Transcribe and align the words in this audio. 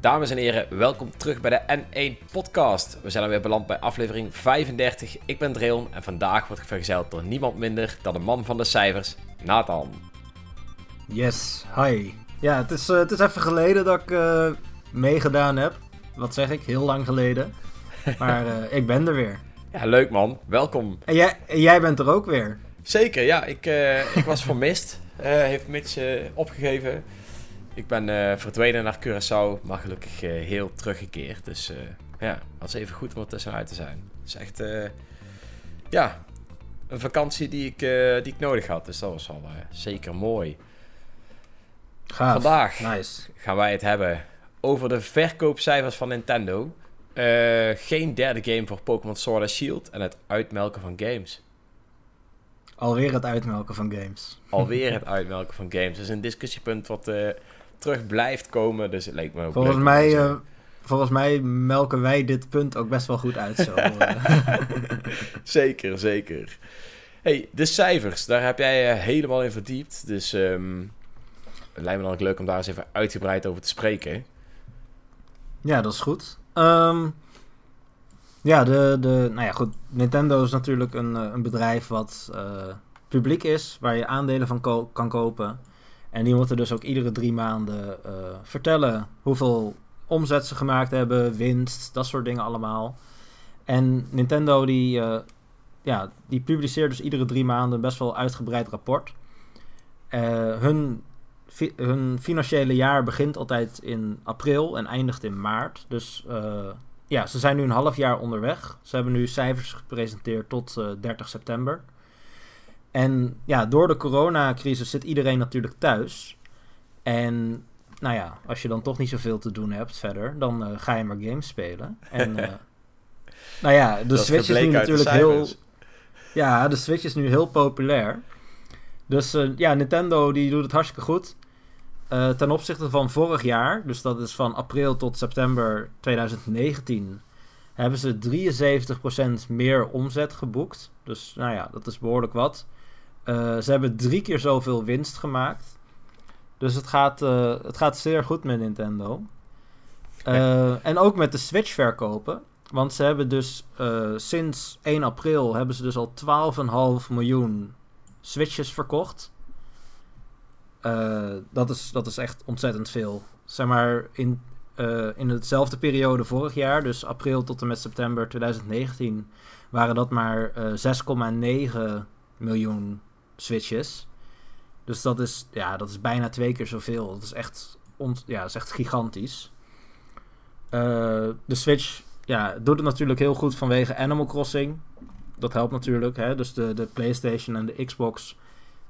Dames 0.00 0.30
en 0.30 0.36
heren, 0.36 0.78
welkom 0.78 1.10
terug 1.16 1.40
bij 1.40 1.50
de 1.50 1.78
N1 1.78 2.32
Podcast. 2.32 2.98
We 3.02 3.10
zijn 3.10 3.24
alweer 3.24 3.40
beland 3.40 3.66
bij 3.66 3.78
aflevering 3.78 4.36
35. 4.36 5.16
Ik 5.24 5.38
ben 5.38 5.52
Dreon 5.52 5.88
en 5.90 6.02
vandaag 6.02 6.48
word 6.48 6.60
ik 6.60 6.66
vergezeld 6.66 7.10
door 7.10 7.22
niemand 7.22 7.58
minder 7.58 7.96
dan 8.02 8.12
de 8.12 8.18
man 8.18 8.44
van 8.44 8.56
de 8.56 8.64
cijfers, 8.64 9.16
Nathan. 9.42 9.90
Yes, 11.06 11.64
hi. 11.74 12.12
Ja, 12.40 12.56
het 12.56 12.70
is, 12.70 12.88
uh, 12.88 12.98
het 12.98 13.10
is 13.10 13.18
even 13.18 13.42
geleden 13.42 13.84
dat 13.84 14.00
ik 14.00 14.10
uh, 14.10 14.50
meegedaan 14.92 15.56
heb. 15.56 15.74
Wat 16.16 16.34
zeg 16.34 16.50
ik? 16.50 16.62
Heel 16.62 16.84
lang 16.84 17.04
geleden. 17.04 17.52
Maar 18.18 18.46
uh, 18.46 18.52
ik 18.70 18.86
ben 18.86 19.08
er 19.08 19.14
weer. 19.14 19.38
Ja, 19.72 19.86
leuk 19.86 20.10
man. 20.10 20.38
Welkom. 20.46 20.98
En 21.04 21.14
jij, 21.14 21.36
en 21.46 21.60
jij 21.60 21.80
bent 21.80 21.98
er 21.98 22.08
ook 22.08 22.26
weer. 22.26 22.58
Zeker, 22.82 23.22
ja. 23.22 23.44
Ik, 23.44 23.66
ik 24.14 24.24
was 24.24 24.44
vermist. 24.50 25.00
heeft 25.22 25.68
Mitch 25.68 25.98
opgegeven. 26.34 27.04
Ik 27.74 27.86
ben 27.86 28.08
uh, 28.08 28.36
verdwenen 28.36 28.84
naar 28.84 28.98
Curaçao, 28.98 29.62
maar 29.62 29.78
gelukkig 29.78 30.22
uh, 30.22 30.30
heel 30.30 30.72
teruggekeerd. 30.74 31.44
Dus 31.44 31.70
uh, 31.70 31.76
ja, 32.18 32.38
was 32.58 32.74
even 32.74 32.94
goed 32.94 33.14
om 33.14 33.20
er 33.20 33.28
tussenuit 33.28 33.66
te 33.66 33.74
zijn. 33.74 34.10
Het 34.20 34.28
is 34.28 34.34
echt, 34.34 34.62
ja, 35.88 36.24
een 36.88 37.00
vakantie 37.00 37.48
die 37.48 37.66
ik, 37.66 37.78
die 38.24 38.32
ik 38.32 38.38
nodig 38.38 38.66
had. 38.66 38.86
Dus 38.86 38.98
dat 38.98 39.10
was 39.10 39.26
wel 39.26 39.42
zeker 39.70 40.14
mooi. 40.14 40.56
Gaaf. 42.06 42.32
Vandaag 42.32 42.80
nice. 42.80 43.22
gaan 43.34 43.56
wij 43.56 43.72
het 43.72 43.82
hebben 43.82 44.24
over 44.60 44.88
de 44.88 45.00
verkoopcijfers 45.00 45.96
van 45.96 46.08
Nintendo. 46.08 46.74
Geen 47.76 48.14
derde 48.14 48.52
game 48.52 48.66
voor 48.66 48.80
Pokémon 48.80 49.16
Sword 49.16 49.40
and 49.40 49.50
Shield 49.50 49.90
en 49.90 50.00
het 50.00 50.16
uitmelken 50.26 50.80
van 50.80 50.92
games. 50.96 51.42
Alweer 52.74 53.12
het 53.12 53.24
uitmelken 53.24 53.74
van 53.74 53.92
games. 53.92 54.40
Alweer 54.50 54.92
het 54.92 55.04
uitmelken 55.18 55.54
van 55.54 55.66
games. 55.68 55.96
Dat 55.96 56.04
is 56.04 56.08
een 56.08 56.20
discussiepunt 56.20 56.86
wat 56.86 57.10
terug 57.80 58.06
blijft 58.06 58.48
komen. 58.48 58.90
Dus 58.90 59.06
het 59.06 59.14
leek 59.14 59.34
me 59.34 59.46
ook 59.46 59.52
volgens 59.52 59.76
mij, 59.76 60.08
uh, 60.08 60.34
volgens 60.80 61.10
mij 61.10 61.40
melken 61.40 62.00
wij 62.00 62.24
dit 62.24 62.48
punt 62.48 62.76
ook 62.76 62.88
best 62.88 63.06
wel 63.06 63.18
goed 63.18 63.36
uit. 63.36 63.56
Zo. 63.56 63.74
zeker, 65.42 65.98
zeker. 65.98 66.58
Hey, 67.22 67.48
de 67.50 67.64
cijfers, 67.64 68.26
daar 68.26 68.42
heb 68.42 68.58
jij 68.58 68.92
uh, 68.92 69.02
helemaal 69.02 69.44
in 69.44 69.52
verdiept. 69.52 70.06
Dus 70.06 70.32
um, 70.32 70.92
het 71.72 71.84
lijkt 71.84 71.98
me 71.98 72.04
dan 72.04 72.14
ook 72.14 72.20
leuk 72.20 72.38
om 72.38 72.46
daar 72.46 72.56
eens 72.56 72.66
even 72.66 72.86
uitgebreid 72.92 73.46
over 73.46 73.62
te 73.62 73.68
spreken. 73.68 74.24
Ja, 75.60 75.80
dat 75.80 75.92
is 75.92 76.00
goed. 76.00 76.38
Um, 76.54 77.14
ja, 78.42 78.64
de, 78.64 78.96
de, 79.00 79.30
nou 79.32 79.46
ja, 79.46 79.52
goed. 79.52 79.74
Nintendo 79.88 80.42
is 80.42 80.50
natuurlijk 80.50 80.94
een, 80.94 81.14
een 81.14 81.42
bedrijf 81.42 81.88
wat 81.88 82.30
uh, 82.34 82.40
publiek 83.08 83.42
is, 83.42 83.78
waar 83.80 83.96
je 83.96 84.06
aandelen 84.06 84.46
van 84.46 84.88
kan 84.92 85.08
kopen. 85.08 85.60
En 86.10 86.24
die 86.24 86.34
moeten 86.34 86.56
dus 86.56 86.72
ook 86.72 86.82
iedere 86.82 87.12
drie 87.12 87.32
maanden 87.32 87.96
uh, 88.06 88.12
vertellen 88.42 89.06
hoeveel 89.22 89.74
omzet 90.06 90.46
ze 90.46 90.54
gemaakt 90.54 90.90
hebben, 90.90 91.36
winst, 91.36 91.94
dat 91.94 92.06
soort 92.06 92.24
dingen 92.24 92.42
allemaal. 92.42 92.96
En 93.64 94.06
Nintendo 94.10 94.64
die, 94.64 95.00
ja, 95.82 96.10
die 96.26 96.40
publiceert 96.40 96.90
dus 96.90 97.00
iedere 97.00 97.24
drie 97.24 97.44
maanden 97.44 97.80
best 97.80 97.98
wel 97.98 98.16
uitgebreid 98.16 98.68
rapport. 98.68 99.12
Hun, 100.08 101.02
fi 101.52 101.72
hun 101.76 102.18
financiële 102.20 102.74
jaar 102.74 103.04
begint 103.04 103.36
altijd 103.36 103.78
in 103.78 104.20
april 104.22 104.78
en 104.78 104.86
eindigt 104.86 105.24
in 105.24 105.40
maart. 105.40 105.84
Dus 105.88 106.24
ja, 107.06 107.26
ze 107.26 107.38
zijn 107.38 107.56
nu 107.56 107.62
een 107.62 107.70
half 107.70 107.96
jaar 107.96 108.18
onderweg. 108.18 108.78
Ze 108.82 108.94
hebben 108.94 109.14
nu 109.14 109.26
cijfers 109.26 109.72
gepresenteerd 109.72 110.48
tot 110.48 110.82
30 111.00 111.28
september. 111.28 111.80
En 112.90 113.36
ja, 113.44 113.66
door 113.66 113.88
de 113.88 113.96
coronacrisis 113.96 114.90
zit 114.90 115.04
iedereen 115.04 115.38
natuurlijk 115.38 115.74
thuis. 115.78 116.38
En 117.02 117.64
nou 118.00 118.14
ja, 118.14 118.38
als 118.46 118.62
je 118.62 118.68
dan 118.68 118.82
toch 118.82 118.98
niet 118.98 119.08
zoveel 119.08 119.38
te 119.38 119.52
doen 119.52 119.72
hebt 119.72 119.98
verder, 119.98 120.38
dan 120.38 120.70
uh, 120.70 120.78
ga 120.78 120.94
je 120.94 121.04
maar 121.04 121.16
games 121.20 121.46
spelen. 121.46 121.98
En 122.10 122.34
nou 123.62 123.74
ja, 123.74 124.02
de 124.02 124.16
Switch 124.16 124.48
is 124.48 124.60
nu 124.60 124.66
natuurlijk 124.66 125.10
heel. 125.10 125.46
Ja, 126.34 126.68
de 126.68 126.76
Switch 126.76 127.04
is 127.04 127.14
nu 127.14 127.28
heel 127.28 127.46
populair. 127.46 128.20
Dus 129.10 129.34
uh, 129.34 129.56
ja, 129.56 129.74
Nintendo 129.74 130.32
die 130.32 130.50
doet 130.50 130.62
het 130.62 130.72
hartstikke 130.72 131.04
goed. 131.04 131.36
ten 132.08 132.50
opzichte 132.50 132.90
van 132.90 133.10
vorig 133.10 133.42
jaar, 133.42 133.82
dus 133.86 134.02
dat 134.02 134.20
is 134.20 134.34
van 134.34 134.54
april 134.54 134.96
tot 134.96 135.16
september 135.16 135.90
2019, 136.00 137.20
hebben 137.74 137.98
ze 137.98 138.18
73% 139.46 139.48
meer 139.48 139.88
omzet 139.88 140.32
geboekt. 140.32 140.92
Dus 141.04 141.34
nou 141.36 141.54
ja, 141.54 141.68
dat 141.72 141.86
is 141.86 141.98
behoorlijk 141.98 142.32
wat. 142.32 142.66
Uh, 143.24 143.58
ze 143.58 143.70
hebben 143.70 143.96
drie 143.96 144.22
keer 144.22 144.38
zoveel 144.38 144.84
winst 144.84 145.18
gemaakt. 145.18 145.78
Dus 146.58 146.74
het 146.74 146.86
gaat, 146.86 147.20
het 147.20 147.76
gaat 147.76 147.98
zeer 147.98 148.24
goed 148.24 148.44
met 148.44 148.58
Nintendo. 148.58 149.22
En 150.82 150.98
ook 150.98 151.16
met 151.16 151.32
de 151.32 151.38
Switch 151.38 151.72
verkopen. 151.72 152.42
Want 152.70 152.92
ze 152.92 153.02
hebben 153.02 153.28
dus 153.28 153.66
sinds 154.16 154.78
1 154.82 155.02
april 155.02 155.54
hebben 155.54 155.74
ze 155.74 155.82
dus 155.82 155.96
al 155.96 156.12
12,5 157.02 157.08
miljoen 157.08 157.74
Switches 158.20 158.72
verkocht. 158.72 159.32
dat, 161.50 161.70
is, 161.70 161.90
dat 161.92 162.06
is 162.06 162.18
echt 162.18 162.42
ontzettend 162.44 162.90
veel. 162.90 163.22
Zeg 163.44 163.66
maar 163.66 164.06
in, 164.12 164.40
in 165.16 165.28
hetzelfde 165.28 165.78
periode 165.78 166.24
vorig 166.24 166.54
jaar, 166.54 166.82
dus 166.82 167.04
april 167.04 167.44
tot 167.44 167.60
en 167.60 167.66
met 167.66 167.78
september 167.78 168.28
2019, 168.28 169.30
waren 169.68 169.94
dat 169.94 170.10
maar 170.10 170.52
6,9 170.52 171.78
miljoen 172.36 173.00
Switches. 173.36 174.06
Dus 174.84 175.02
dat 175.02 175.20
is, 175.20 175.46
ja, 175.52 175.76
dat 175.76 175.88
is 175.88 176.00
bijna 176.00 176.28
twee 176.28 176.52
keer 176.52 176.66
zoveel. 176.66 177.12
Dat 177.12 177.22
is 177.22 177.32
echt, 177.32 177.78
ja, 178.26 178.40
dat 178.40 178.48
is 178.48 178.54
echt 178.54 178.72
gigantisch. 178.72 179.52
Uh, 180.70 180.80
de 181.44 181.54
Switch 181.54 182.02
ja, 182.24 182.58
doet 182.58 182.76
het 182.76 182.84
natuurlijk 182.84 183.18
heel 183.18 183.34
goed 183.34 183.56
vanwege 183.56 183.96
Animal 183.96 184.26
Crossing. 184.26 184.78
Dat 185.40 185.52
helpt 185.52 185.72
natuurlijk. 185.72 186.16
Hè? 186.16 186.34
Dus 186.34 186.54
de, 186.54 186.74
de 186.74 186.88
PlayStation 186.92 187.56
en 187.56 187.66
de 187.66 187.84
Xbox, 187.84 188.36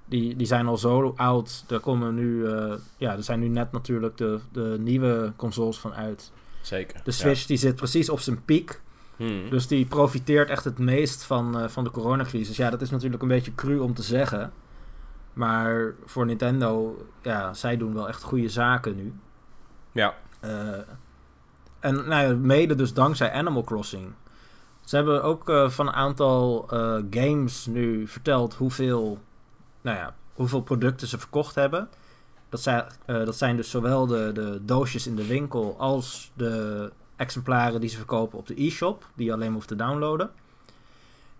die, 0.04 0.36
die 0.36 0.46
zijn 0.46 0.66
al 0.66 0.76
zo 0.76 1.12
oud. 1.16 1.64
Er, 1.68 1.80
komen 1.80 2.14
nu, 2.14 2.46
uh, 2.46 2.74
ja, 2.96 3.16
er 3.16 3.22
zijn 3.22 3.40
nu 3.40 3.48
net 3.48 3.72
natuurlijk 3.72 4.16
de, 4.16 4.38
de 4.52 4.76
nieuwe 4.78 5.32
consoles 5.36 5.78
van 5.78 5.94
uit. 5.94 6.32
Zeker. 6.60 7.00
De 7.04 7.10
Switch 7.10 7.46
die 7.46 7.56
zit 7.56 7.76
precies 7.76 8.10
op 8.10 8.20
zijn 8.20 8.44
piek. 8.44 8.80
Hmm. 9.16 9.50
Dus 9.50 9.66
die 9.66 9.86
profiteert 9.86 10.50
echt 10.50 10.64
het 10.64 10.78
meest 10.78 11.24
van, 11.24 11.58
uh, 11.58 11.68
van 11.68 11.84
de 11.84 11.90
coronacrisis. 11.90 12.56
Ja, 12.56 12.70
dat 12.70 12.82
is 12.82 12.90
natuurlijk 12.90 13.22
een 13.22 13.28
beetje 13.28 13.54
cru 13.54 13.78
om 13.78 13.94
te 13.94 14.02
zeggen. 14.02 14.52
Maar 15.32 15.94
voor 16.04 16.26
Nintendo, 16.26 17.06
ja, 17.22 17.54
zij 17.54 17.76
doen 17.76 17.94
wel 17.94 18.08
echt 18.08 18.22
goede 18.22 18.48
zaken 18.48 18.96
nu. 18.96 19.12
Ja. 19.92 20.14
Uh, 20.44 20.78
en 21.80 21.94
nou 21.94 22.28
ja, 22.28 22.34
mede 22.34 22.74
dus 22.74 22.92
dankzij 22.92 23.32
Animal 23.32 23.64
Crossing. 23.64 24.12
Ze 24.84 24.96
hebben 24.96 25.22
ook 25.22 25.48
uh, 25.48 25.70
van 25.70 25.86
een 25.86 25.94
aantal 25.94 26.66
games 27.10 27.66
nu 27.66 28.06
verteld 28.06 28.54
hoeveel, 28.54 29.18
nou 29.80 29.96
ja, 29.96 30.14
hoeveel 30.34 30.62
producten 30.62 31.08
ze 31.08 31.18
verkocht 31.18 31.54
hebben. 31.54 31.88
Dat 32.48 32.60
zijn, 32.60 32.84
dat 33.06 33.36
zijn 33.36 33.56
dus 33.56 33.70
zowel 33.70 34.06
de, 34.06 34.30
de 34.32 34.60
doosjes 34.64 35.06
in 35.06 35.16
de 35.16 35.26
winkel 35.26 35.74
als 35.78 36.30
de 36.34 36.92
exemplaren 37.16 37.80
die 37.80 37.90
ze 37.90 37.96
verkopen 37.96 38.38
op 38.38 38.46
de 38.46 38.62
e-shop, 38.62 39.06
die 39.14 39.26
je 39.26 39.32
alleen 39.32 39.52
hoeft 39.52 39.68
te 39.68 39.76
downloaden. 39.76 40.30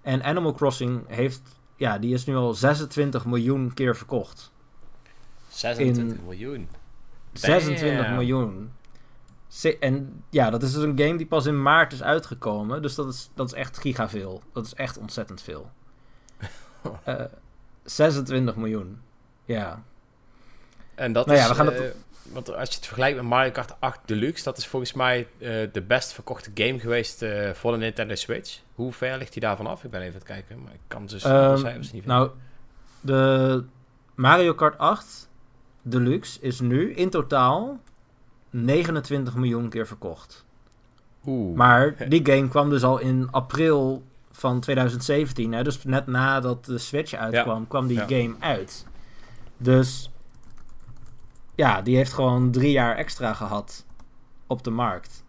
En 0.02 0.22
Animal 0.22 0.52
Crossing 0.52 1.02
heeft, 1.06 1.42
ja, 1.76 1.98
die 1.98 2.14
is 2.14 2.26
nu 2.26 2.36
al 2.36 2.54
26 2.54 3.24
miljoen 3.24 3.74
keer 3.74 3.96
verkocht. 3.96 4.52
26 5.48 6.16
In 6.16 6.24
miljoen? 6.24 6.68
26 7.32 8.10
miljoen. 8.10 8.70
En 9.80 10.24
ja, 10.30 10.50
dat 10.50 10.62
is 10.62 10.72
dus 10.72 10.82
een 10.82 10.98
game 10.98 11.16
die 11.16 11.26
pas 11.26 11.46
in 11.46 11.62
maart 11.62 11.92
is 11.92 12.02
uitgekomen. 12.02 12.82
Dus 12.82 12.94
dat 12.94 13.08
is, 13.08 13.30
dat 13.34 13.46
is 13.46 13.52
echt 13.52 13.78
gigaveel. 13.78 14.42
Dat 14.52 14.66
is 14.66 14.74
echt 14.74 14.98
ontzettend 14.98 15.42
veel. 15.42 15.70
uh, 17.08 17.20
26 17.84 18.56
miljoen. 18.56 19.00
Ja. 19.44 19.82
En 20.94 21.12
dat 21.12 21.26
nou 21.26 21.38
is... 21.38 21.44
Ja, 21.44 21.50
we 21.50 21.56
gaan 21.56 21.66
het... 21.66 21.80
Uh, 21.80 21.86
want 22.32 22.54
als 22.54 22.68
je 22.68 22.74
het 22.74 22.86
vergelijkt 22.86 23.16
met 23.16 23.26
Mario 23.26 23.50
Kart 23.50 23.80
8 23.80 24.00
Deluxe, 24.04 24.44
dat 24.44 24.58
is 24.58 24.66
volgens 24.66 24.92
mij 24.92 25.28
uh, 25.38 25.68
de 25.72 25.82
best 25.82 26.12
verkochte 26.12 26.50
game 26.54 26.78
geweest 26.78 27.24
voor 27.52 27.72
de 27.72 27.78
Nintendo 27.78 28.14
Switch. 28.14 28.60
Hoe 28.74 28.92
ver 28.92 29.18
ligt 29.18 29.32
hij 29.32 29.42
daarvan 29.42 29.66
af? 29.66 29.84
Ik 29.84 29.90
ben 29.90 30.00
even 30.00 30.12
aan 30.12 30.18
het 30.18 30.28
kijken, 30.28 30.62
maar 30.62 30.72
ik 30.72 30.80
kan 30.86 31.06
dus 31.06 31.24
um, 31.24 31.30
de 31.30 31.56
cijfers 31.56 31.92
niet 31.92 32.02
vinden. 32.02 32.20
Nou, 32.20 32.30
de 33.00 33.64
Mario 34.14 34.54
Kart 34.54 34.78
8 34.78 35.28
Deluxe 35.82 36.40
is 36.40 36.60
nu 36.60 36.94
in 36.94 37.10
totaal 37.10 37.80
29 38.50 39.34
miljoen 39.34 39.68
keer 39.68 39.86
verkocht. 39.86 40.44
Oeh. 41.26 41.56
Maar 41.56 42.08
die 42.08 42.26
game 42.26 42.48
kwam 42.48 42.70
dus 42.70 42.82
al 42.82 42.98
in 42.98 43.28
april 43.30 44.02
van 44.30 44.60
2017. 44.60 45.52
Hè? 45.52 45.62
Dus 45.62 45.84
net 45.84 46.06
nadat 46.06 46.64
de 46.64 46.78
Switch 46.78 47.14
uitkwam, 47.14 47.60
ja. 47.60 47.66
kwam 47.68 47.86
die 47.86 47.96
ja. 47.96 48.06
game 48.06 48.34
uit. 48.38 48.86
Dus 49.56 50.10
ja, 51.54 51.82
die 51.82 51.96
heeft 51.96 52.12
gewoon 52.12 52.50
drie 52.50 52.72
jaar 52.72 52.96
extra 52.96 53.32
gehad 53.34 53.84
op 54.46 54.64
de 54.64 54.70
markt. 54.70 55.24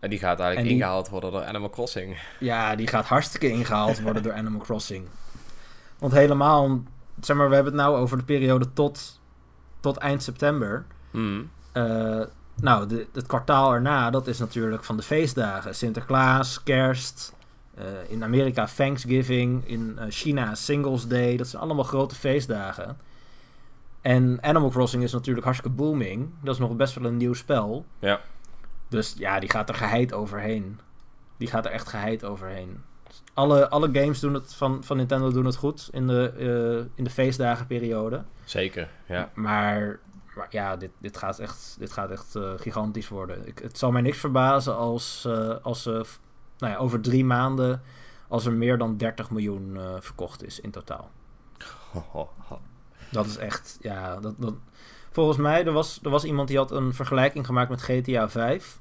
En 0.00 0.10
die 0.10 0.18
gaat 0.18 0.38
eigenlijk 0.38 0.68
die, 0.68 0.76
ingehaald 0.76 1.08
worden 1.08 1.32
door 1.32 1.44
Animal 1.44 1.70
Crossing. 1.70 2.18
Ja, 2.38 2.76
die 2.76 2.86
gaat 2.86 3.06
hartstikke 3.06 3.48
ingehaald 3.48 4.00
worden 4.00 4.22
door 4.22 4.32
Animal 4.32 4.60
Crossing. 4.60 5.06
Want 5.98 6.12
helemaal, 6.12 6.82
zeg 7.20 7.36
maar, 7.36 7.48
we 7.48 7.54
hebben 7.54 7.72
het 7.72 7.82
nou 7.82 7.96
over 7.96 8.16
de 8.16 8.24
periode 8.24 8.72
tot, 8.72 9.20
tot 9.80 9.96
eind 9.96 10.22
september. 10.22 10.84
Mhm. 11.10 11.42
Eh, 11.72 12.20
nou, 12.54 12.86
de, 12.86 13.06
het 13.12 13.26
kwartaal 13.26 13.72
erna, 13.72 14.10
dat 14.10 14.26
is 14.26 14.38
natuurlijk 14.38 14.84
van 14.84 14.96
de 14.96 15.02
feestdagen. 15.02 15.74
Sinterklaas, 15.74 16.62
kerst, 16.62 17.34
eh, 17.74 17.84
in 18.08 18.24
Amerika 18.24 18.66
Thanksgiving, 18.76 19.68
in 19.68 19.98
eh, 19.98 20.04
China 20.08 20.54
Singles 20.54 21.06
Day. 21.06 21.36
Dat 21.36 21.46
zijn 21.46 21.62
allemaal 21.62 21.84
grote 21.84 22.14
feestdagen. 22.14 22.96
En 24.00 24.38
Animal 24.42 24.70
Crossing 24.70 25.02
is 25.02 25.12
natuurlijk 25.12 25.44
hartstikke 25.44 25.76
booming. 25.76 26.30
Dat 26.42 26.54
is 26.54 26.60
nog 26.60 26.76
best 26.76 26.94
wel 26.94 27.04
een 27.04 27.16
nieuw 27.16 27.34
spel. 27.34 27.84
Ja. 27.98 28.20
Dus 28.88 29.14
ja, 29.18 29.40
die 29.40 29.50
gaat 29.50 29.68
er 29.68 29.74
geheid 29.74 30.12
overheen. 30.12 30.80
Die 31.36 31.48
gaat 31.48 31.64
er 31.64 31.70
echt 31.70 31.88
geheid 31.88 32.24
overheen. 32.24 32.82
Alle, 33.34 33.68
alle 33.68 33.88
games 33.92 34.20
doen 34.20 34.34
het 34.34 34.54
van, 34.54 34.84
van 34.84 34.96
Nintendo 34.96 35.30
doen 35.30 35.44
het 35.44 35.56
goed 35.56 35.88
in 35.92 36.06
de, 36.06 36.86
in 36.94 37.04
de 37.04 37.10
feestdagenperiode. 37.10 38.22
Zeker, 38.44 38.88
ja. 39.06 39.30
Maar, 39.34 39.98
maar 40.34 40.46
ja, 40.50 40.76
dit, 40.76 40.90
dit 40.98 41.16
gaat 41.16 41.38
echt, 41.38 41.76
dit 41.78 41.92
gaat 41.92 42.10
echt 42.10 42.34
eh, 42.34 42.52
gigantisch 42.56 43.08
worden. 43.08 43.46
Ik, 43.46 43.58
het 43.58 43.78
zal 43.78 43.92
mij 43.92 44.02
niks 44.02 44.18
verbazen 44.18 44.76
als, 44.76 45.24
eh, 45.24 45.56
als 45.62 45.82
ze 45.82 46.04
nou 46.58 46.72
ja, 46.72 46.78
over 46.78 47.00
drie 47.00 47.24
maanden... 47.24 47.82
als 48.28 48.46
er 48.46 48.52
meer 48.52 48.78
dan 48.78 48.96
30 48.96 49.30
miljoen 49.30 49.76
eh, 49.76 49.94
verkocht 49.98 50.44
is 50.44 50.60
in 50.60 50.70
totaal. 50.70 51.10
Dat 53.10 53.26
is 53.26 53.36
echt, 53.36 53.78
ja... 53.80 54.20
Dat, 54.20 54.34
dat, 54.38 54.54
volgens 55.10 55.38
mij, 55.38 55.66
er 55.66 55.72
was, 55.72 56.00
er 56.02 56.10
was 56.10 56.24
iemand 56.24 56.48
die 56.48 56.56
had 56.56 56.70
een 56.70 56.94
vergelijking 56.94 57.46
gemaakt 57.46 57.70
met 57.70 57.82
GTA 57.82 58.28
5. 58.28 58.80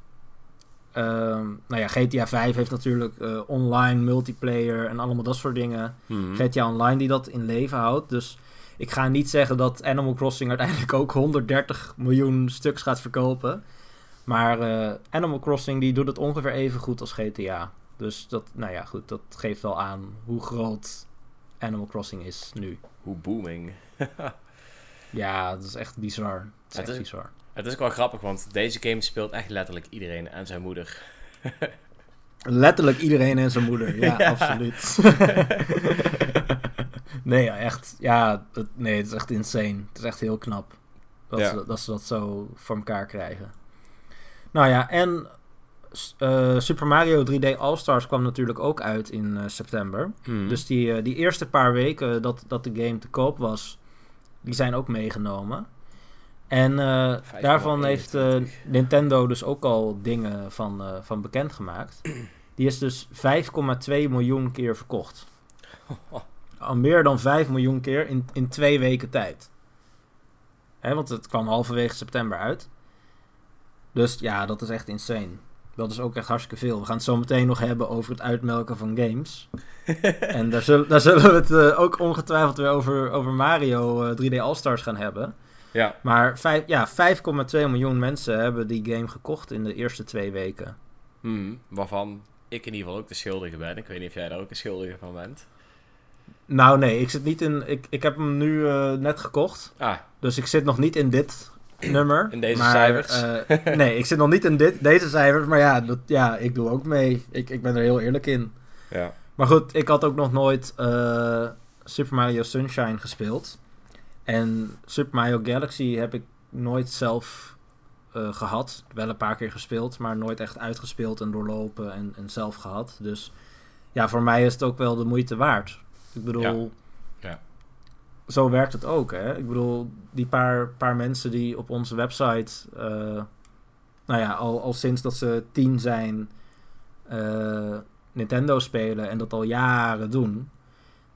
Ehm, 0.92 1.48
nou 1.68 1.82
ja, 1.82 1.88
GTA 1.88 2.28
5 2.28 2.56
heeft 2.56 2.72
natuurlijk 2.72 3.16
online 3.48 4.02
multiplayer 4.02 4.88
en 4.88 5.00
allemaal 5.00 5.24
dat 5.24 5.36
soort 5.36 5.56
dingen. 5.56 5.96
Mhm. 6.06 6.36
GTA 6.36 6.68
Online 6.68 6.98
die 6.98 7.08
dat 7.08 7.28
in 7.28 7.46
leven 7.46 7.78
houdt. 7.78 8.10
Dus 8.10 8.38
ik 8.82 8.92
ga 8.92 9.08
niet 9.08 9.30
zeggen 9.30 9.58
dat 9.58 9.84
Animal 9.84 10.14
Crossing 10.14 10.50
uiteindelijk 10.50 10.94
ook 10.94 11.12
130 11.12 11.94
miljoen 11.98 12.50
stuks 12.50 12.82
gaat 12.82 13.02
verkopen. 13.02 13.64
Maar 14.24 14.60
eh, 14.60 14.96
Animal 15.10 15.40
Crossing 15.40 15.80
die 15.82 15.94
doet 15.94 16.08
het 16.08 16.18
ongeveer 16.18 16.52
even 16.52 16.80
goed 16.80 17.02
als 17.02 17.12
GTA. 17.12 17.72
Dus 17.98 18.28
dat, 18.28 18.50
nou 18.54 18.72
ja, 18.74 18.86
goed, 18.86 19.08
dat 19.08 19.22
geeft 19.30 19.62
wel 19.62 19.82
aan 19.82 20.16
hoe 20.26 20.42
groot 20.42 21.06
Animal 21.60 21.86
Crossing 21.86 22.26
is 22.26 22.52
nu. 22.54 22.80
Hoe 23.02 23.16
booming. 23.16 23.72
Ja, 25.10 25.52
dat 25.56 25.64
is 25.64 25.76
echt 25.76 25.98
bizar. 25.98 26.40
Het 26.40 26.72
is 26.72 26.78
Het 26.78 26.90
echt 26.90 26.98
bizar. 26.98 27.30
Het 27.54 27.66
is 27.66 27.74
ook 27.74 27.80
wel 27.80 27.90
grappig, 27.90 28.22
want 28.22 28.48
deze 28.54 28.80
game 28.82 29.02
speelt 29.02 29.32
echt 29.32 29.50
letterlijk 29.50 29.86
iedereen 29.90 30.30
en 30.30 30.48
zijn 30.48 30.62
moeder. 30.62 31.02
Letterlijk 32.40 32.98
iedereen 32.98 33.38
en 33.38 33.52
zijn 33.52 33.66
moeder. 33.66 33.96
Ja, 34.00 34.16
Ja. 34.20 34.30
absoluut. 34.30 34.98
nee, 37.24 37.44
ja, 37.44 37.58
echt. 37.58 37.96
Ja, 38.00 38.46
het, 38.54 38.68
nee, 38.74 38.98
het 38.98 39.06
is 39.06 39.14
echt 39.14 39.32
insane. 39.32 39.84
Het 39.88 39.98
is 39.98 40.04
echt 40.04 40.20
heel 40.20 40.38
knap 40.38 40.74
dat, 41.28 41.40
Ja. 41.40 41.50
ze, 41.50 41.64
dat 41.66 41.80
ze 41.80 41.92
dat 41.92 42.02
zo 42.02 42.50
voor 42.56 42.76
elkaar 42.76 43.06
krijgen. 43.06 43.52
Nou 44.52 44.68
ja, 44.68 44.90
en 44.90 45.28
eh, 46.18 46.60
Super 46.60 46.88
Mario 46.88 47.24
3D 47.24 47.58
All-Stars 47.58 48.08
kwam 48.08 48.22
natuurlijk 48.24 48.60
ook 48.60 48.82
uit 48.82 49.10
in 49.10 49.38
eh, 49.38 49.44
september. 49.48 50.12
Mhm. 50.26 50.48
Dus 50.48 50.66
die, 50.66 50.94
eh, 50.94 51.04
die 51.04 51.16
eerste 51.16 51.50
paar 51.50 51.74
weken 51.74 52.22
dat, 52.22 52.44
dat 52.48 52.64
de 52.64 52.72
game 52.74 52.98
te 52.98 53.08
koop 53.08 53.38
was, 53.38 53.80
die 54.42 54.54
zijn 54.54 54.76
ook 54.76 54.88
meegenomen. 54.88 55.68
En 56.48 56.76
daarvan 57.42 57.86
heeft 57.86 58.10
5,21. 58.16 58.50
Nintendo 58.66 59.28
dus 59.28 59.44
ook 59.44 59.64
al 59.64 60.00
dingen 60.02 60.52
van, 60.52 60.84
van 61.02 61.22
bekendgemaakt. 61.22 62.02
Die 62.56 62.68
is 62.68 62.78
dus 62.78 63.08
5,2 63.12 64.10
miljoen 64.10 64.52
keer 64.52 64.76
verkocht. 64.76 65.28
Al 66.62 66.76
meer 66.76 67.04
dan 67.04 67.20
5 67.20 67.50
miljoen 67.50 67.82
keer 67.82 68.08
in, 68.08 68.26
in 68.34 68.48
twee 68.48 68.80
weken 68.80 69.10
tijd. 69.10 69.50
Hè, 70.80 70.96
want 70.96 71.10
het 71.10 71.28
kwam 71.28 71.48
halverwege 71.48 71.96
september 71.96 72.38
uit. 72.38 72.70
Dus 73.92 74.20
ja, 74.20 74.46
dat 74.46 74.62
is 74.62 74.70
echt 74.70 74.88
insane. 74.88 75.30
Dat 75.76 75.92
is 75.92 76.00
ook 76.00 76.16
echt 76.16 76.28
hartstikke 76.28 76.66
veel. 76.66 76.80
We 76.80 76.86
gaan 76.86 76.96
het 76.96 77.04
zo 77.04 77.18
meteen 77.18 77.48
nog 77.48 77.60
hebben 77.60 77.90
over 77.90 78.12
het 78.12 78.22
uitmelken 78.22 78.78
van 78.78 78.98
games. 78.98 79.50
en 80.20 80.50
daar 80.50 80.62
zullen, 80.62 80.88
daar 80.88 81.02
zullen 81.02 81.24
we 81.24 81.34
het 81.34 81.52
eh, 81.52 81.80
ook 81.80 82.00
ongetwijfeld 82.00 82.58
weer 82.58 82.70
over, 82.70 83.12
over 83.12 83.32
Mario 83.32 84.04
eh, 84.04 84.32
3D 84.32 84.38
All-Stars 84.40 84.82
gaan 84.82 84.98
hebben. 84.98 85.36
Ja, 85.72 85.96
Maar 86.04 86.40
vijf, 86.40 86.64
ja, 86.68 86.90
5,2 86.90 86.94
miljoen 87.52 88.00
mensen 88.00 88.40
hebben 88.40 88.68
die 88.68 88.94
game 88.94 89.08
gekocht 89.08 89.52
in 89.52 89.64
de 89.64 89.74
eerste 89.74 90.04
twee 90.04 90.32
weken. 90.32 90.78
Mhm. 91.20 91.54
waarvan 91.68 92.22
ik 92.48 92.66
in 92.66 92.74
ieder 92.74 92.88
geval 92.88 93.02
ook 93.02 93.08
de 93.08 93.14
schuldige 93.14 93.58
ben. 93.58 93.78
Ik 93.78 93.88
weet 93.88 94.00
niet 94.00 94.08
of 94.08 94.14
jij 94.14 94.30
daar 94.30 94.40
ook 94.40 94.50
een 94.50 94.56
schuldige 94.56 94.98
van 94.98 95.14
bent. 95.14 95.48
Nou 96.52 96.78
nee, 96.78 97.00
ik 97.00 97.10
zit 97.10 97.24
niet 97.24 97.42
in. 97.42 97.64
Ik, 97.70 97.86
ik 97.90 98.04
heb 98.04 98.16
hem 98.16 98.38
nu 98.38 98.68
eh, 98.68 98.94
net 98.94 99.20
gekocht. 99.20 99.74
Ah, 99.78 99.96
Dus 100.20 100.38
ik 100.38 100.46
zit 100.46 100.64
nog 100.64 100.78
niet 100.78 100.96
in 100.96 101.10
dit 101.10 101.52
nummer. 101.80 102.28
In 102.32 102.40
deze 102.42 102.58
maar, 102.58 102.72
cijfers? 102.72 103.22
eh, 103.48 103.76
nee, 103.76 103.98
ik 103.98 104.06
zit 104.06 104.18
nog 104.18 104.30
niet 104.30 104.46
in 104.46 104.58
dit, 104.58 104.84
deze 104.84 105.10
cijfers. 105.10 105.46
Maar 105.46 105.60
ja, 105.60 105.82
dat, 105.82 105.98
ja, 106.06 106.38
ik 106.38 106.56
doe 106.56 106.70
ook 106.70 106.86
mee. 106.86 107.26
Ik, 107.32 107.50
ik 107.50 107.62
ben 107.62 107.76
er 107.76 107.82
heel 107.82 108.00
eerlijk 108.00 108.26
in. 108.26 108.52
ja. 108.90 109.14
Maar 109.36 109.48
goed, 109.48 109.76
ik 109.76 109.88
had 109.88 110.04
ook 110.04 110.16
nog 110.16 110.32
nooit 110.32 110.74
eh, 110.76 111.48
Super 111.84 112.16
Mario 112.16 112.44
Sunshine 112.44 112.98
gespeeld. 112.98 113.60
En 114.24 114.72
Super 114.86 115.16
Mario 115.16 115.40
Galaxy 115.44 115.96
heb 115.96 116.14
ik 116.14 116.24
nooit 116.50 116.90
zelf 116.90 117.56
eh, 118.14 118.34
gehad. 118.34 118.84
Wel 118.94 119.10
een 119.10 119.18
paar 119.18 119.36
keer 119.36 119.52
gespeeld, 119.52 119.98
maar 119.98 120.18
nooit 120.18 120.40
echt 120.40 120.60
uitgespeeld 120.60 121.22
en 121.22 121.32
doorlopen 121.32 121.94
en, 121.94 122.14
en 122.18 122.30
zelf 122.30 122.56
gehad. 122.56 122.98
Dus 123.02 123.32
ja, 123.92 124.10
voor 124.10 124.22
mij 124.24 124.46
is 124.46 124.54
het 124.54 124.64
ook 124.64 124.78
wel 124.78 124.96
de 124.96 125.06
moeite 125.06 125.36
waard. 125.36 125.80
Ik 126.14 126.24
bedoel, 126.24 126.72
Ja. 127.20 127.40
zo 128.28 128.50
werkt 128.50 128.74
het 128.74 128.86
ook. 128.86 129.12
Hè? 129.12 129.38
Ik 129.38 129.48
bedoel, 129.48 129.92
die 130.12 130.26
paar, 130.26 130.68
paar 130.68 130.96
mensen 130.96 131.32
die 131.32 131.58
op 131.58 131.70
onze 131.70 131.96
website, 131.96 132.52
eh, 132.76 133.22
nou 134.06 134.20
ja, 134.22 134.32
al, 134.34 134.62
al 134.62 134.74
sinds 134.74 135.02
dat 135.02 135.14
ze 135.14 135.44
tien 135.52 135.80
zijn, 135.80 136.30
eh, 137.08 137.78
Nintendo 138.12 138.60
spelen 138.60 139.10
en 139.10 139.18
dat 139.18 139.34
al 139.34 139.44
jaren 139.44 140.12
doen. 140.12 140.50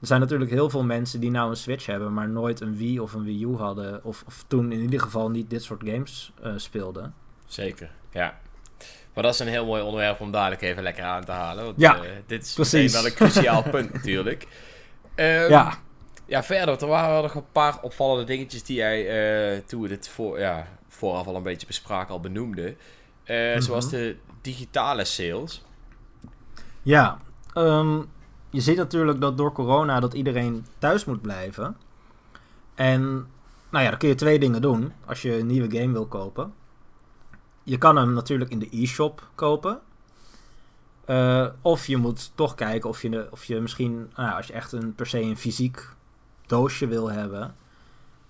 Er 0.00 0.06
zijn 0.06 0.20
natuurlijk 0.20 0.50
heel 0.50 0.70
veel 0.70 0.84
mensen 0.84 1.20
die 1.20 1.30
nou 1.30 1.50
een 1.50 1.56
Switch 1.56 1.86
hebben, 1.86 2.12
maar 2.14 2.28
nooit 2.28 2.60
een 2.60 2.76
Wii 2.76 3.00
of 3.00 3.12
een 3.12 3.24
Wii 3.24 3.44
U 3.44 3.56
hadden. 3.56 4.04
Of, 4.04 4.22
of 4.26 4.44
toen 4.46 4.72
in 4.72 4.80
ieder 4.80 5.00
geval 5.00 5.30
niet 5.30 5.50
dit 5.50 5.62
soort 5.62 5.82
games 5.84 6.32
eh, 6.42 6.52
speelden. 6.56 7.14
Zeker, 7.46 7.90
ja. 8.10 8.38
Maar 9.14 9.24
dat 9.24 9.34
is 9.34 9.40
een 9.40 9.48
heel 9.48 9.66
mooi 9.66 9.82
onderwerp 9.82 10.20
om 10.20 10.30
dadelijk 10.32 10.62
even 10.62 10.82
lekker 10.82 11.04
aan 11.04 11.24
te 11.24 11.32
halen. 11.32 11.64
Want 11.64 11.80
Ja, 11.80 12.00
dit 12.26 12.56
is 12.58 12.92
wel 12.92 13.06
een 13.06 13.14
cruciaal 13.14 13.62
punt 13.62 13.92
natuurlijk. 13.92 14.46
Ehm, 15.16 15.50
ja, 15.50 15.78
Ja, 16.28 16.42
verder, 16.42 16.80
er 16.82 16.86
waren 16.86 17.22
nog 17.22 17.34
een 17.34 17.50
paar 17.52 17.78
opvallende 17.82 18.24
dingetjes 18.24 18.62
die 18.62 18.76
jij, 18.76 19.06
eh, 19.56 19.62
toen 19.66 19.82
we 19.82 19.88
dit 19.88 20.08
voor, 20.08 20.38
ja, 20.38 20.66
vooraf 20.88 21.26
al 21.26 21.36
een 21.36 21.42
beetje 21.42 21.66
bespraken, 21.66 22.12
al 22.14 22.20
benoemde. 22.20 22.76
Eh, 23.24 23.52
Mhm. 23.52 23.60
Zoals 23.60 23.90
de 23.90 24.16
digitale 24.40 25.04
sales. 25.04 25.64
ja. 26.82 27.18
Ehm, 27.54 27.98
je 28.50 28.60
ziet 28.60 28.76
natuurlijk 28.76 29.20
dat 29.20 29.36
door 29.36 29.52
corona 29.52 30.00
dat 30.00 30.14
iedereen 30.14 30.66
thuis 30.78 31.04
moet 31.04 31.22
blijven. 31.22 31.76
En 32.74 33.02
nou 33.70 33.84
ja, 33.84 33.90
dan 33.90 33.98
kun 33.98 34.08
je 34.08 34.14
twee 34.14 34.38
dingen 34.38 34.62
doen 34.62 34.92
als 35.06 35.22
je 35.22 35.38
een 35.38 35.46
nieuwe 35.46 35.78
game 35.78 35.92
wil 35.92 36.06
kopen. 36.06 36.54
Je 37.62 37.78
kan 37.78 37.96
hem 37.96 38.12
natuurlijk 38.12 38.50
in 38.50 38.58
de 38.58 38.68
e-shop 38.70 39.28
kopen. 39.34 39.80
Eh, 41.06 41.46
of 41.62 41.86
je 41.86 41.96
moet 41.96 42.32
toch 42.34 42.54
kijken 42.54 42.88
of 42.88 43.02
je, 43.02 43.28
of 43.30 43.44
je 43.44 43.60
misschien, 43.60 44.10
nou 44.16 44.36
als 44.36 44.46
je 44.46 44.52
echt 44.52 44.72
een, 44.72 44.94
per 44.94 45.06
se 45.06 45.20
een 45.20 45.36
fysiek 45.36 45.88
doosje 46.46 46.86
wil 46.86 47.10
hebben, 47.10 47.54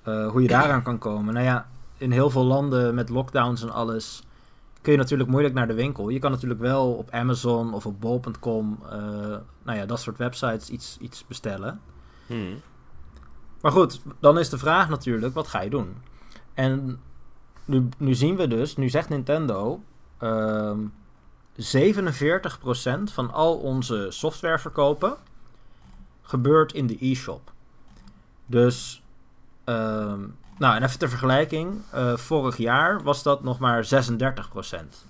eh, 0.03 0.29
hoe 0.29 0.43
je 0.43 0.49
daaraan 0.49 0.83
kan 0.83 0.99
komen. 0.99 1.35
Nou 1.35 1.47
ja, 1.47 1.69
in 1.99 2.11
heel 2.11 2.31
veel 2.31 2.45
landen 2.45 2.95
met 2.95 3.09
lockdowns 3.09 3.63
en 3.63 3.71
alles 3.71 4.23
kun 4.83 4.93
je 4.93 4.99
natuurlijk 4.99 5.31
moeilijk 5.31 5.55
naar 5.55 5.67
de 5.67 5.75
winkel. 5.75 6.09
Je 6.09 6.19
kan 6.19 6.31
natuurlijk 6.31 6.61
wel 6.61 6.93
op 6.93 7.11
Amazon 7.11 7.75
of 7.75 7.87
op 7.87 8.01
bol.com, 8.01 8.79
eh, 8.91 8.99
nou 9.63 9.79
ja, 9.79 9.87
dat 9.87 10.01
soort 10.01 10.19
websites 10.19 10.71
iets, 10.71 10.97
iets 11.01 11.27
bestellen. 11.27 11.81
Hmm. 12.27 12.61
Maar 13.61 13.73
goed, 13.73 14.01
dan 14.21 14.39
is 14.39 14.49
de 14.49 14.59
vraag 14.59 14.89
natuurlijk, 14.89 15.35
wat 15.35 15.49
ga 15.49 15.61
je 15.61 15.71
doen? 15.71 15.95
En 16.55 16.99
nu, 17.65 17.89
nu 17.99 18.15
zien 18.15 18.37
we 18.37 18.49
dus, 18.49 18.77
nu 18.77 18.89
zegt 18.89 19.09
Nintendo, 19.09 19.83
ehm 20.19 20.79
47% 21.57 23.13
van 23.13 23.33
al 23.33 23.57
onze 23.57 24.07
softwareverkopen 24.11 25.17
gebeurt 26.23 26.73
in 26.73 26.87
de 26.87 26.97
e-shop. 27.01 27.53
Dus, 28.47 29.03
ehm, 29.65 30.21
nou 30.59 30.77
en 30.77 30.83
even 30.83 30.99
ter 30.99 31.09
vergelijking, 31.09 31.83
eh, 31.91 32.17
vorig 32.17 32.57
jaar 32.57 33.03
was 33.03 33.23
dat 33.23 33.43
nog 33.43 33.59
maar 33.59 33.85
36%. 33.85 35.07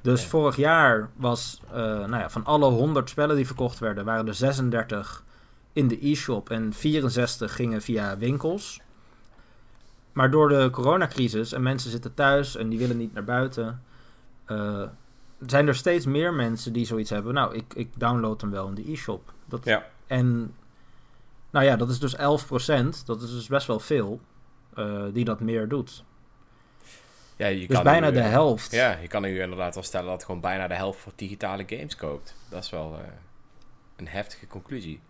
Dus 0.00 0.24
vorig 0.24 0.56
jaar 0.56 1.10
was, 1.16 1.60
eh, 1.66 1.74
nou 1.82 2.16
ja, 2.16 2.30
van 2.30 2.44
alle 2.44 2.70
100 2.70 3.08
spellen 3.10 3.36
die 3.36 3.46
verkocht 3.46 3.78
werden, 3.78 4.04
waren 4.04 4.26
er 4.26 4.34
36 4.34 5.24
in 5.72 5.88
de 5.88 6.06
e-shop 6.06 6.50
en 6.50 6.72
64 6.72 7.54
gingen 7.54 7.82
via 7.82 8.18
winkels. 8.18 8.80
Maar 10.12 10.30
door 10.30 10.48
de 10.48 10.68
coronacrisis 10.72 11.52
en 11.52 11.62
mensen 11.62 11.90
zitten 11.90 12.14
thuis 12.14 12.56
en 12.56 12.68
die 12.68 12.78
willen 12.78 12.96
niet 12.96 13.14
naar 13.14 13.24
buiten, 13.24 13.82
eh, 14.44 14.82
zijn 15.46 15.66
er 15.68 15.74
steeds 15.74 16.06
meer 16.06 16.34
mensen 16.34 16.72
die 16.72 16.86
zoiets 16.86 17.10
hebben. 17.10 17.34
Nou, 17.34 17.54
ik, 17.54 17.74
ik 17.74 17.88
download 17.94 18.40
hem 18.40 18.50
wel 18.50 18.68
in 18.68 18.74
de 18.74 18.92
e-shop. 18.92 19.32
Dat, 19.44 19.64
Ja. 19.64 19.86
En 20.06 20.54
Nou 21.50 21.64
ja, 21.64 21.76
dat 21.76 21.90
is 21.90 21.98
dus 21.98 22.16
11%. 22.16 22.18
Dat 23.04 23.22
is 23.22 23.30
dus 23.30 23.46
best 23.46 23.66
wel 23.66 23.80
veel 23.80 24.20
uh, 24.78 25.04
die 25.12 25.24
dat 25.24 25.40
meer 25.40 25.68
doet. 25.68 26.04
Ja, 27.36 27.46
je 27.46 27.66
dus 27.66 27.76
kan 27.76 27.84
bijna 27.84 28.10
de 28.10 28.20
eh, 28.20 28.30
helft. 28.30 28.72
Ja, 28.72 28.96
je 28.96 29.08
kan 29.08 29.22
nu 29.22 29.40
inderdaad 29.40 29.74
wel 29.74 29.84
stellen 29.84 30.08
dat 30.08 30.24
gewoon 30.24 30.40
bijna 30.40 30.68
de 30.68 30.74
helft 30.74 31.00
voor 31.00 31.12
digitale 31.16 31.64
games 31.66 31.96
koopt. 31.96 32.34
Dat 32.48 32.64
is 32.64 32.70
wel 32.70 32.94
eh, 32.94 33.12
een 33.96 34.08
heftige 34.08 34.46
conclusie. 34.46 35.00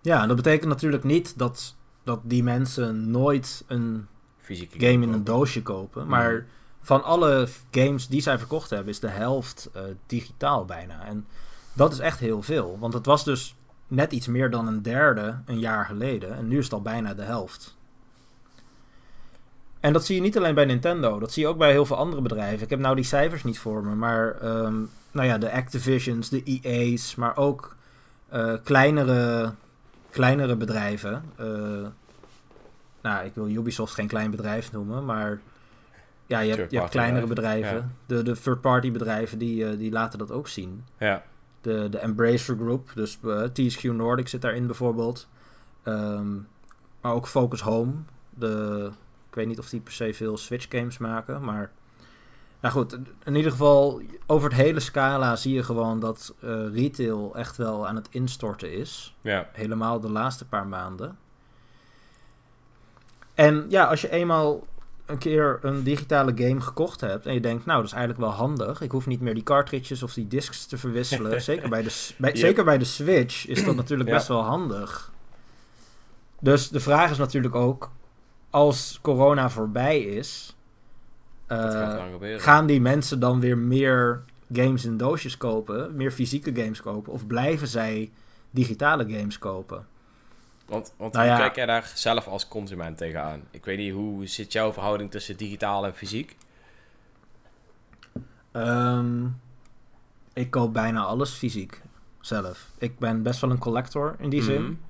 Ja, 0.00 0.22
en 0.22 0.28
dat 0.28 0.36
betekent 0.36 0.68
natuurlijk 0.68 1.04
niet 1.04 1.38
dat, 1.38 1.74
dat 2.02 2.20
die 2.22 2.42
mensen 2.42 3.10
nooit 3.10 3.64
een 3.66 4.06
Fysieke 4.38 4.80
game 4.80 5.06
in 5.06 5.12
een 5.12 5.24
doosje 5.24 5.62
kopen. 5.62 6.06
Maar 6.06 6.32
Mhm. 6.32 6.44
Van 6.82 7.04
alle 7.04 7.48
games 7.70 8.08
die 8.08 8.22
zij 8.22 8.38
verkocht 8.38 8.70
hebben, 8.70 8.88
is 8.88 9.00
de 9.00 9.08
helft 9.08 9.70
eh, 9.72 9.82
digitaal 10.06 10.64
bijna. 10.64 11.06
En 11.06 11.26
dat 11.72 11.92
is 11.92 11.98
echt 11.98 12.18
heel 12.18 12.42
veel. 12.42 12.76
Want 12.80 12.94
het 12.94 13.06
was 13.06 13.24
dus 13.24 13.54
net 13.86 14.12
iets 14.12 14.26
meer 14.26 14.50
dan 14.50 14.66
een 14.66 14.82
derde 14.82 15.38
een 15.46 15.58
jaar 15.58 15.84
geleden. 15.84 16.36
En 16.36 16.48
nu 16.48 16.58
is 16.58 16.64
het 16.64 16.72
al 16.72 16.82
bijna 16.82 17.14
de 17.14 17.22
helft. 17.22 17.78
En 19.80 19.92
dat 19.92 20.04
zie 20.04 20.14
je 20.14 20.20
niet 20.20 20.36
alleen 20.36 20.54
bij 20.54 20.64
Nintendo. 20.64 21.18
Dat 21.18 21.32
zie 21.32 21.42
je 21.42 21.48
ook 21.48 21.58
bij 21.58 21.70
heel 21.70 21.86
veel 21.86 21.96
andere 21.96 22.22
bedrijven. 22.22 22.62
Ik 22.62 22.70
heb 22.70 22.78
nou 22.78 22.94
die 22.94 23.04
cijfers 23.04 23.44
niet 23.44 23.58
voor 23.58 23.84
me. 23.84 23.94
Maar 23.94 24.34
ehm, 24.40 24.74
nou 25.10 25.26
ja, 25.26 25.38
de 25.38 25.52
Activisions, 25.52 26.28
de 26.28 26.42
EA's. 26.42 27.14
Maar 27.14 27.36
ook 27.36 27.76
eh, 28.28 28.54
kleinere, 28.64 29.52
kleinere 30.10 30.56
bedrijven. 30.56 31.22
eh, 31.36 31.46
nou, 33.02 33.24
ik 33.24 33.34
wil 33.34 33.48
Ubisoft 33.48 33.94
geen 33.94 34.06
klein 34.06 34.30
bedrijf 34.30 34.72
noemen, 34.72 35.04
maar 35.04 35.40
ja, 36.30 36.40
je 36.40 36.54
hebt, 36.54 36.70
je 36.70 36.78
hebt 36.78 36.90
kleinere 36.90 37.26
bedrijven, 37.26 37.62
bedrijven. 37.72 37.96
De, 38.06 38.22
de 38.22 38.40
third-party 38.40 38.92
bedrijven, 38.92 39.38
die, 39.38 39.66
eh, 39.66 39.78
die 39.78 39.90
laten 39.90 40.18
dat 40.18 40.30
ook 40.32 40.48
zien. 40.48 40.84
Ja, 40.98 41.22
De, 41.60 41.88
de 41.88 41.98
Embracer 41.98 42.56
Group, 42.56 42.90
dus 42.94 43.18
eh, 43.24 43.42
THQ 43.42 43.82
Nordic 43.82 44.28
zit 44.28 44.42
daarin 44.42 44.66
bijvoorbeeld. 44.66 45.28
Ehm, 45.82 46.34
maar 47.00 47.12
ook 47.12 47.26
Focus 47.26 47.60
Home. 47.60 47.92
De, 48.30 48.90
ik 49.28 49.34
weet 49.34 49.46
niet 49.46 49.58
of 49.58 49.68
die 49.68 49.80
per 49.80 49.92
se 49.92 50.14
veel 50.14 50.36
Switch 50.36 50.66
games 50.68 50.98
maken, 50.98 51.44
maar... 51.44 51.70
Nou 52.60 52.74
goed, 52.74 52.98
in 53.24 53.34
ieder 53.34 53.50
geval, 53.50 54.02
over 54.26 54.48
het 54.48 54.58
hele 54.58 54.80
scala 54.80 55.36
zie 55.36 55.54
je 55.54 55.62
gewoon 55.62 56.00
dat 56.00 56.34
eh, 56.40 56.74
retail 56.74 57.34
echt 57.36 57.56
wel 57.56 57.88
aan 57.88 57.96
het 57.96 58.08
instorten 58.10 58.72
is. 58.72 59.16
ja. 59.20 59.48
Helemaal 59.52 60.00
de 60.00 60.10
laatste 60.10 60.46
paar 60.46 60.66
maanden. 60.66 61.18
En 63.34 63.66
ja, 63.68 63.84
als 63.84 64.00
je 64.00 64.10
eenmaal 64.10 64.66
een 65.10 65.18
keer 65.18 65.58
een 65.62 65.82
digitale 65.82 66.32
game 66.36 66.60
gekocht 66.60 67.00
hebt 67.00 67.26
en 67.26 67.34
je 67.34 67.40
denkt, 67.40 67.64
nou, 67.66 67.78
dat 67.78 67.86
is 67.86 67.96
eigenlijk 67.96 68.22
wel 68.26 68.32
handig. 68.38 68.80
Ik 68.80 68.90
hoef 68.90 69.06
niet 69.06 69.20
meer 69.20 69.34
die 69.34 69.42
cartridges 69.42 70.02
of 70.02 70.14
die 70.14 70.28
discs 70.28 70.66
te 70.66 70.78
verwisselen. 70.78 71.42
zeker, 71.50 71.68
bij 71.68 71.82
de, 71.82 71.88
s- 71.88 72.14
bij, 72.18 72.30
Yep. 72.30 72.38
zeker 72.38 72.64
bij 72.64 72.78
de 72.78 72.84
Switch 72.84 73.46
is 73.46 73.64
dat 73.64 73.76
natuurlijk 73.76 74.08
Ja. 74.08 74.14
best 74.16 74.28
wel 74.28 74.42
handig. 74.42 75.12
Dus 76.40 76.68
de 76.68 76.80
vraag 76.80 77.10
is 77.10 77.18
natuurlijk 77.18 77.54
ook, 77.54 77.90
als 78.50 78.98
corona 79.02 79.50
voorbij 79.50 80.00
is, 80.00 80.56
eh, 81.46 81.96
gaan 82.36 82.66
die 82.66 82.80
mensen 82.80 83.20
dan 83.20 83.40
weer 83.40 83.58
meer 83.58 84.20
games 84.52 84.84
in 84.84 84.96
doosjes 84.96 85.36
kopen, 85.36 85.96
meer 85.96 86.10
fysieke 86.12 86.54
games 86.54 86.80
kopen, 86.82 87.12
of 87.12 87.26
blijven 87.26 87.68
zij 87.68 88.10
digitale 88.50 89.04
games 89.08 89.38
kopen? 89.38 89.86
Want, 90.70 90.92
want 90.96 91.12
Nou 91.12 91.28
hoe 91.28 91.36
kijk 91.38 91.54
jij 91.56 91.66
daar 91.66 91.90
zelf 91.94 92.26
als 92.26 92.48
consument 92.48 92.96
tegenaan? 92.98 93.40
Ik 93.50 93.64
weet 93.64 93.78
niet, 93.78 93.92
hoe 93.92 94.26
zit 94.26 94.52
jouw 94.52 94.72
verhouding 94.72 95.10
tussen 95.10 95.36
digitaal 95.36 95.84
en 95.86 95.94
fysiek? 95.94 96.36
Ehm, 98.52 99.24
ik 100.32 100.50
koop 100.50 100.72
bijna 100.72 101.00
alles 101.02 101.30
fysiek 101.32 101.80
zelf. 102.20 102.66
Ik 102.78 102.98
ben 102.98 103.22
best 103.22 103.40
wel 103.40 103.50
een 103.50 103.58
collector 103.58 104.14
in 104.18 104.28
die 104.30 104.40
Mhm. 104.42 104.50
zin. 104.50 104.80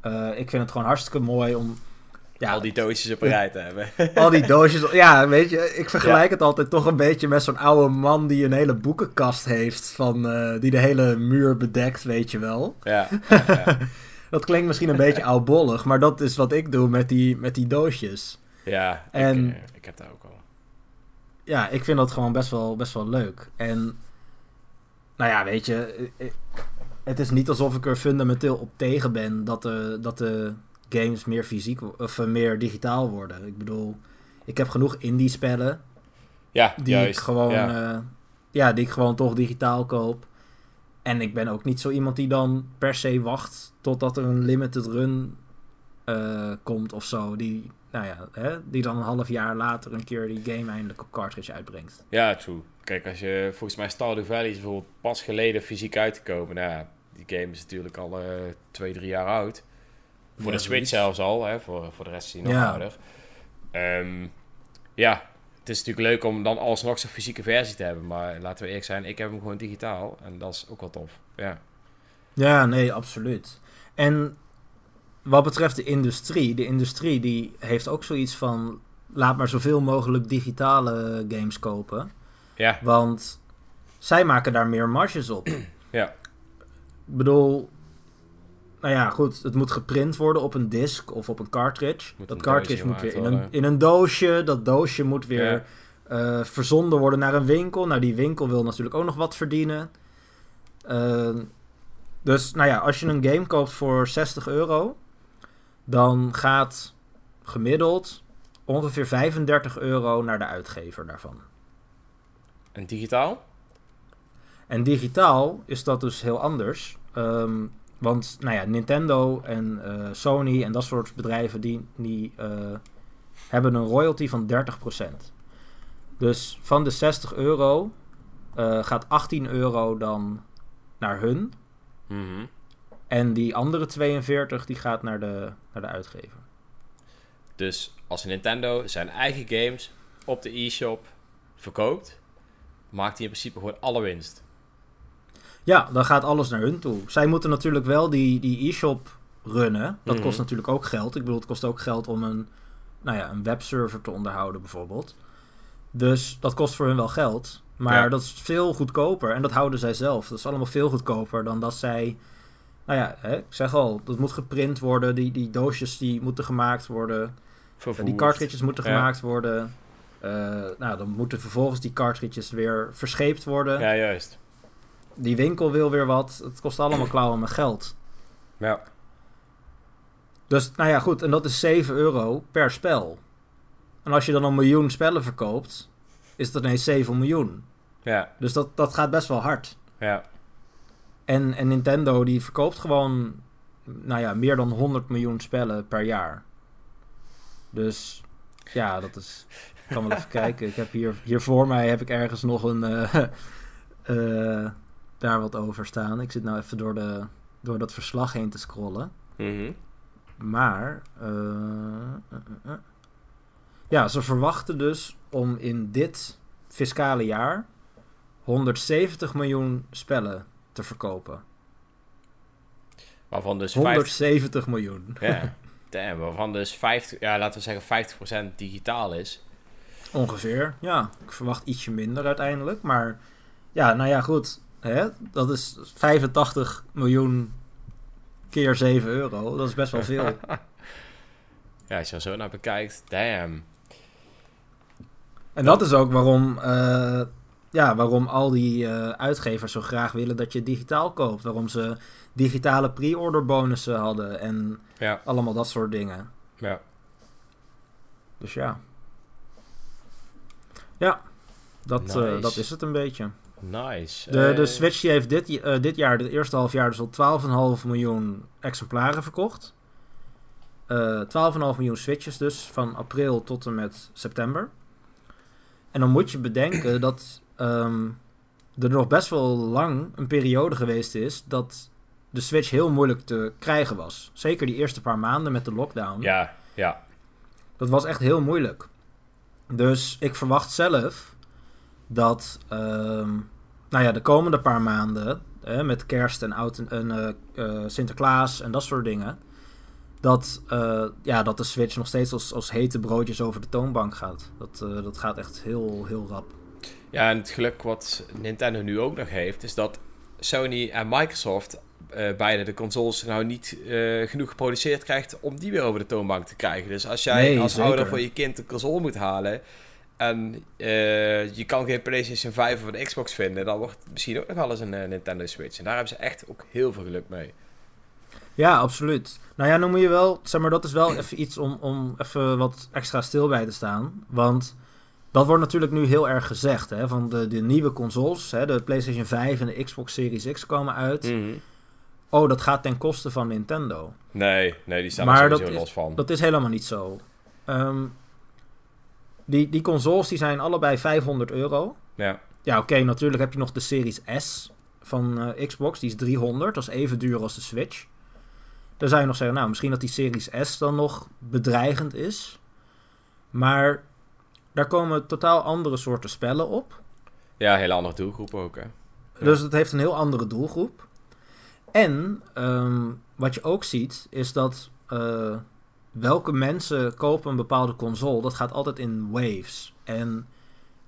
Eh, 0.00 0.28
ik 0.38 0.50
vind 0.50 0.62
het 0.62 0.70
gewoon 0.70 0.86
hartstikke 0.86 1.18
mooi 1.20 1.54
om 1.54 1.78
ja, 2.38 2.52
Al 2.52 2.60
die 2.60 2.72
doosjes 2.72 3.12
op 3.12 3.22
een 3.22 3.28
rij 3.28 3.48
te 3.50 3.58
hebben. 3.58 3.88
al 4.24 4.30
die 4.30 4.46
doosjes. 4.46 4.90
Ja, 4.90 5.28
weet 5.28 5.50
je, 5.50 5.74
ik 5.76 5.90
vergelijk 5.90 6.30
het 6.30 6.42
altijd 6.42 6.70
toch 6.70 6.86
een 6.86 6.96
beetje 6.96 7.28
met 7.28 7.42
zo'n 7.42 7.56
oude 7.58 7.88
man 7.94 8.26
die 8.26 8.44
een 8.44 8.52
hele 8.52 8.74
boekenkast 8.74 9.44
heeft. 9.44 9.90
Van, 9.90 10.28
eh, 10.30 10.60
die 10.60 10.70
de 10.70 10.78
hele 10.78 11.16
muur 11.16 11.56
bedekt, 11.56 12.02
weet 12.02 12.30
je 12.30 12.38
wel. 12.38 12.76
ja. 12.82 13.08
Dat 14.32 14.44
klinkt 14.44 14.66
misschien 14.66 14.88
een 14.88 14.96
beetje 14.96 15.24
oudbollig, 15.32 15.84
maar 15.84 15.98
dat 15.98 16.20
is 16.20 16.36
wat 16.36 16.52
ik 16.52 16.72
doe 16.72 16.88
met 16.88 17.08
die, 17.08 17.36
met 17.36 17.54
die 17.54 17.66
doosjes. 17.66 18.38
Ja, 18.64 19.04
En- 19.10 19.48
ik, 19.48 19.54
eh, 19.54 19.60
ik 19.74 19.84
heb 19.84 19.96
daar 19.96 20.10
ook 20.12 20.24
al. 20.24 20.40
ja, 21.44 21.68
ik 21.68 21.84
vind 21.84 21.98
dat 21.98 22.10
gewoon 22.10 22.32
best 22.32 22.50
wel, 22.50 22.76
best 22.76 22.92
wel 22.94 23.08
leuk. 23.08 23.50
En 23.56 23.96
nou 25.16 25.30
ja, 25.30 25.44
weet 25.44 25.66
je, 25.66 26.10
eh, 26.18 26.26
eh, 26.26 26.32
het 27.04 27.18
is 27.18 27.30
niet 27.30 27.48
alsof 27.48 27.74
ik 27.76 27.86
er 27.86 27.96
fundamenteel 27.96 28.56
op 28.56 28.70
tegen 28.76 29.12
ben 29.12 29.44
dat 29.44 29.62
de, 29.62 29.98
dat 30.00 30.18
de 30.18 30.52
games 30.88 31.24
meer 31.24 31.44
fysiek 31.44 32.00
of 32.00 32.18
meer 32.26 32.58
digitaal 32.58 33.10
worden. 33.10 33.46
Ik 33.46 33.58
bedoel, 33.58 33.96
ik 34.44 34.56
heb 34.58 34.68
genoeg 34.68 34.96
indie 34.98 35.28
spellen 35.28 35.80
Ja, 36.50 36.74
die 36.82 36.94
juist. 36.94 37.18
ik 37.18 37.24
gewoon, 37.24 37.52
ja, 38.50 38.72
die 38.72 38.84
ik 38.84 38.90
gewoon 38.90 39.16
toch 39.16 39.34
digitaal 39.34 39.86
koop. 39.86 40.26
En 41.02 41.20
ik 41.20 41.34
ben 41.34 41.48
ook 41.48 41.64
niet 41.64 41.80
zo 41.80 41.90
iemand 41.90 42.16
die 42.16 42.28
dan 42.28 42.66
per 42.78 42.94
se 42.94 43.20
wacht 43.20 43.74
totdat 43.80 44.16
er 44.16 44.24
een 44.24 44.44
limited 44.44 44.86
run 44.86 45.36
eh, 46.04 46.52
komt 46.62 46.92
of 46.92 47.04
zo. 47.04 47.36
Die, 47.36 47.70
nou 47.90 48.06
ja, 48.06 48.28
hè, 48.32 48.70
die 48.70 48.82
dan 48.82 48.96
een 48.96 49.02
half 49.02 49.28
jaar 49.28 49.56
later 49.56 49.92
een 49.92 50.04
keer 50.04 50.26
die 50.26 50.42
game 50.56 50.70
eindelijk 50.70 51.00
op 51.00 51.10
cartridge 51.10 51.52
uitbrengt. 51.52 52.04
ja, 52.08 52.34
true. 52.34 52.60
Kijk, 52.84 53.06
als 53.06 53.20
je 53.20 53.48
volgens 53.50 53.76
mij 53.76 53.88
Stardew 53.88 54.24
Valley 54.24 54.48
is 54.48 54.54
bijvoorbeeld 54.54 54.86
pas 55.00 55.22
geleden 55.22 55.62
fysiek 55.62 55.96
uitgekomen. 55.96 56.54
Nou 56.54 56.70
ja, 56.70 56.88
die 57.12 57.38
game 57.38 57.52
is 57.52 57.60
natuurlijk 57.62 57.96
al 57.96 58.18
eh, 58.20 58.24
twee, 58.70 58.92
drie 58.92 59.06
jaar 59.08 59.26
oud. 59.26 59.64
Voor 60.36 60.50
Ja, 60.50 60.56
de 60.56 60.62
Switch 60.62 60.88
zelfs 60.88 61.18
al, 61.18 61.44
hè? 61.44 61.60
Voor, 61.60 61.92
voor 61.92 62.04
de 62.04 62.10
rest 62.10 62.26
is 62.26 62.32
hij 62.32 62.42
nog 62.42 62.52
Ja. 62.52 62.70
ouder. 62.70 62.96
Ehm, 63.70 64.26
ja, 64.94 65.30
het 65.62 65.70
is 65.70 65.78
natuurlijk 65.84 66.06
leuk 66.08 66.24
om 66.24 66.42
dan 66.42 66.58
alsnog 66.58 66.98
zo'n 66.98 67.10
fysieke 67.10 67.42
versie 67.42 67.76
te 67.76 67.82
hebben. 67.82 68.06
Maar 68.06 68.40
laten 68.40 68.60
we 68.62 68.66
eerlijk 68.66 68.86
zijn, 68.86 69.04
ik 69.04 69.18
heb 69.18 69.30
hem 69.30 69.38
gewoon 69.38 69.56
digitaal. 69.56 70.18
En 70.22 70.38
dat 70.38 70.54
is 70.54 70.66
ook 70.68 70.80
wel 70.80 70.90
tof. 70.90 71.10
Ja, 71.36 71.60
Ja, 72.34 72.66
nee, 72.66 72.92
absoluut. 72.92 73.60
En 73.94 74.36
wat 75.22 75.44
betreft 75.44 75.76
de 75.76 75.82
industrie, 75.84 76.54
de 76.54 76.64
industrie 76.64 77.20
die 77.20 77.54
heeft 77.58 77.88
ook 77.88 78.04
zoiets 78.04 78.36
van 78.36 78.80
laat 79.14 79.36
maar 79.36 79.48
zoveel 79.48 79.80
mogelijk 79.80 80.28
digitale 80.28 81.24
games 81.28 81.58
kopen. 81.58 82.12
ja, 82.54 82.78
Want 82.82 83.40
zij 83.98 84.24
maken 84.24 84.52
daar 84.52 84.66
meer 84.66 84.88
marges 84.88 85.30
op. 85.30 85.48
ja. 85.90 86.08
Ik 87.06 87.18
bedoel, 87.18 87.70
nou 88.82 88.94
ja, 88.94 89.10
goed, 89.10 89.42
het 89.42 89.54
moet 89.54 89.70
geprint 89.70 90.16
worden 90.16 90.42
op 90.42 90.54
een 90.54 90.68
disk 90.68 91.14
of 91.14 91.28
op 91.28 91.38
een 91.38 91.48
cartridge. 91.50 92.12
Moet 92.16 92.28
dat 92.28 92.36
een 92.36 92.42
cartridge 92.42 92.86
moet 92.86 93.00
weer 93.00 93.14
in 93.14 93.24
een, 93.24 93.46
in 93.50 93.64
een 93.64 93.78
doosje. 93.78 94.42
Dat 94.44 94.64
doosje 94.64 95.02
moet 95.04 95.26
weer 95.26 95.50
Ja. 95.52 96.38
eh, 96.38 96.44
verzonden 96.44 96.98
worden 96.98 97.18
naar 97.18 97.34
een 97.34 97.44
winkel. 97.46 97.86
Nou, 97.86 98.00
die 98.00 98.14
winkel 98.14 98.48
wil 98.48 98.62
natuurlijk 98.64 98.94
ook 98.94 99.04
nog 99.04 99.14
wat 99.16 99.36
verdienen. 99.36 99.90
Ehm, 100.86 101.42
dus, 102.22 102.52
nou 102.52 102.68
ja, 102.68 102.76
als 102.78 103.00
je 103.00 103.06
een 103.06 103.24
game 103.24 103.46
koopt 103.46 103.72
voor 103.72 104.08
60 104.08 104.46
euro, 104.48 104.96
dan 105.84 106.34
gaat 106.34 106.94
gemiddeld 107.42 108.22
ongeveer 108.64 109.06
35 109.06 109.78
euro 109.78 110.22
naar 110.22 110.38
de 110.38 110.46
uitgever 110.46 111.06
daarvan. 111.06 111.36
En 112.72 112.86
digitaal? 112.86 113.44
En 114.66 114.82
digitaal 114.82 115.62
is 115.66 115.84
dat 115.84 116.00
dus 116.00 116.22
heel 116.22 116.40
anders. 116.40 116.96
Ehm, 117.12 117.64
want 118.02 118.36
nou 118.40 118.56
ja, 118.56 118.64
Nintendo 118.64 119.40
en 119.40 119.80
eh, 119.84 120.08
Sony 120.12 120.62
en 120.62 120.72
dat 120.72 120.84
soort 120.84 121.14
bedrijven 121.14 121.60
die, 121.60 121.86
die 121.96 122.32
eh, 122.36 122.74
hebben 123.48 123.74
een 123.74 123.84
royalty 123.84 124.28
van 124.28 124.50
30%. 125.02 125.04
Dus 126.18 126.58
van 126.62 126.84
de 126.84 126.90
60 126.90 127.34
euro 127.34 127.92
eh, 128.54 128.84
gaat 128.84 129.08
18 129.08 129.46
euro 129.46 129.96
dan 129.96 130.42
naar 130.98 131.20
hun. 131.20 131.52
Mhm. 132.06 132.46
En 133.06 133.32
die 133.32 133.54
andere 133.54 133.86
42 133.86 134.66
die 134.66 134.76
gaat 134.76 135.02
naar 135.02 135.20
de, 135.20 135.52
naar 135.72 135.82
de 135.82 135.88
uitgever. 135.88 136.38
Dus 137.54 137.94
als 138.06 138.24
Nintendo 138.24 138.86
zijn 138.86 139.08
eigen 139.08 139.48
games 139.48 139.92
op 140.24 140.42
de 140.42 140.50
e-shop 140.50 141.06
verkoopt, 141.54 142.20
maakt 142.88 143.16
hij 143.16 143.26
in 143.26 143.32
principe 143.32 143.58
gewoon 143.58 143.80
alle 143.80 144.00
winst. 144.00 144.42
Ja, 145.64 145.88
dan 145.92 146.04
gaat 146.04 146.24
alles 146.24 146.48
naar 146.48 146.60
hun 146.60 146.78
toe. 146.78 146.98
Zij 147.06 147.26
moeten 147.26 147.50
natuurlijk 147.50 147.84
wel 147.84 148.10
die, 148.10 148.40
die 148.40 148.68
e-shop 148.68 149.16
runnen. 149.44 149.98
Dat 150.02 150.14
Mhm. 150.14 150.24
kost 150.24 150.38
natuurlijk 150.38 150.68
ook 150.68 150.84
geld. 150.84 151.14
Ik 151.16 151.22
bedoel, 151.22 151.38
het 151.38 151.46
kost 151.46 151.64
ook 151.64 151.80
geld 151.80 152.08
om 152.08 152.22
een, 152.22 152.48
nou 153.02 153.16
ja, 153.18 153.30
een 153.30 153.42
webserver 153.42 154.00
te 154.00 154.10
onderhouden 154.10 154.60
bijvoorbeeld. 154.60 155.14
Dus 155.90 156.36
dat 156.40 156.54
kost 156.54 156.74
voor 156.74 156.86
hun 156.86 156.96
wel 156.96 157.08
geld. 157.08 157.62
Maar 157.76 158.02
Ja. 158.02 158.08
dat 158.08 158.20
is 158.20 158.32
veel 158.42 158.74
goedkoper. 158.74 159.30
En 159.30 159.42
dat 159.42 159.50
houden 159.50 159.78
zij 159.78 159.94
zelf. 159.94 160.28
Dat 160.28 160.38
is 160.38 160.46
allemaal 160.46 160.66
veel 160.66 160.88
goedkoper 160.88 161.44
dan 161.44 161.60
dat 161.60 161.74
zij... 161.74 162.16
Nou 162.84 162.98
ja, 162.98 163.14
hè, 163.18 163.36
ik 163.36 163.44
zeg 163.48 163.74
al, 163.74 164.00
dat 164.04 164.18
moet 164.18 164.32
geprint 164.32 164.78
worden. 164.78 165.14
Die, 165.14 165.30
die 165.32 165.50
doosjes 165.50 165.98
die 165.98 166.20
moeten 166.22 166.44
gemaakt 166.44 166.86
worden. 166.86 167.34
Vervoerd. 167.76 168.06
Die 168.06 168.16
cartridges 168.16 168.62
moeten 168.62 168.84
Ja. 168.84 168.90
gemaakt 168.96 169.20
worden. 169.20 169.74
Eh, 170.18 170.30
nou, 170.78 170.96
dan 170.98 171.08
moeten 171.08 171.40
vervolgens 171.40 171.80
die 171.80 171.92
cartridges 171.92 172.50
weer 172.50 172.88
verscheept 172.92 173.44
worden. 173.44 173.80
Ja, 173.80 173.96
juist. 173.96 174.38
Die 175.16 175.36
winkel 175.36 175.70
wil 175.70 175.90
weer 175.90 176.06
wat. 176.06 176.40
Het 176.44 176.60
kost 176.60 176.80
allemaal 176.80 177.06
klauwen 177.06 177.38
met 177.40 177.50
geld. 177.50 177.96
Ja. 178.56 178.80
Dus, 180.46 180.70
nou 180.76 180.90
ja, 180.90 180.98
goed. 180.98 181.22
En 181.22 181.30
dat 181.30 181.44
is 181.44 181.60
7 181.60 181.94
euro 181.94 182.44
per 182.50 182.70
spel. 182.70 183.18
En 184.02 184.12
als 184.12 184.26
je 184.26 184.32
dan 184.32 184.44
een 184.44 184.54
miljoen 184.54 184.90
spellen 184.90 185.22
verkoopt, 185.22 185.90
is 186.36 186.52
dat 186.52 186.64
ineens 186.64 186.84
7 186.84 187.18
miljoen. 187.18 187.64
Ja, 188.02 188.32
Dus 188.38 188.52
dat, 188.52 188.76
dat 188.76 188.94
gaat 188.94 189.10
best 189.10 189.28
wel 189.28 189.40
hard. 189.42 189.76
ja. 189.98 190.30
En, 191.24 191.52
en 191.54 191.68
Nintendo 191.68 192.24
die 192.24 192.42
verkoopt 192.42 192.78
gewoon, 192.78 193.34
nou 193.84 194.20
ja, 194.20 194.34
meer 194.34 194.56
dan 194.56 194.70
100 194.70 195.08
miljoen 195.08 195.40
spellen 195.40 195.88
per 195.88 196.02
jaar. 196.02 196.42
Dus 197.70 198.22
ja, 198.72 199.00
dat 199.00 199.16
is. 199.16 199.46
Ik 199.88 199.94
kan 199.94 200.08
wel 200.08 200.16
even 200.16 200.28
kijken. 200.40 200.66
Ik 200.66 200.74
heb 200.74 200.90
hier, 200.90 201.14
hier 201.24 201.40
voor 201.40 201.66
mij 201.66 201.88
heb 201.88 202.00
ik 202.00 202.10
ergens 202.10 202.42
nog 202.42 202.62
een. 202.62 202.84
eh, 202.84 203.14
eh, 204.64 204.70
daar 205.22 205.40
wat 205.40 205.56
over 205.56 205.86
staan. 205.86 206.20
Ik 206.20 206.32
zit 206.32 206.42
nou 206.42 206.58
even 206.58 206.76
door, 206.76 206.94
de, 206.94 207.24
door 207.60 207.78
dat 207.78 207.92
verslag 207.92 208.32
heen 208.32 208.50
te 208.50 208.58
scrollen. 208.58 209.12
Mhm. 209.36 209.72
Maar. 210.36 211.02
eh, 211.20 211.28
eh, 211.28 212.38
eh. 212.64 212.72
Ja, 213.88 214.08
ze 214.08 214.22
verwachten 214.22 214.78
dus 214.78 215.16
om 215.30 215.56
in 215.56 215.90
dit 215.90 216.38
fiscale 216.68 217.24
jaar 217.24 217.66
170 218.44 219.34
miljoen 219.34 219.86
spellen 219.90 220.46
te 220.72 220.82
verkopen. 220.82 221.42
Waarvan 223.28 223.58
dus 223.58 223.72
50, 223.72 223.92
170 223.92 224.66
miljoen. 224.66 225.16
ja, 225.20 225.54
damn, 225.90 226.18
waarvan 226.20 226.52
dus 226.52 226.74
50, 226.74 227.20
ja, 227.20 227.38
laten 227.38 227.60
we 227.60 227.80
zeggen 227.80 228.50
50% 228.52 228.54
digitaal 228.56 229.14
is. 229.14 229.44
Ongeveer, 230.12 230.74
ja. 230.80 231.10
Ik 231.24 231.32
verwacht 231.32 231.66
ietsje 231.66 231.90
minder 231.90 232.26
uiteindelijk. 232.26 232.82
Maar 232.82 233.20
ja, 233.72 233.92
nou 233.94 234.08
ja, 234.08 234.20
goed. 234.20 234.60
Hè? 234.82 235.08
Dat 235.30 235.50
is 235.50 235.78
85 235.94 236.84
miljoen 236.92 237.52
keer 238.50 238.74
7 238.74 239.08
euro. 239.10 239.56
Dat 239.56 239.68
is 239.68 239.74
best 239.74 239.92
wel 239.92 240.02
veel. 240.02 240.36
Ja, 241.86 241.98
als 241.98 242.10
je 242.10 242.16
er 242.16 242.22
zo 242.22 242.36
naar 242.36 242.50
bekijkt, 242.50 243.02
damn. 243.08 243.64
En 245.52 245.64
dat 245.64 245.82
is 245.82 245.92
ook 245.92 246.12
waarom, 246.12 246.58
eh, 246.58 247.22
ja, 247.70 247.96
waarom 247.96 248.26
al 248.26 248.50
die 248.50 248.86
eh, 248.88 249.08
uitgevers 249.08 249.72
zo 249.72 249.80
graag 249.80 250.12
willen 250.12 250.36
dat 250.36 250.52
je 250.52 250.62
digitaal 250.62 251.12
koopt. 251.12 251.42
Waarom 251.42 251.68
ze 251.68 251.96
digitale 252.32 252.90
pre-order 252.90 253.44
bonussen 253.44 253.96
hadden 253.96 254.40
en 254.40 254.78
Ja, 254.98 255.20
allemaal 255.24 255.52
dat 255.54 255.68
soort 255.68 255.90
dingen. 255.90 256.30
ja. 256.56 256.80
Dus 258.38 258.54
ja. 258.54 258.80
Ja, 260.96 261.20
dat, 261.86 262.16
eh, 262.16 262.40
dat 262.40 262.56
is 262.56 262.70
het 262.70 262.82
een 262.82 262.92
beetje. 262.92 263.30
Nice. 263.70 264.30
De, 264.30 264.52
de 264.54 264.62
Eh, 264.62 264.68
Switch 264.68 265.00
die 265.00 265.10
heeft 265.10 265.28
dit, 265.28 265.60
eh, 265.60 265.80
dit 265.80 265.96
jaar, 265.96 266.18
het 266.18 266.28
eerste 266.28 266.56
half 266.56 266.72
jaar, 266.72 266.90
dus 266.90 267.00
al 267.00 267.10
12,5 267.10 267.84
miljoen 267.84 268.44
exemplaren 268.60 269.22
verkocht. 269.22 269.74
Eh 270.86 271.20
12,5 271.20 271.76
miljoen 271.78 271.96
Switches 271.96 272.36
dus, 272.36 272.70
van 272.72 272.94
april 272.94 273.42
tot 273.42 273.66
en 273.66 273.74
met 273.74 274.10
september. 274.12 274.68
En 275.90 276.00
dan 276.00 276.10
moet 276.10 276.30
je 276.30 276.38
bedenken 276.38 277.00
dat 277.00 277.40
ehm, 277.56 278.04
er 278.78 278.90
nog 278.90 279.06
best 279.06 279.28
wel 279.28 279.56
lang 279.56 280.12
een 280.14 280.26
periode 280.26 280.76
geweest 280.76 281.14
is 281.14 281.44
dat 281.46 281.90
de 282.30 282.40
Switch 282.40 282.70
heel 282.70 282.90
moeilijk 282.90 283.20
te 283.20 283.52
krijgen 283.58 283.96
was. 283.96 284.30
Zeker 284.32 284.66
die 284.66 284.76
eerste 284.76 285.00
paar 285.00 285.18
maanden 285.18 285.52
met 285.52 285.64
de 285.64 285.72
lockdown. 285.72 286.22
Ja, 286.22 286.54
ja. 286.74 287.04
Dat 287.76 287.88
was 287.88 288.04
echt 288.04 288.20
heel 288.20 288.40
moeilijk. 288.40 288.88
Dus 289.72 290.16
ik 290.20 290.34
verwacht 290.34 290.70
zelf 290.70 291.34
dat, 292.06 292.58
ehm, 292.68 293.30
nou 293.92 294.04
ja, 294.04 294.12
de 294.12 294.20
komende 294.20 294.60
paar 294.60 294.80
maanden, 294.80 295.42
hè, 295.64 295.84
met 295.84 296.06
kerst 296.06 296.42
en, 296.42 296.52
oud 296.52 296.78
en, 296.78 297.10
eh, 297.10 297.28
eh, 297.54 297.82
Sinterklaas 297.86 298.60
en 298.60 298.70
dat 298.70 298.82
soort 298.82 299.04
dingen, 299.04 299.38
dat, 300.20 300.62
eh, 300.68 301.04
ja, 301.22 301.42
dat 301.42 301.56
de 301.56 301.64
Switch 301.64 301.96
nog 301.96 302.06
steeds 302.06 302.32
als, 302.32 302.52
als 302.52 302.70
hete 302.70 302.98
broodjes 302.98 303.40
over 303.40 303.60
de 303.60 303.68
toonbank 303.68 304.14
gaat. 304.14 304.50
Dat, 304.58 304.78
dat 305.02 305.18
gaat 305.18 305.38
echt 305.38 305.62
heel, 305.62 306.04
heel 306.08 306.26
rap. 306.28 306.44
Ja, 307.10 307.30
en 307.30 307.36
het 307.36 307.50
geluk 307.50 307.82
wat 307.82 308.26
Nintendo 308.40 308.82
nu 308.82 309.00
ook 309.00 309.16
nog 309.16 309.28
heeft, 309.28 309.62
is 309.62 309.74
dat 309.74 309.98
Sony 310.38 310.90
en 310.90 311.08
Microsoft 311.08 311.80
beide 312.36 312.62
de 312.62 312.74
consoles 312.74 313.22
nou 313.22 313.44
niet 313.44 313.78
genoeg 314.26 314.48
geproduceerd 314.48 315.04
krijgt 315.04 315.40
om 315.40 315.58
die 315.58 315.70
weer 315.70 315.82
over 315.82 316.00
de 316.00 316.06
toonbank 316.06 316.46
te 316.46 316.56
krijgen. 316.56 316.88
Dus 316.88 317.06
als 317.06 317.24
jij 317.24 317.42
Nee, 317.42 317.60
als 317.60 317.72
zeker. 317.72 317.86
ouder 317.88 318.06
voor 318.06 318.20
je 318.20 318.32
kind 318.32 318.58
een 318.58 318.66
console 318.66 319.00
moet 319.00 319.14
halen 319.14 319.60
en 320.28 320.64
eh, 320.76 321.54
je 321.54 321.64
kan 321.64 321.86
geen 321.86 322.02
PlayStation 322.02 322.52
5 322.52 322.82
of 322.82 322.92
een 322.92 323.04
Xbox 323.04 323.34
vinden, 323.34 323.64
dan 323.64 323.78
wordt 323.78 323.96
het 323.98 324.12
misschien 324.12 324.38
ook 324.40 324.46
nog 324.48 324.56
wel 324.56 324.70
eens 324.70 324.80
een 324.80 324.94
eh, 324.94 325.08
Nintendo 325.08 325.46
Switch. 325.46 325.78
En 325.78 325.84
daar 325.84 325.96
hebben 325.96 326.16
ze 326.16 326.22
echt 326.22 326.44
ook 326.48 326.64
heel 326.70 326.92
veel 326.92 327.02
geluk 327.02 327.24
mee. 327.28 327.52
Ja, 328.54 328.78
absoluut. 328.78 329.40
Nou 329.54 329.70
ja, 329.70 329.78
dan 329.78 329.90
moet 329.90 330.00
je 330.00 330.08
wel, 330.08 330.40
zeg 330.42 330.60
maar, 330.60 330.70
dat 330.70 330.84
is 330.84 330.92
wel 330.92 331.14
even 331.16 331.40
iets 331.40 331.58
om, 331.58 331.78
om 331.80 332.14
even 332.18 332.58
wat 332.58 332.88
extra 332.92 333.20
stil 333.20 333.48
bij 333.48 333.64
te 333.64 333.72
staan. 333.72 334.24
Want 334.28 334.76
dat 335.30 335.46
wordt 335.46 335.62
natuurlijk 335.62 335.92
nu 335.92 336.04
heel 336.06 336.28
erg 336.28 336.46
gezegd, 336.46 336.90
hè, 336.90 337.08
van 337.08 337.28
de, 337.28 337.46
de 337.46 337.60
nieuwe 337.62 337.92
consoles, 337.92 338.50
hè, 338.50 338.66
de 338.66 338.82
PlayStation 338.82 339.24
5 339.24 339.60
en 339.60 339.66
de 339.66 339.84
Xbox 339.84 340.12
Series 340.12 340.50
X 340.52 340.66
komen 340.66 340.94
uit. 340.94 341.22
Mhm. 341.32 341.52
Oh, 342.28 342.48
dat 342.48 342.60
gaat 342.60 342.82
ten 342.82 342.98
koste 342.98 343.30
van 343.30 343.48
Nintendo. 343.48 344.12
Nee, 344.30 344.74
nee, 344.84 345.02
die 345.02 345.10
staan 345.10 345.26
Maar 345.26 345.42
er 345.42 345.48
dat 345.48 345.58
sowieso 345.58 345.76
is- 345.82 345.84
los 345.84 345.92
van. 345.92 346.14
Dat 346.14 346.30
is 346.30 346.40
helemaal 346.40 346.68
niet 346.70 346.84
zo. 346.84 347.18
Ehm, 347.64 348.02
die, 349.44 349.68
die 349.68 349.82
consoles 349.82 350.28
die 350.28 350.38
zijn 350.38 350.60
allebei 350.60 350.98
500 350.98 351.50
euro. 351.50 351.96
Ja, 352.14 352.40
Ja, 352.62 352.78
oké, 352.78 353.02
natuurlijk 353.02 353.40
heb 353.40 353.52
je 353.52 353.58
nog 353.58 353.72
de 353.72 353.80
Series 353.80 354.20
S 354.36 354.72
van 355.00 355.40
eh, 355.40 355.66
Xbox, 355.66 356.00
die 356.00 356.10
is 356.10 356.16
300, 356.16 356.74
dat 356.74 356.82
is 356.82 356.88
even 356.88 357.18
duur 357.18 357.40
als 357.40 357.54
de 357.54 357.60
Switch. 357.60 358.06
Dan 358.96 359.08
zou 359.08 359.20
je 359.20 359.26
nog 359.26 359.36
zeggen, 359.36 359.56
nou, 359.56 359.68
misschien 359.68 359.90
dat 359.90 360.00
die 360.00 360.08
Series 360.08 360.50
S 360.60 360.78
dan 360.78 360.94
nog 360.94 361.28
bedreigend 361.38 362.14
is. 362.14 362.60
Maar 363.50 364.04
daar 364.72 364.86
komen 364.86 365.26
totaal 365.26 365.62
andere 365.62 365.96
soorten 365.96 366.30
spellen 366.30 366.68
op. 366.68 367.00
ja 367.56 367.76
hele 367.76 367.92
andere 367.92 368.14
doelgroep 368.14 368.54
ook, 368.54 368.76
hè. 368.76 368.82
Ja. 368.82 369.44
Dus 369.44 369.60
het 369.60 369.72
heeft 369.72 369.92
een 369.92 369.98
heel 369.98 370.16
andere 370.16 370.46
doelgroep. 370.46 371.06
En 371.92 372.42
ehm, 372.54 373.10
wat 373.36 373.54
je 373.54 373.62
ook 373.62 373.84
ziet, 373.84 374.26
is 374.30 374.52
dat 374.52 374.90
eh, 375.06 375.56
welke 376.12 376.52
mensen 376.52 377.14
kopen 377.14 377.50
een 377.50 377.56
bepaalde 377.56 377.96
console, 377.96 378.42
dat 378.42 378.54
gaat 378.54 378.72
altijd 378.72 378.98
in 378.98 379.30
waves. 379.30 379.94
En 380.04 380.46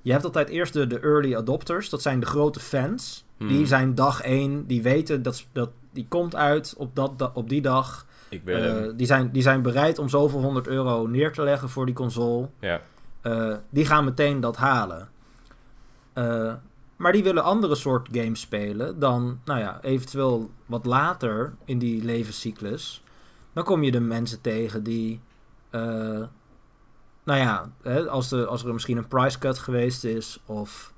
je 0.02 0.12
hebt 0.12 0.24
altijd 0.24 0.48
eerst 0.48 0.72
de, 0.72 0.86
de 0.86 1.00
early 1.00 1.34
adopters, 1.36 1.88
dat 1.88 2.02
zijn 2.02 2.20
de 2.20 2.26
grote 2.26 2.60
fans. 2.60 3.24
Die 3.38 3.56
Hmm. 3.56 3.66
zijn 3.66 3.94
dag 3.94 4.20
1, 4.22 4.66
die 4.66 4.82
weten 4.82 5.22
dat, 5.22 5.46
dat 5.52 5.70
die 5.92 6.06
komt 6.08 6.36
uit 6.36 6.74
op, 6.76 6.94
dat, 6.96 7.18
da- 7.18 7.30
op 7.34 7.48
die 7.48 7.62
dag. 7.62 8.06
Ik 8.28 8.44
Eh, 8.46 8.82
die, 8.96 9.06
zijn, 9.06 9.30
die 9.32 9.42
zijn 9.42 9.62
bereid 9.62 9.98
om 9.98 10.08
zoveel 10.08 10.40
honderd 10.40 10.66
euro 10.66 11.06
neer 11.06 11.32
te 11.32 11.42
leggen 11.42 11.68
voor 11.68 11.86
die 11.86 11.94
console. 11.94 12.48
Ja, 12.60 12.80
Eh, 13.20 13.54
die 13.70 13.86
gaan 13.86 14.04
meteen 14.04 14.40
dat 14.40 14.56
halen. 14.56 15.08
Eh, 16.12 16.52
maar 16.96 17.12
die 17.12 17.22
willen 17.22 17.42
andere 17.42 17.74
soort 17.74 18.08
games 18.12 18.40
spelen 18.40 18.98
dan, 18.98 19.40
nou 19.44 19.60
ja, 19.60 19.78
eventueel 19.82 20.50
wat 20.66 20.84
later 20.86 21.54
in 21.64 21.78
die 21.78 22.04
levenscyclus. 22.04 23.02
Dan 23.54 23.64
kom 23.64 23.82
je 23.82 23.90
de 23.90 24.00
mensen 24.00 24.40
tegen 24.40 24.82
die, 24.82 25.20
eh, 25.70 25.80
nou 27.24 27.40
ja, 27.40 27.70
hè, 27.82 28.08
als, 28.08 28.28
de, 28.28 28.46
als 28.46 28.64
er 28.64 28.72
misschien 28.72 28.96
een 28.96 29.08
price 29.08 29.38
cut 29.38 29.58
geweest 29.58 30.04
is, 30.04 30.40
of 30.46 30.92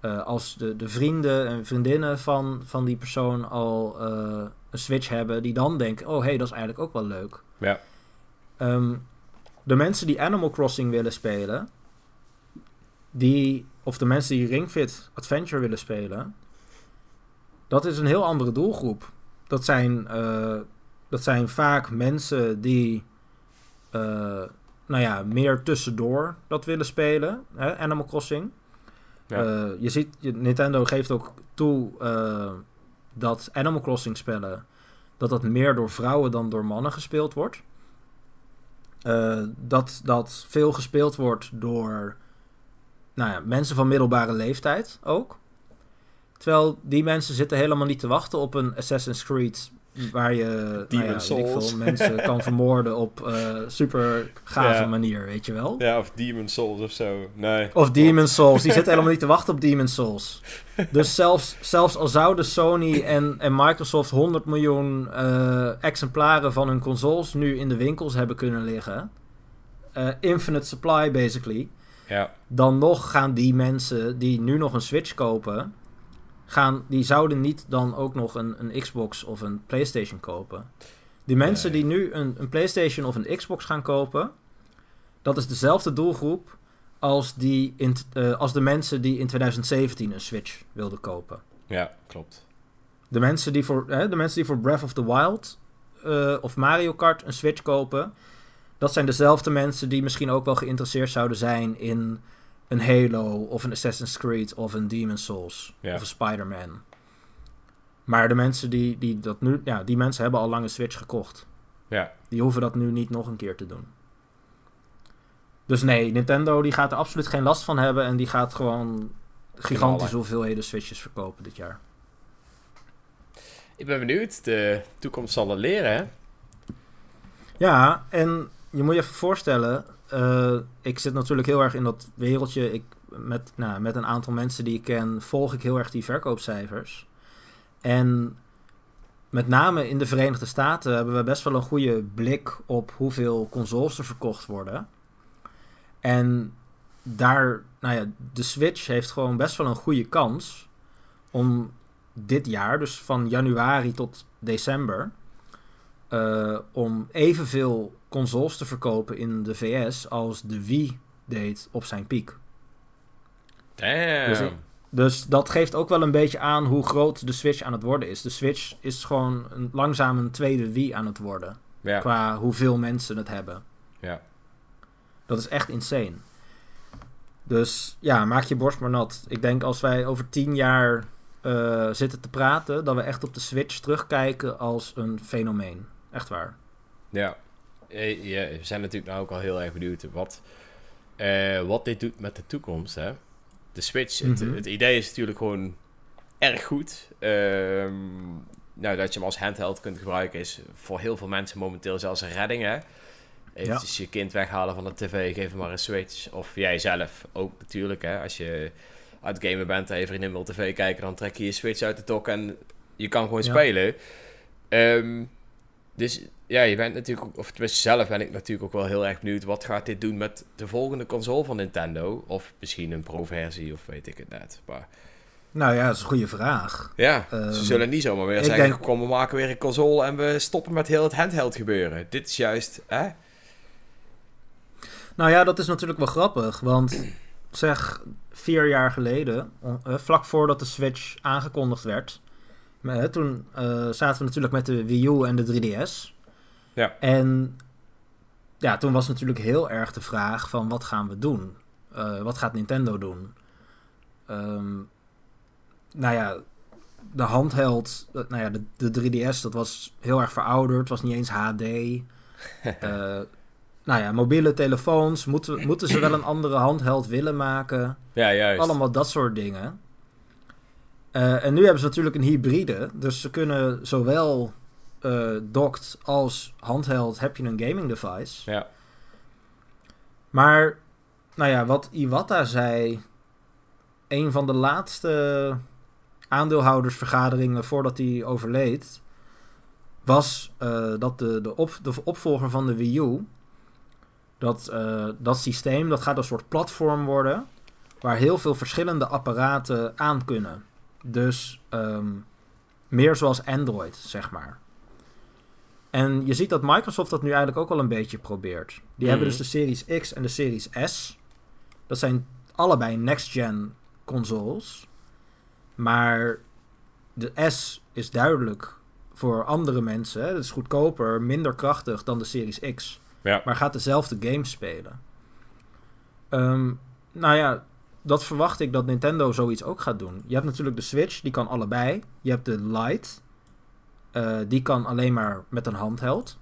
eh, 0.00 0.22
als 0.22 0.56
de, 0.56 0.76
de 0.76 0.88
vrienden 0.88 1.46
en 1.46 1.66
vriendinnen 1.66 2.18
van, 2.18 2.62
van 2.64 2.84
die 2.84 2.96
persoon 2.96 3.48
al 3.48 3.96
eh, 4.00 4.44
een 4.70 4.78
Switch 4.78 5.08
hebben, 5.08 5.42
die 5.42 5.52
dan 5.52 5.78
denken: 5.78 6.06
oh 6.06 6.20
hé, 6.20 6.28
hey, 6.28 6.36
dat 6.36 6.46
is 6.46 6.52
eigenlijk 6.52 6.82
ook 6.82 6.92
wel 6.92 7.04
leuk. 7.06 7.42
ja. 7.58 7.80
Ehm, 8.56 8.94
de 9.62 9.76
mensen 9.76 10.06
die 10.06 10.22
Animal 10.22 10.50
Crossing 10.50 10.90
willen 10.90 11.12
spelen, 11.12 11.68
die, 13.10 13.66
of 13.82 13.98
de 13.98 14.04
mensen 14.04 14.36
die 14.36 14.46
Ring 14.46 14.70
Fit 14.70 15.10
Adventure 15.14 15.60
willen 15.60 15.78
spelen, 15.78 16.34
dat 17.68 17.84
is 17.84 17.98
een 17.98 18.06
heel 18.06 18.24
andere 18.24 18.52
doelgroep. 18.52 19.10
Dat 19.46 19.64
zijn, 19.64 20.08
dat 21.08 21.22
zijn 21.22 21.48
vaak 21.48 21.90
mensen 21.90 22.60
die, 22.60 23.04
eh, 23.90 24.00
nou 24.86 25.02
ja, 25.02 25.22
meer 25.22 25.62
tussendoor 25.62 26.36
dat 26.46 26.64
willen 26.64 26.86
spelen, 26.86 27.44
hè, 27.54 27.78
Animal 27.78 28.04
Crossing. 28.04 28.50
Ja. 29.26 29.44
Eh, 29.44 29.70
je 29.80 29.88
ziet, 29.88 30.16
Nintendo 30.20 30.84
geeft 30.84 31.10
ook 31.10 31.32
toe 31.54 31.90
eh, 31.98 32.52
dat 33.12 33.48
Animal 33.52 33.80
Crossing 33.80 34.16
spellen, 34.16 34.66
dat 35.16 35.30
dat 35.30 35.42
meer 35.42 35.74
door 35.74 35.90
vrouwen 35.90 36.30
dan 36.30 36.48
door 36.48 36.64
mannen 36.64 36.92
gespeeld 36.92 37.34
wordt. 37.34 37.62
Dat 39.56 40.00
dat 40.04 40.44
veel 40.48 40.72
gespeeld 40.72 41.16
wordt 41.16 41.50
door 41.52 42.16
nou 43.14 43.30
ja, 43.30 43.40
mensen 43.40 43.76
van 43.76 43.88
middelbare 43.88 44.32
leeftijd 44.32 44.98
ook. 45.02 45.38
Terwijl 46.38 46.78
die 46.82 47.02
mensen 47.02 47.34
zitten 47.34 47.58
helemaal 47.58 47.86
niet 47.86 47.98
te 47.98 48.06
wachten 48.06 48.38
op 48.38 48.54
een 48.54 48.76
Assassin's 48.76 49.24
Creed 49.24 49.70
waar 50.12 50.34
je 50.34 50.44
nou 50.88 51.04
ja, 51.04 51.20
veel, 51.20 51.76
mensen 51.76 52.16
kan 52.22 52.40
vermoorden 52.42 52.96
op 52.96 53.26
eh, 53.26 53.56
super 53.66 54.30
gave 54.44 54.82
Ja. 54.82 54.86
manier, 54.86 55.24
weet 55.24 55.46
je 55.46 55.52
wel? 55.52 55.74
Ja, 55.78 55.98
of 55.98 56.10
Demon 56.14 56.48
Souls 56.48 56.80
of 56.80 56.90
zo. 56.90 57.30
Nee. 57.34 57.68
Of 57.74 57.90
Demon's 57.90 58.34
Souls, 58.34 58.62
die 58.62 58.72
zitten 58.72 58.90
helemaal 58.92 59.10
niet 59.12 59.20
te 59.20 59.26
wachten 59.26 59.54
op 59.54 59.60
Demon's 59.60 59.94
Souls. 59.94 60.42
Dus 60.90 61.14
zelfs, 61.14 61.56
zelfs 61.60 61.96
al 61.96 62.08
zouden 62.08 62.44
Sony 62.44 63.00
en, 63.00 63.34
en 63.38 63.54
Microsoft 63.54 64.10
100 64.10 64.44
miljoen 64.44 65.08
eh, 65.12 65.70
exemplaren 65.84 66.52
van 66.52 66.68
hun 66.68 66.80
consoles 66.80 67.34
nu 67.34 67.58
in 67.58 67.68
de 67.68 67.76
winkels 67.76 68.14
hebben 68.14 68.36
kunnen 68.36 68.64
liggen, 68.64 69.10
eh, 69.92 70.08
infinite 70.20 70.66
supply 70.66 71.10
basically, 71.10 71.68
Ja, 72.08 72.32
dan 72.46 72.78
nog 72.78 73.10
gaan 73.10 73.34
die 73.34 73.54
mensen 73.54 74.18
die 74.18 74.40
nu 74.40 74.58
nog 74.58 74.72
een 74.72 74.80
Switch 74.80 75.14
kopen, 75.14 75.74
gaan, 76.50 76.84
die 76.88 77.02
zouden 77.02 77.40
niet 77.40 77.64
dan 77.68 77.96
ook 77.96 78.14
nog 78.14 78.34
een, 78.34 78.54
een 78.58 78.80
Xbox 78.80 79.24
of 79.24 79.40
een 79.40 79.62
PlayStation 79.66 80.20
kopen. 80.20 80.70
Die 81.24 81.36
mensen 81.36 81.72
Nee. 81.72 81.80
die 81.82 81.90
nu 81.90 82.12
een, 82.12 82.34
een 82.38 82.48
PlayStation 82.48 83.06
of 83.06 83.14
een 83.14 83.36
Xbox 83.36 83.64
gaan 83.64 83.82
kopen, 83.82 84.30
dat 85.22 85.36
is 85.36 85.46
dezelfde 85.46 85.92
doelgroep 85.92 86.56
als, 86.98 87.34
die 87.34 87.74
in, 87.76 87.96
eh, 88.12 88.32
als 88.38 88.52
de 88.52 88.60
mensen 88.60 89.00
die 89.00 89.18
in 89.18 89.26
2017 89.26 90.12
een 90.12 90.20
Switch 90.20 90.62
wilden 90.72 91.00
kopen. 91.00 91.40
ja, 91.66 91.94
klopt. 92.06 92.46
De 93.08 93.20
mensen 93.20 93.52
die 93.52 93.64
voor, 93.64 93.84
hè, 93.86 94.08
de 94.08 94.16
mensen 94.16 94.36
die 94.36 94.44
voor 94.44 94.58
Breath 94.58 94.82
of 94.82 94.92
the 94.92 95.04
Wild 95.04 95.58
eh, 96.04 96.36
of 96.40 96.56
Mario 96.56 96.92
Kart 96.94 97.22
een 97.26 97.32
Switch 97.32 97.62
kopen, 97.62 98.12
dat 98.78 98.92
zijn 98.92 99.06
dezelfde 99.06 99.50
mensen 99.50 99.88
die 99.88 100.02
misschien 100.02 100.30
ook 100.30 100.44
wel 100.44 100.54
geïnteresseerd 100.54 101.10
zouden 101.10 101.36
zijn 101.36 101.78
in 101.78 102.20
een 102.68 102.80
Halo 102.80 103.34
of 103.44 103.64
een 103.64 103.70
Assassin's 103.72 104.16
Creed 104.18 104.54
of 104.54 104.74
een 104.74 104.88
Demon's 104.88 105.24
Souls 105.24 105.74
Ja. 105.80 105.94
of 105.94 106.00
een 106.00 106.06
Spider-Man. 106.06 106.80
Maar 108.04 108.28
de 108.28 108.34
mensen 108.34 108.70
die, 108.70 108.98
die 108.98 109.20
dat 109.20 109.40
nu, 109.40 109.60
ja, 109.64 109.82
die 109.84 109.96
mensen 109.96 110.22
hebben 110.22 110.40
al 110.40 110.48
lang 110.48 110.62
een 110.62 110.68
Switch 110.70 110.98
gekocht. 110.98 111.46
Ja, 111.88 112.12
Die 112.28 112.42
hoeven 112.42 112.60
dat 112.60 112.74
nu 112.74 112.90
niet 112.90 113.10
nog 113.10 113.26
een 113.26 113.36
keer 113.36 113.56
te 113.56 113.66
doen. 113.66 113.86
Dus 115.66 115.82
nee, 115.82 116.12
Nintendo 116.12 116.62
die 116.62 116.72
gaat 116.72 116.92
er 116.92 116.98
absoluut 116.98 117.26
geen 117.26 117.42
last 117.42 117.62
van 117.62 117.78
hebben 117.78 118.04
en 118.04 118.16
die 118.16 118.26
gaat 118.26 118.54
gewoon 118.54 119.10
gigantische 119.54 120.16
hoeveelheden 120.16 120.64
Switches 120.64 121.00
verkopen 121.00 121.42
dit 121.44 121.56
jaar. 121.56 121.78
ik 123.76 123.86
ben 123.86 123.98
benieuwd. 123.98 124.44
De 124.44 124.82
toekomst 124.98 125.32
zal 125.32 125.48
het 125.50 125.58
leren, 125.58 125.92
hè? 125.96 126.04
Ja, 127.56 128.06
en 128.08 128.48
je 128.70 128.82
moet 128.82 128.94
je 128.94 129.00
even 129.00 129.14
voorstellen, 129.14 129.84
eh, 130.08 130.56
ik 130.80 130.98
zit 130.98 131.14
natuurlijk 131.14 131.48
heel 131.48 131.60
erg 131.60 131.74
in 131.74 131.84
dat 131.84 132.10
wereldje. 132.14 132.72
Ik, 132.72 132.82
met, 133.08 133.52
nou, 133.54 133.80
met 133.80 133.96
een 133.96 134.06
aantal 134.06 134.32
mensen 134.32 134.64
die 134.64 134.74
ik 134.74 134.82
ken, 134.82 135.22
volg 135.22 135.52
ik 135.52 135.62
heel 135.62 135.78
erg 135.78 135.90
die 135.90 136.04
verkoopcijfers. 136.04 137.06
En 137.80 138.36
met 139.30 139.48
name 139.48 139.88
in 139.88 139.98
de 139.98 140.06
Verenigde 140.06 140.46
Staten 140.46 140.94
hebben 140.94 141.14
we 141.14 141.22
best 141.22 141.42
wel 141.42 141.54
een 141.54 141.62
goede 141.62 142.02
blik 142.02 142.58
op 142.66 142.92
hoeveel 142.96 143.48
consoles 143.50 143.98
er 143.98 144.04
verkocht 144.04 144.46
worden. 144.46 144.88
En 146.00 146.52
daar, 147.02 147.62
nou 147.80 147.94
ja, 147.94 148.06
de 148.32 148.42
Switch 148.42 148.86
heeft 148.86 149.10
gewoon 149.10 149.36
best 149.36 149.56
wel 149.56 149.66
een 149.66 149.74
goede 149.74 150.04
kans 150.04 150.68
om 151.30 151.72
dit 152.12 152.46
jaar, 152.46 152.78
dus 152.78 153.00
van 153.00 153.28
januari 153.28 153.92
tot 153.92 154.26
december, 154.38 155.10
eh, 156.08 156.58
om 156.72 157.08
evenveel 157.12 157.96
consoles 158.08 158.56
te 158.56 158.64
verkopen 158.64 159.16
in 159.18 159.42
de 159.42 159.54
VS 159.54 160.10
als 160.10 160.42
de 160.42 160.64
Wii 160.66 160.98
deed 161.24 161.68
op 161.70 161.84
zijn 161.84 162.06
piek. 162.06 162.36
Damn. 163.74 164.28
Dus 164.28 164.40
Dus 164.90 165.26
dat 165.26 165.48
geeft 165.50 165.74
ook 165.74 165.88
wel 165.88 166.02
een 166.02 166.10
beetje 166.10 166.38
aan 166.38 166.64
hoe 166.64 166.86
groot 166.86 167.26
de 167.26 167.32
Switch 167.32 167.62
aan 167.62 167.72
het 167.72 167.82
worden 167.82 168.08
is. 168.08 168.22
De 168.22 168.28
Switch 168.30 168.74
is 168.80 169.04
gewoon 169.04 169.46
een, 169.50 169.68
langzaam 169.72 170.18
een 170.18 170.30
tweede 170.30 170.72
Wii 170.72 170.92
aan 170.92 171.06
het 171.06 171.18
worden. 171.18 171.56
ja, 171.80 171.98
Qua 172.00 172.36
hoeveel 172.38 172.78
mensen 172.78 173.16
het 173.16 173.28
hebben. 173.28 173.62
ja. 174.00 174.20
Dat 175.26 175.38
is 175.38 175.48
echt 175.48 175.68
insane. 175.68 176.12
Dus 177.42 177.96
ja, 178.00 178.24
maak 178.24 178.44
je 178.44 178.56
borst 178.56 178.80
maar 178.80 178.90
nat. 178.90 179.24
Ik 179.28 179.42
denk 179.42 179.62
als 179.62 179.80
wij 179.80 180.06
over 180.06 180.28
tien 180.28 180.54
jaar 180.54 181.04
eh, 181.40 181.88
zitten 181.92 182.20
te 182.20 182.28
praten, 182.28 182.84
dat 182.84 182.94
we 182.94 183.00
echt 183.00 183.24
op 183.24 183.34
de 183.34 183.40
Switch 183.40 183.78
terugkijken 183.78 184.58
als 184.58 184.92
een 184.96 185.20
fenomeen. 185.24 185.86
Echt 186.18 186.28
waar. 186.28 186.54
Ja. 187.10 187.36
Eh, 187.88 188.24
ja, 188.24 188.48
we 188.48 188.58
zijn 188.60 188.80
natuurlijk 188.80 189.10
nou 189.12 189.22
ook 189.22 189.30
al 189.30 189.38
heel 189.38 189.62
erg 189.62 189.72
benieuwd 189.72 190.04
wat, 190.12 190.42
eh, 191.16 191.60
wat 191.62 191.84
dit 191.84 192.00
doet 192.00 192.20
met 192.20 192.36
de 192.36 192.42
toekomst. 192.46 192.94
Hè? 192.94 193.12
De 193.72 193.80
Switch, 193.80 194.18
het, 194.18 194.40
Mhm. 194.40 194.54
het 194.54 194.66
idee 194.66 194.96
is 194.98 195.08
natuurlijk 195.08 195.38
gewoon 195.38 195.76
erg 196.38 196.64
goed. 196.64 197.08
Ehm, 197.18 197.92
nou, 198.74 198.96
dat 198.96 199.08
je 199.12 199.18
hem 199.18 199.22
als 199.28 199.38
handheld 199.38 199.80
kunt 199.80 199.98
gebruiken 199.98 200.40
is 200.40 200.60
voor 200.74 201.00
heel 201.00 201.16
veel 201.16 201.28
mensen 201.28 201.58
momenteel 201.58 201.98
zelfs 201.98 202.20
een 202.20 202.32
redding. 202.32 202.62
Hè? 202.62 202.78
Eventjes 203.54 203.96
je 203.96 204.08
kind 204.08 204.32
weghalen 204.32 204.74
van 204.74 204.84
de 204.84 204.94
tv, 204.94 205.34
geef 205.34 205.48
hem 205.48 205.58
maar 205.58 205.70
een 205.70 205.78
Switch. 205.78 206.30
Of 206.30 206.54
jij 206.54 206.78
zelf 206.78 207.24
ook 207.32 207.52
natuurlijk. 207.58 208.02
Hè? 208.02 208.20
Als 208.22 208.36
je 208.36 208.70
uit 209.22 209.36
het 209.42 209.50
gamen 209.50 209.66
bent 209.66 209.90
en 209.90 209.98
je 209.98 210.06
vriendin 210.06 210.32
wil 210.32 210.44
tv 210.44 210.74
kijken, 210.74 211.02
dan 211.02 211.14
trek 211.14 211.36
je 211.36 211.44
je 211.44 211.52
Switch 211.52 211.82
uit 211.82 211.96
de 211.96 212.04
dock 212.04 212.28
en 212.28 212.56
je 212.96 213.08
kan 213.08 213.24
gewoon 213.24 213.42
Ja. 213.42 213.50
spelen. 213.50 213.94
Ehm, 214.68 215.22
dus 215.98 216.22
ja, 216.46 216.62
je 216.62 216.76
bent 216.76 216.94
natuurlijk, 216.94 217.26
ook- 217.26 217.38
of 217.38 217.50
tenminste 217.50 217.80
zelf 217.80 218.08
ben 218.08 218.20
ik 218.20 218.30
natuurlijk 218.32 218.62
ook 218.66 218.72
wel 218.80 218.86
heel 218.86 219.06
erg 219.06 219.20
benieuwd. 219.20 219.44
Wat 219.44 219.64
gaat 219.64 219.86
dit 219.86 220.00
doen 220.00 220.16
met 220.16 220.44
de 220.56 220.66
volgende 220.68 221.06
console 221.06 221.44
van 221.44 221.56
Nintendo? 221.56 222.24
Of 222.26 222.52
misschien 222.60 222.90
een 222.92 223.02
pro-versie, 223.02 223.72
of 223.72 223.80
weet 223.86 224.06
ik 224.06 224.18
het 224.18 224.28
net. 224.28 224.60
Maar 224.64 224.88
Nou 225.50 225.74
ja, 225.74 225.86
dat 225.86 225.94
is 225.96 226.00
een 226.02 226.08
goede 226.08 226.28
vraag. 226.28 226.92
ja, 226.96 227.26
Ehm, 227.30 227.52
ze 227.52 227.64
zullen 227.64 227.88
niet 227.88 228.02
zomaar 228.02 228.26
weer 228.26 228.44
zeggen: 228.44 228.68
denk- 228.68 228.82
kom, 228.82 229.00
we 229.00 229.06
maken 229.06 229.36
weer 229.36 229.50
een 229.50 229.58
console 229.58 230.04
en 230.04 230.16
we 230.16 230.38
stoppen 230.38 230.72
met 230.72 230.86
heel 230.88 231.02
het 231.02 231.14
handheld 231.14 231.56
gebeuren. 231.56 232.06
Dit 232.10 232.28
is 232.28 232.36
juist, 232.36 232.80
hè? 232.86 233.08
Nou 235.14 235.30
ja, 235.30 235.44
dat 235.44 235.58
is 235.58 235.66
natuurlijk 235.66 235.98
wel 235.98 236.08
grappig. 236.08 236.60
Want 236.60 237.04
zeg, 237.50 238.00
vier 238.32 238.68
jaar 238.68 238.90
geleden, 238.90 239.52
eh, 239.62 239.98
vlak 239.98 240.24
voordat 240.24 240.58
de 240.58 240.64
Switch 240.64 241.14
aangekondigd 241.20 241.84
werd, 241.84 242.20
maar, 242.80 242.96
hè, 242.96 243.08
toen 243.08 243.46
eh, 243.54 243.88
zaten 243.90 244.18
we 244.18 244.24
natuurlijk 244.24 244.52
met 244.52 244.66
de 244.66 244.84
Wii 244.84 245.06
U 245.06 245.22
en 245.22 245.36
de 245.36 245.44
3DS. 245.44 246.12
Ja. 246.72 246.96
En 247.00 247.58
ja, 248.58 248.76
toen 248.76 248.92
was 248.92 249.08
natuurlijk 249.08 249.38
heel 249.38 249.70
erg 249.70 249.92
de 249.92 250.00
vraag 250.00 250.50
van 250.50 250.68
wat 250.68 250.84
gaan 250.84 251.08
we 251.08 251.18
doen? 251.18 251.56
Eh, 251.92 252.20
wat 252.20 252.38
gaat 252.38 252.52
Nintendo 252.52 252.98
doen? 252.98 253.32
Ehm, 254.26 254.76
nou 255.94 256.14
ja, 256.14 256.36
de 257.12 257.22
handheld, 257.22 258.08
nou 258.12 258.36
ja, 258.36 258.50
de, 258.50 258.90
de 258.90 258.90
3DS, 258.90 259.40
dat 259.42 259.52
was 259.52 259.94
heel 260.00 260.20
erg 260.20 260.32
verouderd, 260.32 260.88
was 260.88 261.02
niet 261.02 261.14
eens 261.14 261.30
HD. 261.30 261.62
Eh, 262.80 263.20
nou 263.84 264.02
ja, 264.02 264.12
mobiele 264.12 264.54
telefoons, 264.54 265.24
moeten, 265.24 265.66
moeten 265.66 265.88
ze 265.88 265.98
wel 265.98 266.12
een 266.12 266.22
andere 266.22 266.56
handheld 266.56 267.06
willen 267.06 267.36
maken? 267.36 267.96
Ja, 268.12 268.32
juist. 268.34 268.60
Allemaal 268.60 268.90
dat 268.90 269.08
soort 269.08 269.34
dingen. 269.34 269.80
Eh, 271.10 271.44
en 271.44 271.54
nu 271.54 271.62
hebben 271.62 271.80
ze 271.80 271.86
natuurlijk 271.86 272.16
een 272.16 272.22
hybride, 272.22 272.90
dus 272.92 273.20
ze 273.20 273.30
kunnen 273.30 273.86
zowel 273.86 274.52
eh 274.98 275.36
docked 275.42 275.98
als 276.02 276.54
handheld 276.60 277.18
heb 277.18 277.36
je 277.36 277.42
een 277.44 277.60
gaming 277.60 277.88
device. 277.88 278.50
Ja, 278.50 278.66
Maar, 280.30 280.78
nou 281.34 281.50
ja, 281.50 281.66
wat 281.66 281.88
Iwata 281.92 282.44
zei, 282.44 283.02
een 284.08 284.32
van 284.32 284.46
de 284.46 284.52
laatste 284.52 285.56
aandeelhoudersvergaderingen 286.28 287.64
voordat 287.64 287.98
hij 287.98 288.24
overleed, 288.24 289.02
was 290.04 290.52
eh, 290.56 290.94
dat 290.98 291.18
de, 291.18 291.40
de, 291.40 291.56
op, 291.56 291.78
de 291.82 291.92
opvolger 292.04 292.50
van 292.50 292.66
de 292.66 292.74
Wii 292.74 292.98
U, 292.98 293.26
dat, 294.38 294.72
dat 295.18 295.38
systeem, 295.38 295.88
dat 295.88 296.02
gaat 296.02 296.16
een 296.16 296.24
soort 296.24 296.48
platform 296.48 297.04
worden, 297.04 297.46
waar 298.00 298.16
heel 298.16 298.38
veel 298.38 298.54
verschillende 298.54 299.06
apparaten 299.06 299.92
aan 299.96 300.24
kunnen. 300.24 300.64
Dus 301.02 301.60
ehm, 301.68 302.06
meer 302.88 303.16
zoals 303.16 303.44
Android, 303.44 303.96
zeg 303.96 304.30
maar. 304.30 304.58
En 305.90 306.26
je 306.26 306.34
ziet 306.34 306.50
dat 306.50 306.62
Microsoft 306.62 307.10
dat 307.10 307.22
nu 307.22 307.28
eigenlijk 307.28 307.58
ook 307.58 307.68
wel 307.68 307.78
een 307.78 307.88
beetje 307.88 308.18
probeert. 308.18 308.68
Die 308.74 308.82
Mhm. 308.96 309.08
hebben 309.08 309.26
dus 309.28 309.36
de 309.36 309.44
Series 309.44 309.84
X 309.84 310.12
en 310.12 310.22
de 310.22 310.28
Series 310.28 310.68
S. 310.84 311.18
Dat 311.86 311.98
zijn 311.98 312.26
allebei 312.54 312.96
next-gen 312.96 313.74
consoles. 314.04 314.86
Maar 315.74 316.38
de 317.12 317.32
S 317.50 317.82
is 317.92 318.10
duidelijk 318.10 318.74
voor 319.14 319.44
andere 319.44 319.80
mensen. 319.80 320.26
Het 320.28 320.36
is 320.44 320.50
goedkoper, 320.50 321.22
minder 321.22 321.54
krachtig 321.54 322.02
dan 322.04 322.18
de 322.18 322.24
Series 322.24 322.74
X. 322.74 323.00
ja. 323.22 323.42
Maar 323.44 323.56
gaat 323.56 323.72
dezelfde 323.72 324.16
games 324.30 324.50
spelen. 324.50 325.00
Ehm, 326.28 326.72
nou 327.12 327.36
ja, 327.36 327.64
dat 328.02 328.24
verwacht 328.24 328.60
ik 328.60 328.72
dat 328.72 328.86
Nintendo 328.86 329.32
zoiets 329.32 329.62
ook 329.62 329.80
gaat 329.80 329.98
doen. 329.98 330.22
Je 330.26 330.34
hebt 330.34 330.46
natuurlijk 330.46 330.76
de 330.76 330.82
Switch, 330.82 331.20
die 331.20 331.32
kan 331.32 331.48
allebei. 331.48 332.02
Je 332.20 332.30
hebt 332.30 332.44
de 332.44 332.62
Lite, 332.62 333.08
eh, 334.10 334.38
die 334.48 334.62
kan 334.62 334.86
alleen 334.86 335.12
maar 335.12 335.44
met 335.48 335.66
een 335.66 335.74
handheld. 335.74 336.38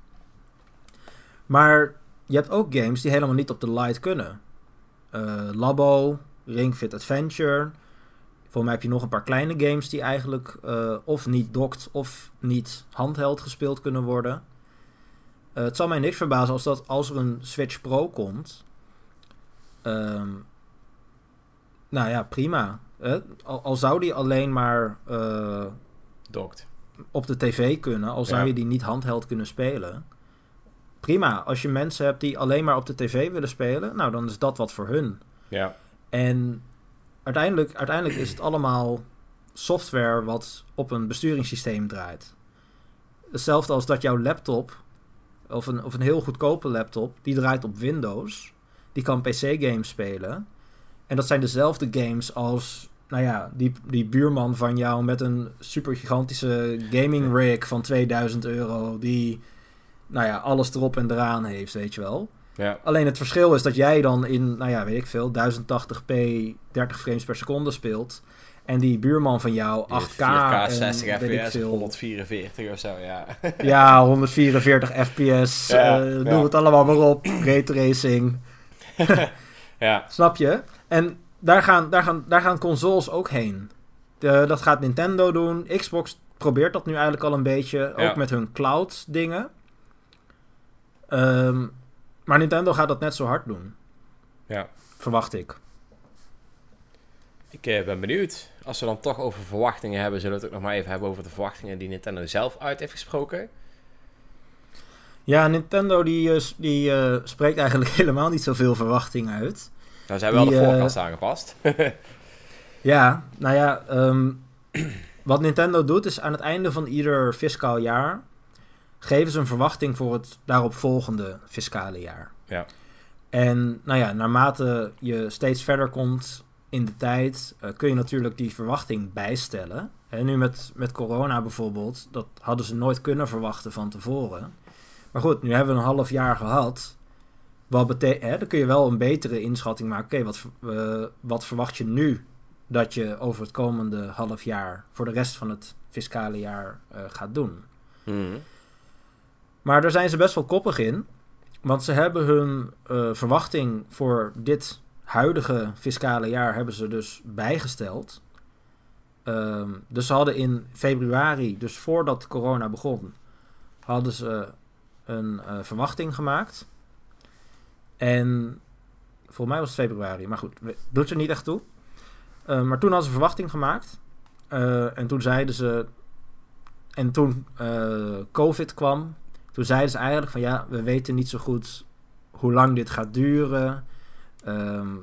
Maar 1.46 1.94
je 2.26 2.36
hebt 2.36 2.50
ook 2.50 2.74
games 2.74 3.00
die 3.00 3.10
helemaal 3.10 3.34
niet 3.34 3.50
op 3.50 3.60
de 3.60 3.70
Lite 3.70 4.00
kunnen. 4.00 4.40
Eh, 5.10 5.48
Labo, 5.52 6.18
Ring 6.44 6.74
Fit 6.74 6.94
Adventure. 6.94 7.70
Voor 8.48 8.64
mij 8.64 8.72
heb 8.72 8.82
je 8.82 8.88
nog 8.88 9.02
een 9.02 9.08
paar 9.08 9.22
kleine 9.22 9.66
games 9.66 9.88
die 9.88 10.00
eigenlijk 10.00 10.58
eh, 10.62 10.96
of 11.04 11.26
niet 11.26 11.54
docked 11.54 11.88
of 11.92 12.30
niet 12.38 12.84
handheld 12.90 13.40
gespeeld 13.40 13.80
kunnen 13.80 14.02
worden. 14.02 14.42
Het 15.52 15.76
zal 15.76 15.88
mij 15.88 15.98
niks 15.98 16.16
verbazen 16.16 16.52
als, 16.52 16.62
dat, 16.62 16.88
als 16.88 17.10
er 17.10 17.16
een 17.16 17.38
Switch 17.40 17.80
Pro 17.80 18.08
komt. 18.08 18.64
Ehm, 19.82 20.28
nou 21.88 22.10
ja, 22.10 22.22
prima. 22.22 22.80
Al, 23.44 23.62
al 23.62 23.76
zou 23.76 24.00
die 24.00 24.14
alleen 24.14 24.52
maar 24.52 24.98
eh, 25.06 25.64
Dokt. 26.30 26.66
op 27.10 27.26
de 27.26 27.36
tv 27.36 27.80
kunnen, 27.80 28.08
al 28.10 28.24
zou 28.24 28.40
Ja. 28.40 28.46
je 28.46 28.52
die 28.52 28.64
niet 28.64 28.82
handheld 28.82 29.26
kunnen 29.26 29.46
spelen. 29.46 30.06
Prima, 31.00 31.42
als 31.42 31.62
je 31.62 31.68
mensen 31.68 32.06
hebt 32.06 32.20
die 32.20 32.38
alleen 32.38 32.64
maar 32.64 32.76
op 32.76 32.86
de 32.86 32.94
tv 32.94 33.30
willen 33.30 33.48
spelen, 33.48 33.96
nou 33.96 34.10
dan 34.10 34.26
is 34.26 34.38
dat 34.38 34.56
wat 34.58 34.72
voor 34.72 34.88
hun. 34.88 35.20
Ja. 35.48 35.76
En 36.08 36.62
uiteindelijk, 37.22 37.74
uiteindelijk 37.74 38.18
is 38.18 38.30
het 38.30 38.40
allemaal 38.40 39.00
software 39.52 40.24
wat 40.24 40.64
op 40.74 40.90
een 40.90 41.06
besturingssysteem 41.06 41.88
draait. 41.88 42.34
Hetzelfde 43.30 43.72
als 43.72 43.86
dat 43.86 44.02
jouw 44.02 44.18
laptop, 44.18 44.76
of 45.48 45.66
een, 45.66 45.84
of 45.84 45.94
een 45.94 46.00
heel 46.00 46.20
goedkope 46.20 46.68
laptop, 46.68 47.16
die 47.22 47.34
draait 47.34 47.64
op 47.64 47.76
Windows. 47.76 48.52
Die 48.92 49.02
kan 49.02 49.20
PC-games 49.20 49.88
spelen. 49.88 50.46
En 51.06 51.16
dat 51.16 51.26
zijn 51.26 51.40
dezelfde 51.40 51.88
games 51.90 52.34
als, 52.34 52.88
nou 53.08 53.22
ja, 53.22 53.50
die, 53.54 53.72
die 53.84 54.04
buurman 54.04 54.56
van 54.56 54.76
jou 54.76 55.04
met 55.04 55.20
een 55.20 55.48
super 55.58 55.96
gigantische 55.96 56.78
gaming 56.90 57.34
rig 57.34 57.68
van 57.68 57.82
2000 57.82 58.44
euro. 58.44 58.98
Die, 58.98 59.40
nou 60.06 60.26
ja, 60.26 60.36
alles 60.36 60.74
erop 60.74 60.96
en 60.96 61.10
eraan 61.10 61.44
heeft, 61.44 61.72
weet 61.72 61.94
je 61.94 62.00
wel. 62.00 62.28
Ja. 62.56 62.78
Alleen 62.84 63.06
het 63.06 63.16
verschil 63.16 63.54
is 63.54 63.62
dat 63.62 63.74
jij 63.74 64.00
dan 64.00 64.26
in, 64.26 64.56
nou 64.56 64.70
ja, 64.70 64.84
weet 64.84 64.96
ik 64.96 65.06
veel, 65.06 65.30
1080p 65.30 66.14
30 66.70 67.00
frames 67.00 67.24
per 67.24 67.36
seconde 67.36 67.70
speelt. 67.70 68.22
En 68.64 68.78
die 68.78 68.98
buurman 68.98 69.40
van 69.40 69.52
jou 69.52 69.86
8K, 70.02 70.14
4K, 70.14 70.66
en 70.66 70.72
60 70.72 71.18
weet 71.18 71.30
ik 71.30 71.40
fps, 71.40 71.50
veel. 71.50 71.68
144 71.68 72.72
of 72.72 72.78
zo, 72.78 72.88
ja. 73.00 73.26
Ja, 73.62 74.04
144 74.04 75.06
fps, 75.06 75.66
Ja, 75.66 76.00
eh, 76.00 76.12
ja. 76.12 76.22
noem 76.22 76.42
het 76.42 76.54
allemaal 76.54 76.84
maar 76.84 76.96
op. 76.96 77.26
Raytracing, 77.44 78.38
ja. 79.78 80.04
snap 80.08 80.36
je? 80.36 80.60
En 80.88 81.18
daar 81.38 81.62
gaan, 81.62 81.90
daar 81.90 82.02
gaan, 82.02 82.24
daar 82.28 82.40
gaan 82.40 82.58
consoles 82.58 83.10
ook 83.10 83.28
heen. 83.28 83.70
De, 84.18 84.44
dat 84.46 84.62
gaat 84.62 84.80
Nintendo 84.80 85.32
doen. 85.32 85.66
Xbox 85.76 86.20
probeert 86.36 86.72
dat 86.72 86.86
nu 86.86 86.92
eigenlijk 86.92 87.24
al 87.24 87.32
een 87.32 87.42
beetje, 87.42 87.94
ook 87.96 88.16
met 88.16 88.30
hun 88.30 88.52
cloud 88.52 89.04
dingen. 89.08 89.50
Ehm, 91.08 91.66
maar 92.24 92.38
Nintendo 92.38 92.72
gaat 92.72 92.88
dat 92.88 93.00
net 93.00 93.14
zo 93.14 93.26
hard 93.26 93.44
doen, 93.46 93.74
ja. 94.46 94.68
verwacht 94.96 95.32
ik. 95.34 95.56
Ik 97.50 97.66
eh, 97.66 97.84
ben 97.84 98.00
benieuwd. 98.00 98.50
Als 98.64 98.80
we 98.80 98.86
dan 98.86 99.00
toch 99.00 99.20
over 99.20 99.42
verwachtingen 99.42 100.00
hebben, 100.00 100.20
zullen 100.20 100.36
we 100.36 100.42
het 100.44 100.52
ook 100.54 100.60
nog 100.60 100.68
maar 100.68 100.78
even 100.78 100.90
hebben 100.90 101.08
over 101.08 101.22
de 101.22 101.28
verwachtingen 101.28 101.78
die 101.78 101.88
Nintendo 101.88 102.26
zelf 102.26 102.56
uit 102.58 102.80
heeft 102.80 102.92
gesproken. 102.92 103.48
Ja, 105.24 105.48
Nintendo 105.48 106.02
die, 106.02 106.34
eh, 106.34 106.40
die 106.56 106.92
eh, 106.92 107.16
spreekt 107.24 107.58
eigenlijk 107.58 107.90
helemaal 108.00 108.30
niet 108.30 108.42
zoveel 108.42 108.74
verwachting 108.74 109.28
uit. 109.28 109.70
Nou, 110.06 110.18
ze 110.18 110.24
hebben 110.24 110.42
wel 110.42 110.50
Die, 110.50 110.60
de 110.60 110.64
eh, 110.64 110.70
voorkast 110.72 110.96
aangepast. 110.96 111.56
Ja, 112.80 113.24
nou 113.38 113.54
ja, 113.54 113.82
ehm, 113.88 114.30
wat 115.22 115.40
Nintendo 115.40 115.84
doet 115.84 116.06
is 116.06 116.20
aan 116.20 116.32
het 116.32 116.40
einde 116.40 116.72
van 116.72 116.86
ieder 116.86 117.32
fiscaal 117.32 117.76
jaar 117.76 118.22
geven 118.98 119.32
ze 119.32 119.38
een 119.38 119.46
verwachting 119.46 119.96
voor 119.96 120.12
het 120.12 120.38
daarop 120.44 120.74
volgende 120.74 121.38
fiscale 121.46 122.00
jaar. 122.00 122.30
Ja. 122.44 122.66
En 123.30 123.80
nou 123.84 123.98
ja, 123.98 124.12
naarmate 124.12 124.92
je 124.98 125.30
steeds 125.30 125.62
verder 125.62 125.88
komt 125.88 126.44
in 126.68 126.84
de 126.84 126.96
tijd, 126.96 127.54
eh, 127.60 127.70
kun 127.76 127.88
je 127.88 127.94
natuurlijk 127.94 128.36
die 128.36 128.54
verwachting 128.54 129.12
bijstellen. 129.12 129.90
En 130.08 130.24
nu 130.24 130.36
met, 130.36 130.72
met 130.74 130.92
corona 130.92 131.42
bijvoorbeeld, 131.42 132.08
dat 132.10 132.26
hadden 132.40 132.66
ze 132.66 132.74
nooit 132.74 133.00
kunnen 133.00 133.28
verwachten 133.28 133.72
van 133.72 133.88
tevoren. 133.88 134.54
Maar 135.10 135.22
goed, 135.22 135.42
nu 135.42 135.54
hebben 135.54 135.74
we 135.74 135.80
een 135.80 135.86
half 135.86 136.10
jaar 136.10 136.36
gehad. 136.36 136.95
Wat 137.66 137.86
betekent, 137.86 138.38
dan 138.38 138.48
kun 138.48 138.58
je 138.58 138.66
wel 138.66 138.86
een 138.86 138.98
betere 138.98 139.40
inschatting 139.40 139.88
maken. 139.88 140.04
Oké, 140.04 140.24
wat, 140.24 140.44
eh, 140.74 141.04
wat 141.20 141.44
verwacht 141.44 141.76
je 141.76 141.84
nu 141.84 142.24
dat 142.66 142.94
je 142.94 143.18
over 143.18 143.42
het 143.42 143.50
komende 143.50 144.06
half 144.06 144.42
jaar 144.42 144.84
voor 144.92 145.04
de 145.04 145.10
rest 145.10 145.36
van 145.36 145.50
het 145.50 145.74
fiscale 145.90 146.38
jaar 146.38 146.80
eh, 146.88 147.00
gaat 147.08 147.34
doen? 147.34 147.64
Mhm. 148.04 148.36
Maar 149.62 149.80
daar 149.80 149.90
zijn 149.90 150.08
ze 150.08 150.16
best 150.16 150.34
wel 150.34 150.44
koppig 150.44 150.78
in. 150.78 151.06
Want 151.60 151.84
ze 151.84 151.92
hebben 151.92 152.24
hun 152.24 152.70
eh, 152.82 153.14
verwachting 153.14 153.84
voor 153.88 154.32
dit 154.36 154.80
huidige 155.04 155.70
fiscale 155.74 156.28
jaar 156.28 156.54
hebben 156.54 156.74
ze 156.74 156.88
dus 156.88 157.22
bijgesteld. 157.24 158.22
Ehm, 159.22 159.70
dus 159.88 160.06
ze 160.06 160.12
hadden 160.12 160.36
in 160.36 160.66
februari, 160.72 161.58
dus 161.58 161.78
voordat 161.78 162.26
corona 162.26 162.68
begon, 162.68 163.14
hadden 163.80 164.12
ze 164.12 164.48
een 165.04 165.40
verwachting 165.62 166.14
gemaakt. 166.14 166.66
En 167.96 168.60
volgens 169.26 169.48
mij 169.48 169.58
was 169.58 169.76
het 169.76 169.86
februari, 169.88 170.28
maar 170.28 170.38
goed, 170.38 170.58
doet 170.90 171.10
er 171.10 171.16
niet 171.16 171.30
echt 171.30 171.44
toe. 171.44 171.60
Eh, 172.46 172.62
maar 172.62 172.78
toen 172.78 172.90
hadden 172.90 173.06
ze 173.06 173.12
verwachting 173.12 173.50
gemaakt. 173.50 174.00
Eh, 174.48 174.98
en 174.98 175.06
toen 175.06 175.22
zeiden 175.22 175.54
ze. 175.54 175.86
En 176.90 177.10
toen 177.10 177.46
eh, 177.56 178.18
COVID 178.32 178.74
kwam, 178.74 179.14
toen 179.52 179.64
zeiden 179.64 179.90
ze 179.90 179.98
eigenlijk 179.98 180.30
van 180.30 180.40
ja, 180.40 180.66
we 180.68 180.82
weten 180.82 181.14
niet 181.14 181.28
zo 181.28 181.38
goed 181.38 181.84
hoe 182.30 182.52
lang 182.52 182.74
dit 182.74 182.90
gaat 182.90 183.14
duren. 183.14 183.84
Ehm, 184.44 184.94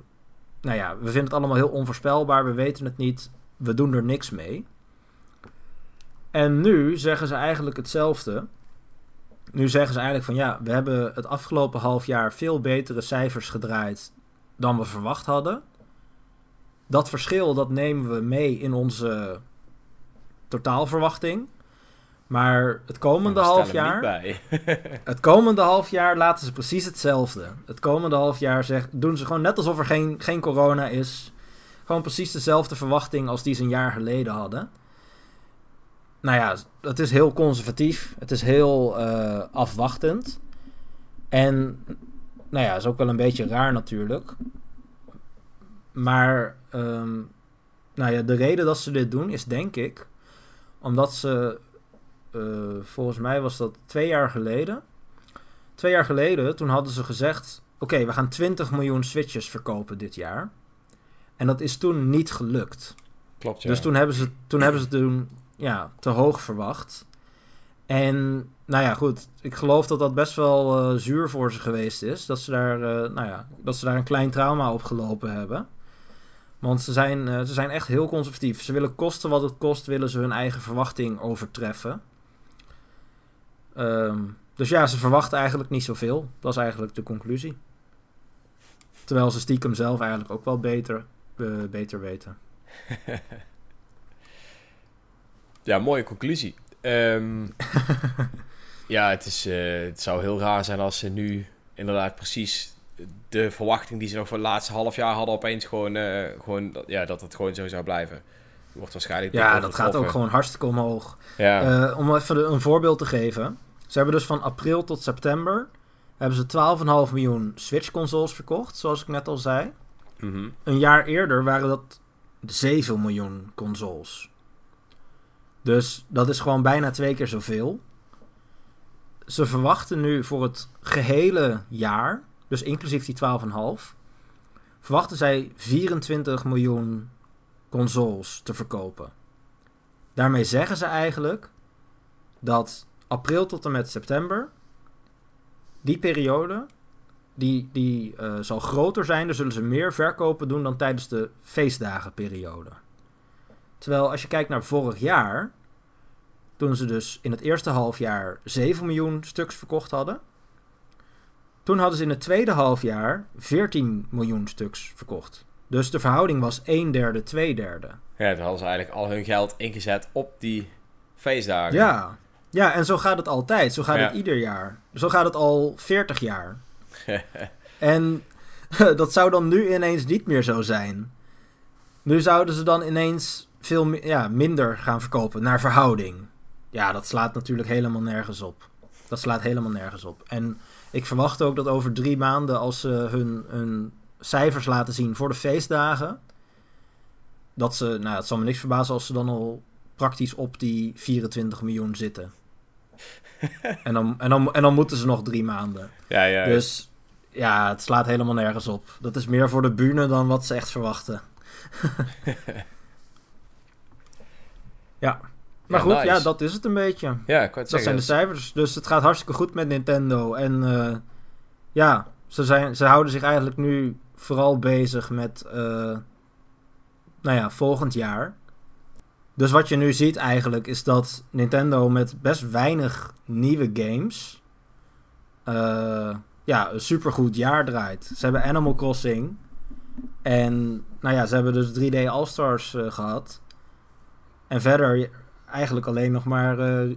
nou 0.61 0.77
ja, 0.77 0.97
we 0.97 1.05
vinden 1.05 1.23
het 1.23 1.33
allemaal 1.33 1.55
heel 1.55 1.69
onvoorspelbaar, 1.69 2.45
we 2.45 2.53
weten 2.53 2.85
het 2.85 2.97
niet, 2.97 3.31
we 3.57 3.73
doen 3.73 3.93
er 3.93 4.03
niks 4.03 4.29
mee. 4.29 4.65
En 6.31 6.61
nu 6.61 6.97
zeggen 6.97 7.27
ze 7.27 7.35
eigenlijk 7.35 7.77
hetzelfde. 7.77 8.47
Nu 9.53 9.69
zeggen 9.69 9.93
ze 9.93 9.99
eigenlijk 9.99 10.25
van 10.25 10.35
ja, 10.35 10.59
we 10.63 10.71
hebben 10.71 11.11
het 11.15 11.27
afgelopen 11.27 11.79
half 11.79 12.05
jaar 12.05 12.33
veel 12.33 12.61
betere 12.61 13.01
cijfers 13.01 13.49
gedraaid 13.49 14.11
dan 14.55 14.77
we 14.77 14.85
verwacht 14.85 15.25
hadden. 15.25 15.61
Dat 16.87 17.09
verschil 17.09 17.53
dat 17.53 17.69
nemen 17.69 18.13
we 18.15 18.21
mee 18.21 18.59
in 18.59 18.73
onze 18.73 19.39
totaalverwachting. 20.47 21.47
Maar 22.27 22.81
het 22.85 22.97
komende 22.97 23.39
Maar 23.39 23.49
half 23.49 23.71
jaar. 23.71 23.93
niet 23.93 24.01
bij. 24.01 24.39
Het 25.03 25.19
komende 25.19 25.61
half 25.61 25.89
jaar 25.89 26.17
laten 26.17 26.45
ze 26.45 26.51
precies 26.51 26.85
hetzelfde. 26.85 27.47
Het 27.65 27.79
komende 27.79 28.15
half 28.15 28.39
jaar 28.39 28.63
zeg, 28.63 28.87
doen 28.91 29.17
ze 29.17 29.25
gewoon 29.25 29.41
net 29.41 29.57
alsof 29.57 29.79
er 29.79 29.85
geen, 29.85 30.15
geen 30.17 30.39
corona 30.39 30.87
is. 30.87 31.31
Gewoon 31.85 32.01
precies 32.01 32.31
dezelfde 32.31 32.75
verwachting 32.75 33.29
als 33.29 33.43
die 33.43 33.53
ze 33.53 33.63
een 33.63 33.69
jaar 33.69 33.91
geleden 33.91 34.33
hadden. 34.33 34.69
Nou 36.23 36.37
ja, 36.37 36.55
het 36.81 36.99
is 36.99 37.11
heel 37.11 37.33
conservatief. 37.33 38.15
Het 38.19 38.31
is 38.31 38.41
heel 38.41 38.99
eh, 38.99 39.43
afwachtend. 39.51 40.39
En 41.29 41.85
nou 42.49 42.65
ja, 42.65 42.75
is 42.75 42.85
ook 42.85 42.97
wel 42.97 43.09
een 43.09 43.15
beetje 43.15 43.47
raar 43.47 43.73
natuurlijk. 43.73 44.35
Maar 45.91 46.55
ehm, 46.69 47.13
nou 47.93 48.13
ja, 48.13 48.21
de 48.21 48.33
reden 48.33 48.65
dat 48.65 48.77
ze 48.77 48.91
dit 48.91 49.11
doen 49.11 49.29
is 49.29 49.45
denk 49.45 49.75
ik 49.75 50.07
omdat 50.79 51.13
ze 51.13 51.59
eh, 52.31 52.41
volgens 52.81 53.17
mij 53.17 53.41
was 53.41 53.57
dat 53.57 53.77
twee 53.85 54.07
jaar 54.07 54.29
geleden. 54.29 54.83
Twee 55.75 55.91
jaar 55.91 56.05
geleden, 56.05 56.55
toen 56.55 56.69
hadden 56.69 56.93
ze 56.93 57.03
gezegd: 57.03 57.61
Oké, 57.79 58.05
we 58.05 58.13
gaan 58.13 58.29
20 58.29 58.71
miljoen 58.71 59.03
Switches 59.03 59.49
verkopen 59.49 59.97
dit 59.97 60.15
jaar. 60.15 60.51
En 61.35 61.47
dat 61.47 61.61
is 61.61 61.77
toen 61.77 62.09
niet 62.09 62.31
gelukt. 62.31 62.95
Klopt, 63.37 63.61
ja. 63.61 63.69
Dus 63.69 63.79
toen 63.79 63.95
hebben 63.95 64.15
ze 64.15 64.29
toen, 64.47 64.61
hebben 64.61 64.81
ze 64.81 64.87
toen 64.87 65.29
ja, 65.63 65.91
te 65.99 66.09
hoog 66.09 66.41
verwacht. 66.41 67.05
En 67.85 68.47
nou 68.65 68.83
ja, 68.83 68.93
goed. 68.93 69.27
Ik 69.41 69.55
geloof 69.55 69.87
dat 69.87 69.99
dat 69.99 70.13
best 70.13 70.35
wel 70.35 70.79
eh, 70.79 70.97
zuur 70.97 71.29
voor 71.29 71.51
ze 71.51 71.59
geweest 71.59 72.01
is. 72.01 72.25
Dat 72.25 72.39
ze, 72.39 72.51
daar, 72.51 72.75
eh, 72.75 73.11
nou 73.11 73.27
ja, 73.27 73.47
dat 73.57 73.75
ze 73.75 73.85
daar 73.85 73.95
een 73.95 74.03
klein 74.03 74.29
trauma 74.29 74.73
op 74.73 74.83
gelopen 74.83 75.33
hebben. 75.33 75.67
Want 76.59 76.81
ze 76.81 76.91
zijn, 76.91 77.27
eh, 77.27 77.39
ze 77.39 77.53
zijn 77.53 77.69
echt 77.69 77.87
heel 77.87 78.07
conservatief. 78.07 78.61
Ze 78.61 78.73
willen 78.73 78.95
kosten 78.95 79.29
wat 79.29 79.41
het 79.41 79.57
kost, 79.57 79.85
willen 79.85 80.09
ze 80.09 80.19
hun 80.19 80.31
eigen 80.31 80.61
verwachting 80.61 81.19
overtreffen. 81.19 82.01
Ehm, 83.75 84.21
dus 84.55 84.69
ja, 84.69 84.87
ze 84.87 84.97
verwachten 84.97 85.37
eigenlijk 85.37 85.69
niet 85.69 85.83
zoveel. 85.83 86.29
Dat 86.39 86.51
is 86.51 86.57
eigenlijk 86.57 86.95
de 86.95 87.03
conclusie. 87.03 87.57
Terwijl 89.03 89.31
ze 89.31 89.39
stiekem 89.39 89.73
zelf 89.73 89.99
eigenlijk 89.99 90.31
ook 90.31 90.45
wel 90.45 90.59
beter, 90.59 91.05
beter 91.69 91.99
weten. 91.99 92.37
Ja, 95.63 95.79
mooie 95.79 96.03
conclusie. 96.03 96.55
Ehm, 96.81 97.45
ja, 98.87 99.09
het, 99.09 99.25
is, 99.25 99.45
eh, 99.45 99.81
het 99.81 100.01
zou 100.01 100.21
heel 100.21 100.39
raar 100.39 100.65
zijn 100.65 100.79
als 100.79 100.97
ze 100.99 101.09
nu 101.09 101.45
inderdaad 101.73 102.15
precies 102.15 102.73
de 103.29 103.51
verwachting 103.51 103.99
die 103.99 104.09
ze 104.09 104.15
nog 104.15 104.27
voor 104.27 104.37
het 104.37 104.45
laatste 104.45 104.73
half 104.73 104.95
jaar 104.95 105.13
hadden 105.13 105.35
opeens 105.35 105.65
gewoon, 105.65 105.95
eh, 105.95 106.23
gewoon 106.43 106.71
dat- 106.71 106.83
ja, 106.87 107.05
dat 107.05 107.21
het 107.21 107.35
gewoon 107.35 107.55
zo 107.55 107.67
zou 107.67 107.83
blijven. 107.83 108.21
Wordt 108.71 108.93
waarschijnlijk 108.93 109.33
Ja, 109.33 109.59
dat 109.59 109.75
gaat 109.75 109.95
ook 109.95 110.09
gewoon 110.09 110.29
hartstikke 110.29 110.65
omhoog. 110.65 111.17
Ja, 111.37 111.87
Eh, 111.89 111.97
om 111.97 112.15
even 112.15 112.51
een 112.51 112.61
voorbeeld 112.61 112.97
te 112.97 113.05
geven. 113.05 113.57
Ze 113.87 113.97
hebben 113.97 114.15
dus 114.15 114.25
van 114.25 114.41
april 114.41 114.83
tot 114.83 115.01
september... 115.03 115.67
hebben 116.17 116.37
ze 116.37 116.45
12,5 116.45 117.13
miljoen 117.13 117.51
Switch-consoles 117.55 118.33
verkocht, 118.33 118.77
zoals 118.77 119.01
ik 119.01 119.07
net 119.07 119.27
al 119.27 119.37
zei. 119.37 119.71
mhm. 120.19 120.47
Een 120.63 120.79
jaar 120.79 121.05
eerder 121.05 121.43
waren 121.43 121.67
dat 121.67 121.99
7 122.45 123.01
miljoen 123.01 123.51
consoles. 123.55 124.29
Dus 125.63 126.05
dat 126.07 126.29
is 126.29 126.39
gewoon 126.39 126.61
bijna 126.61 126.91
twee 126.91 127.15
keer 127.15 127.27
zoveel. 127.27 127.79
Ze 129.25 129.45
verwachten 129.45 130.01
nu 130.01 130.23
voor 130.23 130.43
het 130.43 130.69
gehele 130.81 131.61
jaar, 131.67 132.23
dus 132.47 132.61
inclusief 132.61 133.05
die 133.05 133.15
12,5, 133.15 133.95
verwachten 134.79 135.17
zij 135.17 135.51
24 135.55 136.43
miljoen 136.45 137.09
consoles 137.69 138.41
te 138.43 138.53
verkopen. 138.53 139.11
Daarmee 140.13 140.43
zeggen 140.43 140.77
ze 140.77 140.85
eigenlijk 140.85 141.49
dat 142.39 142.87
april 143.07 143.45
tot 143.45 143.65
en 143.65 143.71
met 143.71 143.89
september, 143.89 144.49
die 145.81 145.99
periode, 145.99 146.65
die, 147.35 147.69
die 147.71 148.15
uh, 148.19 148.37
zal 148.41 148.59
groter 148.59 149.05
zijn. 149.05 149.27
Dus 149.27 149.37
zullen 149.37 149.51
ze 149.51 149.61
meer 149.61 149.93
verkopen 149.93 150.47
doen 150.47 150.63
dan 150.63 150.77
tijdens 150.77 151.07
de 151.07 151.29
feestdagenperiode. 151.41 152.69
Terwijl 153.83 154.11
als 154.11 154.21
je 154.21 154.27
kijkt 154.27 154.49
naar 154.49 154.63
vorig 154.63 154.99
jaar, 154.99 155.51
toen 156.55 156.75
ze 156.75 156.85
dus 156.85 157.19
in 157.21 157.31
het 157.31 157.41
eerste 157.41 157.69
halfjaar 157.69 158.39
7 158.43 158.85
miljoen 158.85 159.23
stuks 159.23 159.55
verkocht 159.55 159.91
hadden. 159.91 160.19
Toen 161.63 161.79
hadden 161.79 161.97
ze 161.97 162.03
in 162.03 162.09
het 162.09 162.19
tweede 162.19 162.51
halfjaar 162.51 163.25
14 163.37 164.07
miljoen 164.09 164.47
stuks 164.47 164.91
verkocht. 164.95 165.45
Dus 165.67 165.91
de 165.91 165.99
verhouding 165.99 166.41
was 166.41 166.61
1 166.61 166.91
derde, 166.91 167.23
2 167.23 167.55
derde. 167.55 167.87
Ja, 168.17 168.31
toen 168.31 168.41
hadden 168.41 168.59
ze 168.59 168.65
eigenlijk 168.65 168.95
al 168.95 169.09
hun 169.09 169.23
geld 169.23 169.53
ingezet 169.57 170.09
op 170.11 170.33
die 170.39 170.69
feestdagen. 171.15 171.77
Ja, 171.77 172.17
ja 172.49 172.73
en 172.73 172.85
zo 172.85 172.97
gaat 172.97 173.17
het 173.17 173.27
altijd. 173.27 173.73
Zo 173.73 173.83
gaat 173.83 173.99
het 173.99 174.13
ieder 174.13 174.37
jaar. 174.37 174.79
Zo 174.93 175.09
gaat 175.09 175.25
het 175.25 175.35
al 175.35 175.73
40 175.75 176.19
jaar. 176.19 176.57
en 177.79 178.23
dat 178.95 179.13
zou 179.13 179.29
dan 179.29 179.47
nu 179.47 179.73
ineens 179.73 180.05
niet 180.05 180.27
meer 180.27 180.43
zo 180.43 180.61
zijn. 180.61 181.11
Nu 182.01 182.21
zouden 182.21 182.55
ze 182.55 182.63
dan 182.63 182.81
ineens 182.81 183.51
veel 183.65 183.93
ja, 183.93 184.27
minder 184.27 184.77
gaan 184.77 185.01
verkopen 185.01 185.43
naar 185.43 185.59
verhouding. 185.59 186.15
Ja, 186.69 186.91
dat 186.91 187.07
slaat 187.07 187.33
natuurlijk 187.33 187.67
helemaal 187.67 188.01
nergens 188.01 188.41
op. 188.41 188.69
Dat 189.07 189.19
slaat 189.19 189.41
helemaal 189.41 189.71
nergens 189.71 190.05
op. 190.05 190.23
En 190.27 190.57
ik 190.91 191.05
verwacht 191.05 191.41
ook 191.41 191.55
dat 191.55 191.67
over 191.67 191.93
drie 191.93 192.17
maanden, 192.17 192.59
als 192.59 192.79
ze 192.79 192.87
hun, 192.87 193.43
hun 193.47 193.93
cijfers 194.19 194.65
laten 194.65 194.93
zien 194.93 195.15
voor 195.15 195.29
de 195.29 195.35
feestdagen, 195.35 196.19
dat 197.53 197.75
ze, 197.75 197.97
nou, 198.01 198.15
het 198.15 198.27
zal 198.27 198.37
me 198.37 198.43
niks 198.43 198.59
verbazen 198.59 198.93
als 198.93 199.05
ze 199.05 199.13
dan 199.13 199.29
al 199.29 199.63
praktisch 199.95 200.33
op 200.33 200.59
die 200.59 200.91
24 200.95 201.61
miljoen 201.61 201.95
zitten. 201.95 202.31
en, 203.83 203.93
dan, 203.93 204.15
en, 204.17 204.29
dan, 204.29 204.53
en 204.53 204.61
dan 204.61 204.73
moeten 204.73 204.97
ze 204.97 205.05
nog 205.05 205.23
drie 205.23 205.43
maanden. 205.43 205.89
Ja, 206.07 206.23
ja. 206.23 206.45
Dus 206.45 206.89
ja, 207.29 207.69
het 207.69 207.81
slaat 207.81 208.05
helemaal 208.05 208.33
nergens 208.33 208.67
op. 208.67 208.97
Dat 209.01 209.15
is 209.15 209.25
meer 209.25 209.49
voor 209.49 209.61
de 209.61 209.71
bühne 209.71 210.07
dan 210.07 210.27
wat 210.27 210.45
ze 210.45 210.53
echt 210.53 210.71
verwachten. 210.71 211.21
ja. 215.03 215.19
Maar 215.67 215.79
goed, 215.79 216.01
ja, 216.01 216.19
dat 216.19 216.41
is 216.41 216.53
het 216.53 216.65
een 216.65 216.73
beetje. 216.73 217.17
Ja, 217.25 217.41
ik 217.41 217.53
Dat 217.53 217.69
zijn 217.69 217.95
de 217.95 218.01
cijfers. 218.01 218.53
Dus 218.53 218.75
het 218.75 218.87
gaat 218.87 219.01
hartstikke 219.01 219.33
goed 219.33 219.53
met 219.53 219.67
Nintendo. 219.67 220.33
En 220.33 220.61
uh, 220.63 220.95
ja, 221.71 222.07
ze, 222.27 222.43
zijn, 222.43 222.75
ze 222.75 222.85
houden 222.85 223.11
zich 223.11 223.23
eigenlijk 223.23 223.57
nu 223.57 223.97
vooral 224.15 224.59
bezig 224.59 225.09
met, 225.09 225.43
uh, 225.47 225.53
nou 227.21 227.37
ja, 227.37 227.49
volgend 227.49 227.93
jaar. 227.93 228.35
Dus 229.33 229.51
wat 229.51 229.69
je 229.69 229.75
nu 229.75 229.93
ziet 229.93 230.15
eigenlijk 230.15 230.67
is 230.67 230.83
dat 230.83 231.23
Nintendo 231.29 231.89
met 231.89 232.21
best 232.21 232.49
weinig 232.51 233.13
nieuwe 233.25 233.69
games 233.73 234.43
uh, 235.47 236.15
ja, 236.43 236.71
een 236.71 236.81
supergoed 236.81 237.35
jaar 237.35 237.65
draait. 237.65 238.11
Ze 238.15 238.25
hebben 238.25 238.43
Animal 238.43 238.75
Crossing 238.75 239.35
en 240.21 240.83
nou 240.99 241.15
ja, 241.15 241.25
ze 241.25 241.35
hebben 241.35 241.53
dus 241.53 241.79
3D 241.79 242.07
All-Stars 242.07 242.73
uh, 242.73 242.91
gehad. 242.91 243.41
En 244.53 244.61
verder 244.61 245.09
eigenlijk 245.51 245.85
alleen 245.85 246.11
nog 246.11 246.25
maar, 246.25 246.59
uh, 246.59 246.95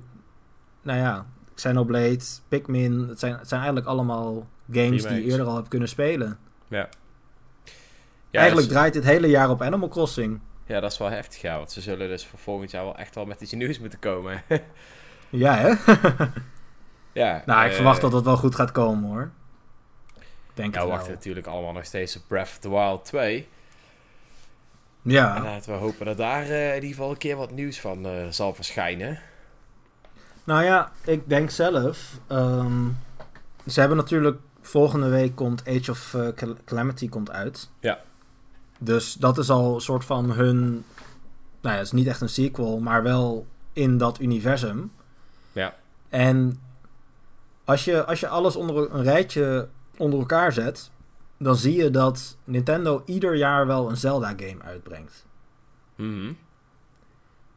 nou 0.82 0.98
ja, 0.98 1.26
Xenoblade, 1.54 2.24
Pikmin. 2.48 3.06
Het 3.08 3.18
zijn, 3.18 3.32
het 3.32 3.48
zijn 3.48 3.60
eigenlijk 3.60 3.90
allemaal 3.90 4.46
games 4.72 5.02
die 5.02 5.16
je 5.16 5.30
eerder 5.30 5.46
al 5.46 5.56
hebt 5.56 5.68
kunnen 5.68 5.88
spelen. 5.88 6.38
Ja. 6.68 6.88
ja 8.30 8.40
eigenlijk 8.40 8.68
draait 8.68 8.92
dit 8.92 9.04
hele 9.04 9.26
jaar 9.26 9.50
op 9.50 9.62
Animal 9.62 9.88
Crossing. 9.88 10.40
Ja, 10.66 10.80
dat 10.80 10.92
is 10.92 10.98
wel 10.98 11.10
heftig, 11.10 11.40
ja. 11.40 11.56
Want 11.56 11.72
ze 11.72 11.80
zullen 11.80 12.08
dus 12.08 12.26
voor 12.26 12.38
volgend 12.38 12.70
jaar 12.70 12.84
wel 12.84 12.96
echt 12.96 13.14
wel 13.14 13.24
met 13.24 13.40
iets 13.40 13.52
nieuws 13.52 13.78
moeten 13.78 13.98
komen. 13.98 14.42
ja, 15.44 15.56
hè? 15.56 15.68
ja. 17.22 17.42
Nou, 17.46 17.64
ik 17.64 17.70
uh, 17.70 17.74
verwacht 17.74 18.00
dat 18.00 18.10
dat 18.10 18.24
wel 18.24 18.36
goed 18.36 18.54
gaat 18.54 18.72
komen, 18.72 19.08
hoor. 19.08 19.30
Denk 20.54 20.74
ja, 20.74 20.82
we 20.82 20.88
wachten 20.88 21.12
natuurlijk 21.12 21.46
allemaal 21.46 21.72
nog 21.72 21.84
steeds 21.84 22.16
op 22.16 22.22
Breath 22.26 22.48
of 22.48 22.58
the 22.58 22.70
Wild 22.70 23.04
2. 23.04 23.48
Ja. 25.06 25.36
En 25.36 25.42
laten 25.42 25.72
we 25.72 25.78
hopen 25.78 26.06
dat 26.06 26.16
daar 26.16 26.46
uh, 26.46 26.68
in 26.68 26.74
ieder 26.74 26.88
geval 26.88 27.10
een 27.10 27.16
keer 27.16 27.36
wat 27.36 27.50
nieuws 27.50 27.80
van 27.80 28.06
uh, 28.06 28.12
zal 28.30 28.54
verschijnen. 28.54 29.18
Nou 30.44 30.64
ja, 30.64 30.92
ik 31.04 31.28
denk 31.28 31.50
zelf... 31.50 32.18
Um, 32.28 32.98
ze 33.66 33.80
hebben 33.80 33.98
natuurlijk... 33.98 34.38
Volgende 34.60 35.08
week 35.08 35.34
komt 35.34 35.68
Age 35.68 35.90
of 35.90 36.14
uh, 36.14 36.28
Calamity 36.64 37.08
komt 37.08 37.30
uit. 37.30 37.70
Ja. 37.80 37.98
Dus 38.78 39.14
dat 39.14 39.38
is 39.38 39.50
al 39.50 39.74
een 39.74 39.80
soort 39.80 40.04
van 40.04 40.32
hun. 40.32 40.84
Nou 41.60 41.74
ja, 41.74 41.76
het 41.76 41.86
is 41.86 41.92
niet 41.92 42.06
echt 42.06 42.20
een 42.20 42.28
sequel, 42.28 42.80
maar 42.80 43.02
wel 43.02 43.46
in 43.72 43.98
dat 43.98 44.20
universum. 44.20 44.92
Ja. 45.52 45.74
En 46.08 46.60
als 47.64 47.84
je, 47.84 48.04
als 48.04 48.20
je 48.20 48.28
alles 48.28 48.56
onder 48.56 48.94
een 48.94 49.02
rijtje 49.02 49.68
onder 49.96 50.18
elkaar 50.18 50.52
zet, 50.52 50.90
dan 51.38 51.56
zie 51.56 51.76
je 51.76 51.90
dat 51.90 52.36
Nintendo 52.44 53.02
ieder 53.04 53.36
jaar 53.36 53.66
wel 53.66 53.90
een 53.90 53.96
Zelda-game 53.96 54.62
uitbrengt. 54.62 55.26
Mm 55.96 56.36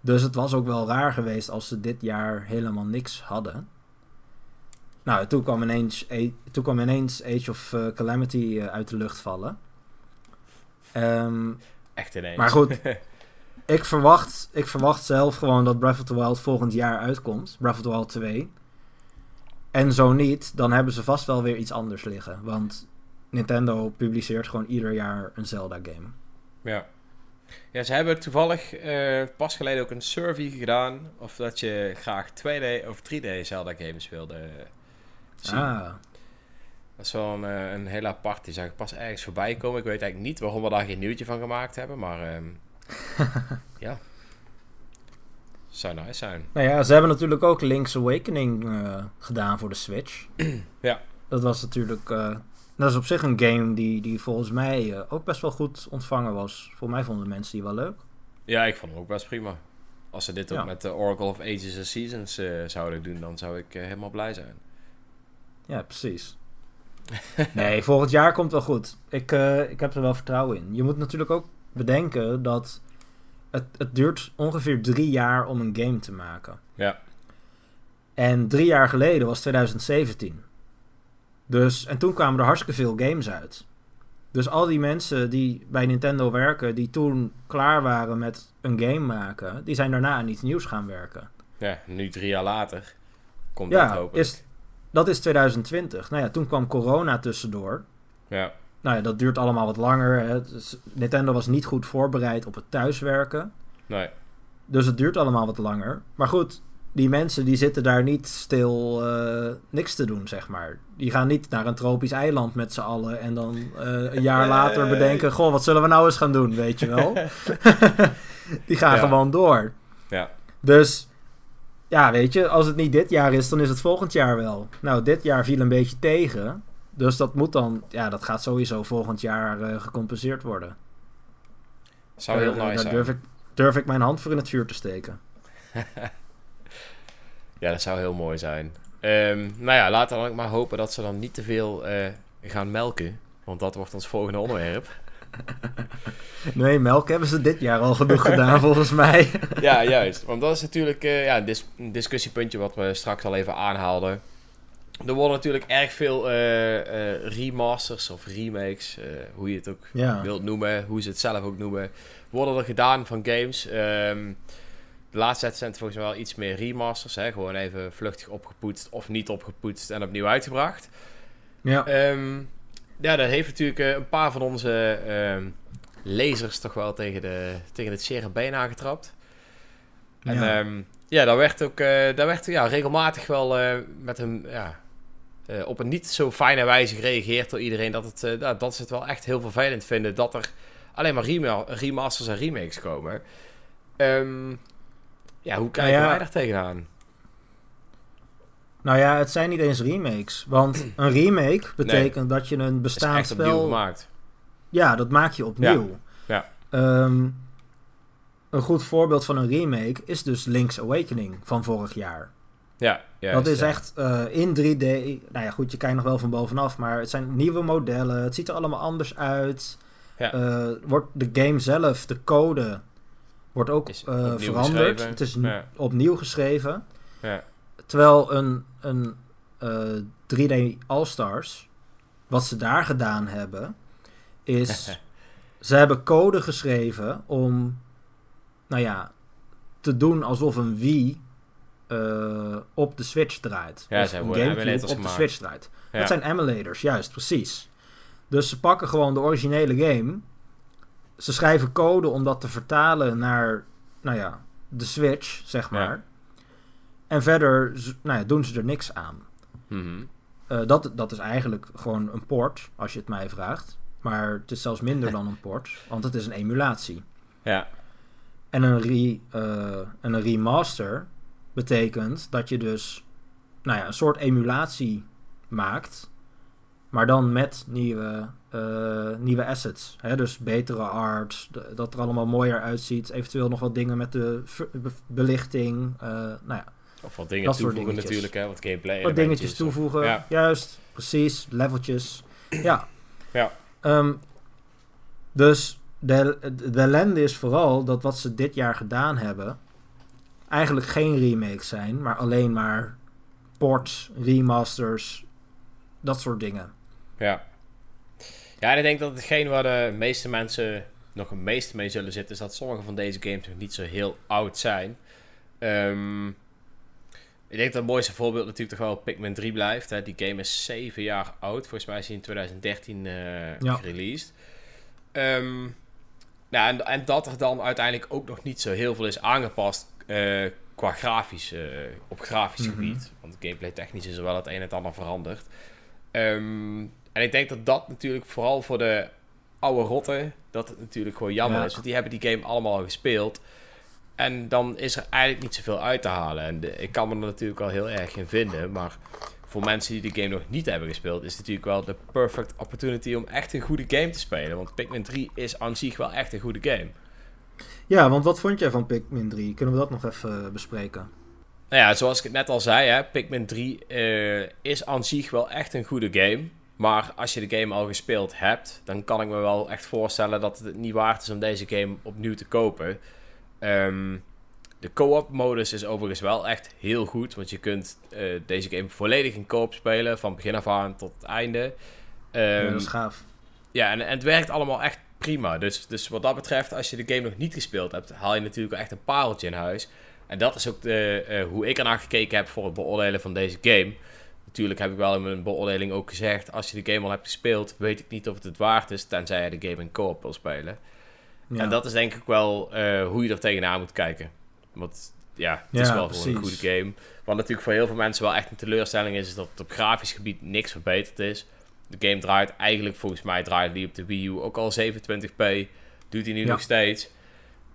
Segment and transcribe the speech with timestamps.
[0.01, 3.67] Dus het was ook wel raar geweest als ze dit jaar helemaal niks hadden.
[5.03, 6.07] Nou, toen kwam ineens,
[6.51, 9.57] toen kwam ineens Age of uh, Calamity uh, uit de lucht vallen.
[10.95, 11.59] Um,
[11.93, 12.37] Echt ineens.
[12.37, 12.79] Maar goed,
[13.65, 17.57] ik verwacht, ik verwacht zelf gewoon dat Breath of the Wild volgend jaar uitkomt.
[17.59, 18.51] Breath of the Wild 2.
[19.71, 22.39] En zo niet, dan hebben ze vast wel weer iets anders liggen.
[22.43, 22.87] Want
[23.29, 26.07] Nintendo publiceert gewoon ieder jaar een Zelda-game.
[26.61, 26.87] Ja.
[27.71, 31.11] Ja, ze hebben toevallig uh, pas geleden ook een survey gedaan.
[31.17, 34.49] Of dat je graag 2D of 3D Zelda-games wilde
[35.35, 35.57] zien.
[35.57, 35.93] Ah.
[36.95, 38.45] Dat is wel een, een hele apart.
[38.45, 39.79] Die zag ik pas ergens voorbij komen.
[39.79, 41.99] Ik weet eigenlijk niet waarom we daar geen nieuwtje van gemaakt hebben.
[41.99, 42.59] Maar um,
[43.79, 43.97] ja.
[45.69, 46.45] Zou nice zijn.
[46.51, 50.27] Nou ja, ze hebben natuurlijk ook Link's Awakening uh, gedaan voor de Switch.
[50.81, 51.01] ja.
[51.27, 52.09] Dat was natuurlijk...
[52.09, 52.35] Uh,
[52.79, 56.33] dat is op zich een game die, die volgens mij ook best wel goed ontvangen
[56.33, 56.71] was.
[56.75, 57.95] Voor mij vonden mensen die wel leuk.
[58.45, 59.57] Ja, ik vond hem ook best prima.
[60.09, 60.63] Als ze dit ook ja.
[60.63, 64.55] met de Oracle of Ages and Seasons zouden doen, dan zou ik helemaal blij zijn.
[65.65, 66.37] Ja, precies.
[67.53, 68.97] nee, volgend jaar komt wel goed.
[69.09, 70.75] Ik, uh, ik heb er wel vertrouwen in.
[70.75, 72.81] Je moet natuurlijk ook bedenken dat
[73.49, 76.59] het, het duurt ongeveer drie jaar om een game te maken.
[76.75, 76.99] Ja.
[78.13, 80.43] En drie jaar geleden was 2017.
[81.49, 83.65] Dus, en toen kwamen er hartstikke veel games uit.
[84.31, 88.99] Dus al die mensen die bij Nintendo werken, die toen klaar waren met een game
[88.99, 91.29] maken, die zijn daarna aan iets nieuws gaan werken.
[91.57, 92.95] Ja, nu drie jaar later
[93.53, 94.27] komt ja, dat hopelijk.
[94.27, 94.43] Is,
[94.91, 96.09] dat is 2020.
[96.09, 97.83] Nou ja, toen kwam corona tussendoor.
[98.27, 98.51] Ja.
[98.81, 100.19] Nou ja, dat duurt allemaal wat langer.
[100.19, 100.41] Hè.
[100.41, 103.53] Dus Nintendo was niet goed voorbereid op het thuiswerken.
[103.85, 104.09] Nee.
[104.65, 106.01] Dus het duurt allemaal wat langer.
[106.15, 106.61] Maar goed,
[106.91, 110.77] die mensen die zitten daar niet stil uh, niks te doen, zeg maar.
[110.97, 114.47] Die gaan niet naar een tropisch eiland met z'n allen en dan uh, een jaar
[114.47, 117.13] later bedenken: Goh, wat zullen we nou eens gaan doen, weet je wel?
[118.67, 118.99] die gaan ja.
[118.99, 119.71] gewoon door.
[120.07, 120.29] Ja.
[120.59, 121.07] Dus
[121.87, 124.67] ja, weet je, als het niet dit jaar is, dan is het volgend jaar wel.
[124.79, 126.63] Nou, dit jaar viel een beetje tegen.
[126.89, 130.75] Dus dat moet dan, ja, dat gaat sowieso volgend jaar uh, gecompenseerd worden.
[132.15, 133.17] Zou heel nice daar durf ik,
[133.53, 135.19] durf ik mijn hand voor in het vuur te steken.
[137.59, 138.71] ja, dat zou heel mooi zijn.
[139.01, 141.89] Um, nou ja, laten we dan ook maar hopen dat ze dan niet te veel
[141.89, 142.07] uh,
[142.43, 143.19] gaan melken.
[143.43, 144.87] Want dat wordt ons volgende onderwerp.
[146.53, 149.29] Nee, melk hebben ze dit jaar al genoeg gedaan, volgens mij.
[149.61, 150.25] ja, juist.
[150.25, 151.43] Want dat is natuurlijk uh, ja,
[151.77, 154.21] een discussiepuntje wat we straks al even aanhaalden.
[155.05, 158.97] Er worden natuurlijk erg veel uh, remasters of remakes,
[159.33, 160.21] hoe je het ook ja.
[160.21, 161.91] wilt noemen, hoe ze het zelf ook noemen,
[162.29, 163.67] worden er gedaan van games.
[163.73, 164.37] Um,
[165.11, 167.31] de laatste tijd zijn het volgens mij wel iets meer remasters, hè?
[167.31, 170.89] gewoon even vluchtig opgepoetst of niet opgepoetst en opnieuw uitgebracht.
[171.61, 172.09] Ja.
[172.09, 172.49] Um,
[173.01, 175.45] ja, dat heeft natuurlijk een paar van onze uh,
[176.03, 179.13] lezers toch wel tegen, de, tegen het zere been aangetrapt.
[180.23, 184.19] En ja, um, ja daar werd ook uh, daar werd, ja, regelmatig wel uh, met
[184.19, 184.79] een, ja,
[185.49, 187.91] uh, op een niet zo fijne wijze gereageerd door iedereen.
[187.91, 190.49] Dat, het, dat ze het wel echt heel vervelend vinden dat er
[190.93, 193.21] alleen maar rema remasters en remakes komen.
[193.97, 194.59] Um,
[195.49, 196.87] ja, hoe kijken nou ja, wij daar tegenaan?
[198.81, 200.45] Nou ja, het zijn niet eens remakes.
[200.47, 202.39] Want een remake betekent nee.
[202.39, 203.61] dat je een bestaand spel...
[203.61, 204.09] gemaakt.
[204.69, 205.99] Ja, dat maak je opnieuw.
[206.25, 206.45] Ja.
[206.71, 207.03] ja.
[207.03, 207.35] Um,
[208.49, 212.31] een goed voorbeeld van een remake is dus Link's Awakening van vorig jaar.
[212.77, 213.67] Ja, dat is ja.
[213.67, 214.83] echt uh, in 3D.
[215.31, 218.23] Nou ja, goed, je kijkt nog wel van bovenaf, maar het zijn nieuwe modellen.
[218.23, 219.77] Het ziet er allemaal anders uit.
[220.17, 220.33] Ja.
[220.33, 222.79] Uh, wordt de game zelf, de code,
[223.51, 224.85] wordt ook uh, opnieuw veranderd.
[225.01, 225.09] geschreven.
[225.09, 225.65] Het is Ja.
[225.75, 226.85] opnieuw geschreven.
[227.21, 227.43] Ja.
[227.85, 229.15] Terwijl een, een
[229.57, 230.01] eh
[230.35, 231.69] 3D All-Stars,
[232.27, 233.75] wat ze daar gedaan hebben,
[234.43, 234.99] is
[235.59, 237.77] ze hebben code geschreven om,
[238.67, 239.11] nou ja,
[239.81, 241.21] te doen alsof een Wii
[241.87, 243.85] eh, op de Switch draait.
[243.89, 245.07] Ja, of ze een hebben Gamecube op de.
[245.07, 245.69] Switch draait.
[245.91, 245.99] Ja.
[245.99, 247.69] Dat zijn emulators, juist, precies.
[248.27, 250.17] Dus ze pakken gewoon de originele game.
[251.19, 253.63] Ze schrijven code om dat te vertalen naar,
[254.01, 255.95] nou ja, de Switch, zeg maar.
[255.95, 256.03] Ja.
[257.07, 259.17] En verder nou ja, doen ze er niks aan.
[259.67, 260.03] Mhm.
[260.47, 263.77] Eh, dat, dat is eigenlijk gewoon een port, als je het mij vraagt.
[264.01, 267.03] Maar het is zelfs minder dan een port, want het is een emulatie.
[267.41, 267.67] Ja.
[268.49, 271.07] En een, re, eh, en een remaster
[271.53, 273.03] betekent dat je dus
[273.61, 275.03] nou ja, een soort emulatie
[275.47, 276.11] maakt,
[276.89, 279.95] maar dan met nieuwe, eh, nieuwe assets.
[280.01, 280.15] Hè?
[280.15, 283.09] Dus betere art, dat er allemaal mooier uitziet.
[283.09, 285.93] Eventueel nog wat dingen met de be- belichting.
[285.99, 286.65] eh, nou ja,
[287.01, 288.03] Of wat dingen toevoegen dingetjes.
[288.03, 288.47] natuurlijk, hè.
[288.47, 290.03] Wat gameplay wat dingetjes toevoegen.
[290.03, 290.25] Ja.
[290.29, 291.47] Juist, precies.
[291.49, 292.23] Leveltjes.
[292.49, 292.87] Ja.
[293.31, 293.51] Ja.
[293.79, 294.11] Ehm,
[295.31, 296.37] dus de,
[296.71, 299.57] de ellende is vooral dat wat ze dit jaar gedaan hebben...
[300.49, 302.97] eigenlijk geen remakes zijn, maar alleen maar
[303.57, 305.25] ports, remasters,
[306.01, 306.71] dat soort dingen.
[307.17, 307.43] Ja.
[308.59, 312.11] Ja, en ik denk dat hetgeen waar de meeste mensen nog het meest mee zullen
[312.11, 312.33] zitten...
[312.33, 314.97] is dat sommige van deze games nog niet zo heel oud zijn.
[315.59, 316.27] Ehm,
[317.47, 319.89] ik denk dat het mooiste voorbeeld natuurlijk toch wel Pikmin 3 blijft.
[319.89, 320.01] Hè.
[320.01, 321.61] Die game is 7 jaar oud.
[321.61, 323.73] Volgens mij is hij in 2013 eh Ja.
[323.75, 324.33] gereleased.
[325.11, 325.61] Ehm,
[326.49, 329.87] nou, en, en dat er dan uiteindelijk ook nog niet zo heel veel is aangepast
[330.05, 330.45] eh,
[330.75, 331.61] qua grafisch, eh,
[332.07, 332.75] op grafisch Mhm.
[332.75, 333.11] gebied.
[333.21, 335.43] Want gameplay technisch is er wel het een en het ander veranderd.
[336.11, 339.07] Ehm, en ik denk dat dat natuurlijk vooral voor de
[339.59, 341.65] oude rotten, dat het natuurlijk gewoon jammer Ja.
[341.65, 341.71] is.
[341.71, 343.41] Want die hebben die game allemaal al gespeeld.
[344.15, 346.43] En dan is er eigenlijk niet zoveel uit te halen.
[346.43, 348.71] En de- ik kan me er natuurlijk wel heel erg in vinden.
[348.71, 348.97] Maar
[349.45, 352.53] voor mensen die de game nog niet hebben gespeeld, is het natuurlijk wel de perfect
[352.57, 354.57] opportunity om echt een goede game te spelen.
[354.57, 356.87] Want Pikmin 3 is aan zich wel echt een goede game.
[357.87, 359.53] Ja, want wat vond jij van Pikmin 3?
[359.53, 361.09] Kunnen we dat nog even bespreken?
[361.69, 365.29] Nou ja, zoals ik het net al zei, hè, Pikmin 3 eh, is aan zich
[365.31, 366.43] wel echt een goede game.
[366.79, 370.41] Maar als je de game al gespeeld hebt, dan kan ik me wel echt voorstellen
[370.41, 372.99] dat het niet waard is om deze game opnieuw te kopen.
[373.59, 374.17] Ehm,
[374.79, 378.89] de co-op modus is overigens wel echt heel goed, want je kunt eh, deze game
[378.89, 381.73] volledig in co-op spelen, van begin af aan tot het einde.
[382.31, 383.23] ja, Ehm, dat is gaaf.
[383.71, 385.57] ja, en, en het werkt allemaal echt prima.
[385.57, 388.41] Dus, dus wat dat betreft, als je de game nog niet gespeeld hebt, haal je
[388.41, 389.89] natuurlijk echt een pareltje in huis.
[390.27, 393.33] En dat is ook de, eh, hoe ik ernaar gekeken heb voor het beoordelen van
[393.33, 393.93] deze game.
[394.59, 397.25] Natuurlijk heb ik wel in mijn beoordeling ook gezegd, als je de game al hebt
[397.25, 400.21] gespeeld, weet ik niet of het het waard is, tenzij je de game in co-op
[400.21, 400.77] wil spelen.
[401.47, 401.61] Ja.
[401.63, 404.31] En dat is denk ik wel eh, hoe je er tegenaan moet kijken.
[404.73, 406.93] Want ja, het is wel gewoon een goede game.
[407.23, 409.71] Wat natuurlijk voor heel veel mensen wel echt een teleurstelling is, is dat het op
[409.71, 411.45] grafisch gebied niks verbeterd is.
[411.87, 415.67] De game draait eigenlijk, volgens mij draait die op de Wii U ook al 27p.
[416.09, 417.09] Doet hij nu nog steeds.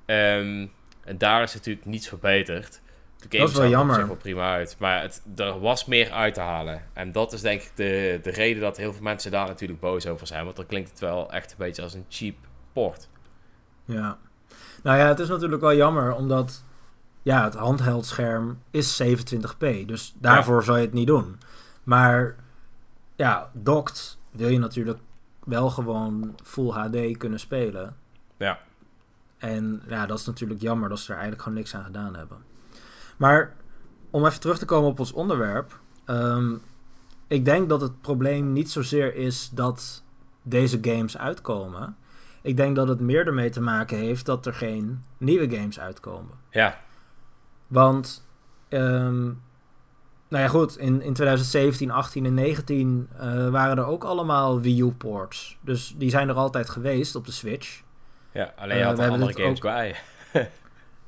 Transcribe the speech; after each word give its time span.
Ehm, 0.07 0.67
en 1.05 1.19
daar 1.19 1.43
is 1.43 1.55
natuurlijk 1.55 1.87
niets 1.87 2.09
verbeterd. 2.09 2.81
De 3.29 3.37
game 3.37 3.43
dat 3.43 3.53
is 3.53 3.61
wel 3.61 3.69
jammer. 3.69 4.07
wel 4.07 4.17
prima 4.17 4.53
uit. 4.53 4.77
Maar 4.79 5.03
het, 5.03 5.23
er 5.37 5.61
was 5.61 5.85
meer 5.85 6.11
uit 6.11 6.35
te 6.35 6.41
halen. 6.41 6.83
En 6.93 7.13
dat 7.13 7.33
is 7.33 7.41
denk 7.41 7.63
ik 7.63 7.71
de, 7.75 8.21
de 8.23 8.31
reden 8.31 8.63
dat 8.63 8.77
heel 8.77 8.93
veel 8.93 9.03
mensen 9.03 9.31
daar 9.31 9.47
natuurlijk 9.47 9.81
boos 9.81 10.07
over 10.07 10.27
zijn. 10.27 10.45
Want 10.45 10.57
dan 10.57 10.67
klinkt 10.67 10.91
het 10.91 11.01
wel 11.01 11.31
echt 11.33 11.51
een 11.51 11.59
beetje 11.59 11.83
als 11.83 11.95
een 11.95 12.05
cheap 12.09 12.37
port. 12.73 13.09
Ja. 13.85 14.19
Nou 14.83 14.99
ja, 14.99 15.09
het 15.09 15.19
is 15.19 15.29
natuurlijk 15.29 15.61
wel 15.61 15.75
jammer, 15.75 16.15
omdat 16.15 16.65
ja, 17.23 17.45
het 17.45 17.55
handheldscherm 17.55 18.59
is 18.71 19.03
27p. 19.03 19.87
Dus 19.87 20.15
daarvoor 20.19 20.65
zou 20.65 20.79
je 20.79 20.85
het 20.85 20.95
niet 20.95 21.07
doen. 21.07 21.39
Maar 21.83 22.37
ja, 23.17 23.51
docked 23.53 24.19
wil 24.31 24.49
je 24.49 24.59
natuurlijk 24.59 24.99
wel 25.45 25.71
gewoon 25.71 26.35
full 26.43 26.71
HD 26.71 27.17
kunnen 27.17 27.41
spelen. 27.41 27.97
Ja. 28.37 28.59
En 29.39 29.83
ja, 29.89 30.07
dat 30.07 30.19
is 30.19 30.27
natuurlijk 30.27 30.61
jammer 30.61 30.89
dat 30.89 30.99
ze 30.99 31.07
er 31.07 31.13
eigenlijk 31.13 31.43
gewoon 31.43 31.59
niks 31.59 31.75
aan 31.75 31.85
gedaan 31.85 32.17
hebben. 32.17 32.39
Maar 33.17 33.55
om 34.11 34.27
even 34.27 34.41
terug 34.41 34.59
te 34.59 34.65
komen 34.65 34.91
op 34.91 34.99
ons 34.99 35.13
onderwerp. 35.13 35.79
Um, 36.07 36.63
ik 37.29 37.45
denk 37.45 37.69
dat 37.69 37.81
het 37.81 38.01
probleem 38.01 38.53
niet 38.53 38.71
zozeer 38.71 39.15
is 39.15 39.51
dat 39.53 40.03
deze 40.43 40.79
games 40.83 41.19
uitkomen. 41.19 41.97
Ik 42.43 42.57
denk 42.57 42.77
dat 42.77 42.89
het 42.89 43.01
meer 43.01 43.27
ermee 43.27 43.51
te 43.51 43.61
maken 43.61 43.99
heeft 43.99 44.27
dat 44.27 44.47
er 44.47 44.55
geen 44.55 45.05
nieuwe 45.17 45.57
games 45.57 45.81
uitkomen. 45.81 46.35
Ja. 46.51 46.79
Want, 47.67 48.27
um, 48.69 49.43
nou 50.29 50.43
ja 50.43 50.49
goed, 50.49 50.79
in, 50.79 51.03
in 51.03 51.13
2017, 51.13 51.91
18 51.91 52.27
en 52.27 52.35
19 52.35 53.09
uh, 53.15 53.49
waren 53.49 53.79
er 53.79 53.87
ook 53.87 54.05
allemaal 54.05 54.61
Wii 54.61 54.83
U 54.83 54.91
ports. 54.91 55.59
Dus 55.61 55.95
die 55.99 56.11
zijn 56.11 56.29
er 56.29 56.35
altijd 56.35 56.71
geweest 56.71 57.15
op 57.15 57.27
de 57.27 57.33
Switch. 57.33 57.83
Ja, 58.33 58.53
alleen 58.57 58.77
je 58.77 58.83
uh, 58.83 58.89
had 58.89 58.99
uh, 58.99 59.09
andere 59.09 59.33
games 59.33 59.57
ook, 59.57 59.63
bij. 59.63 59.97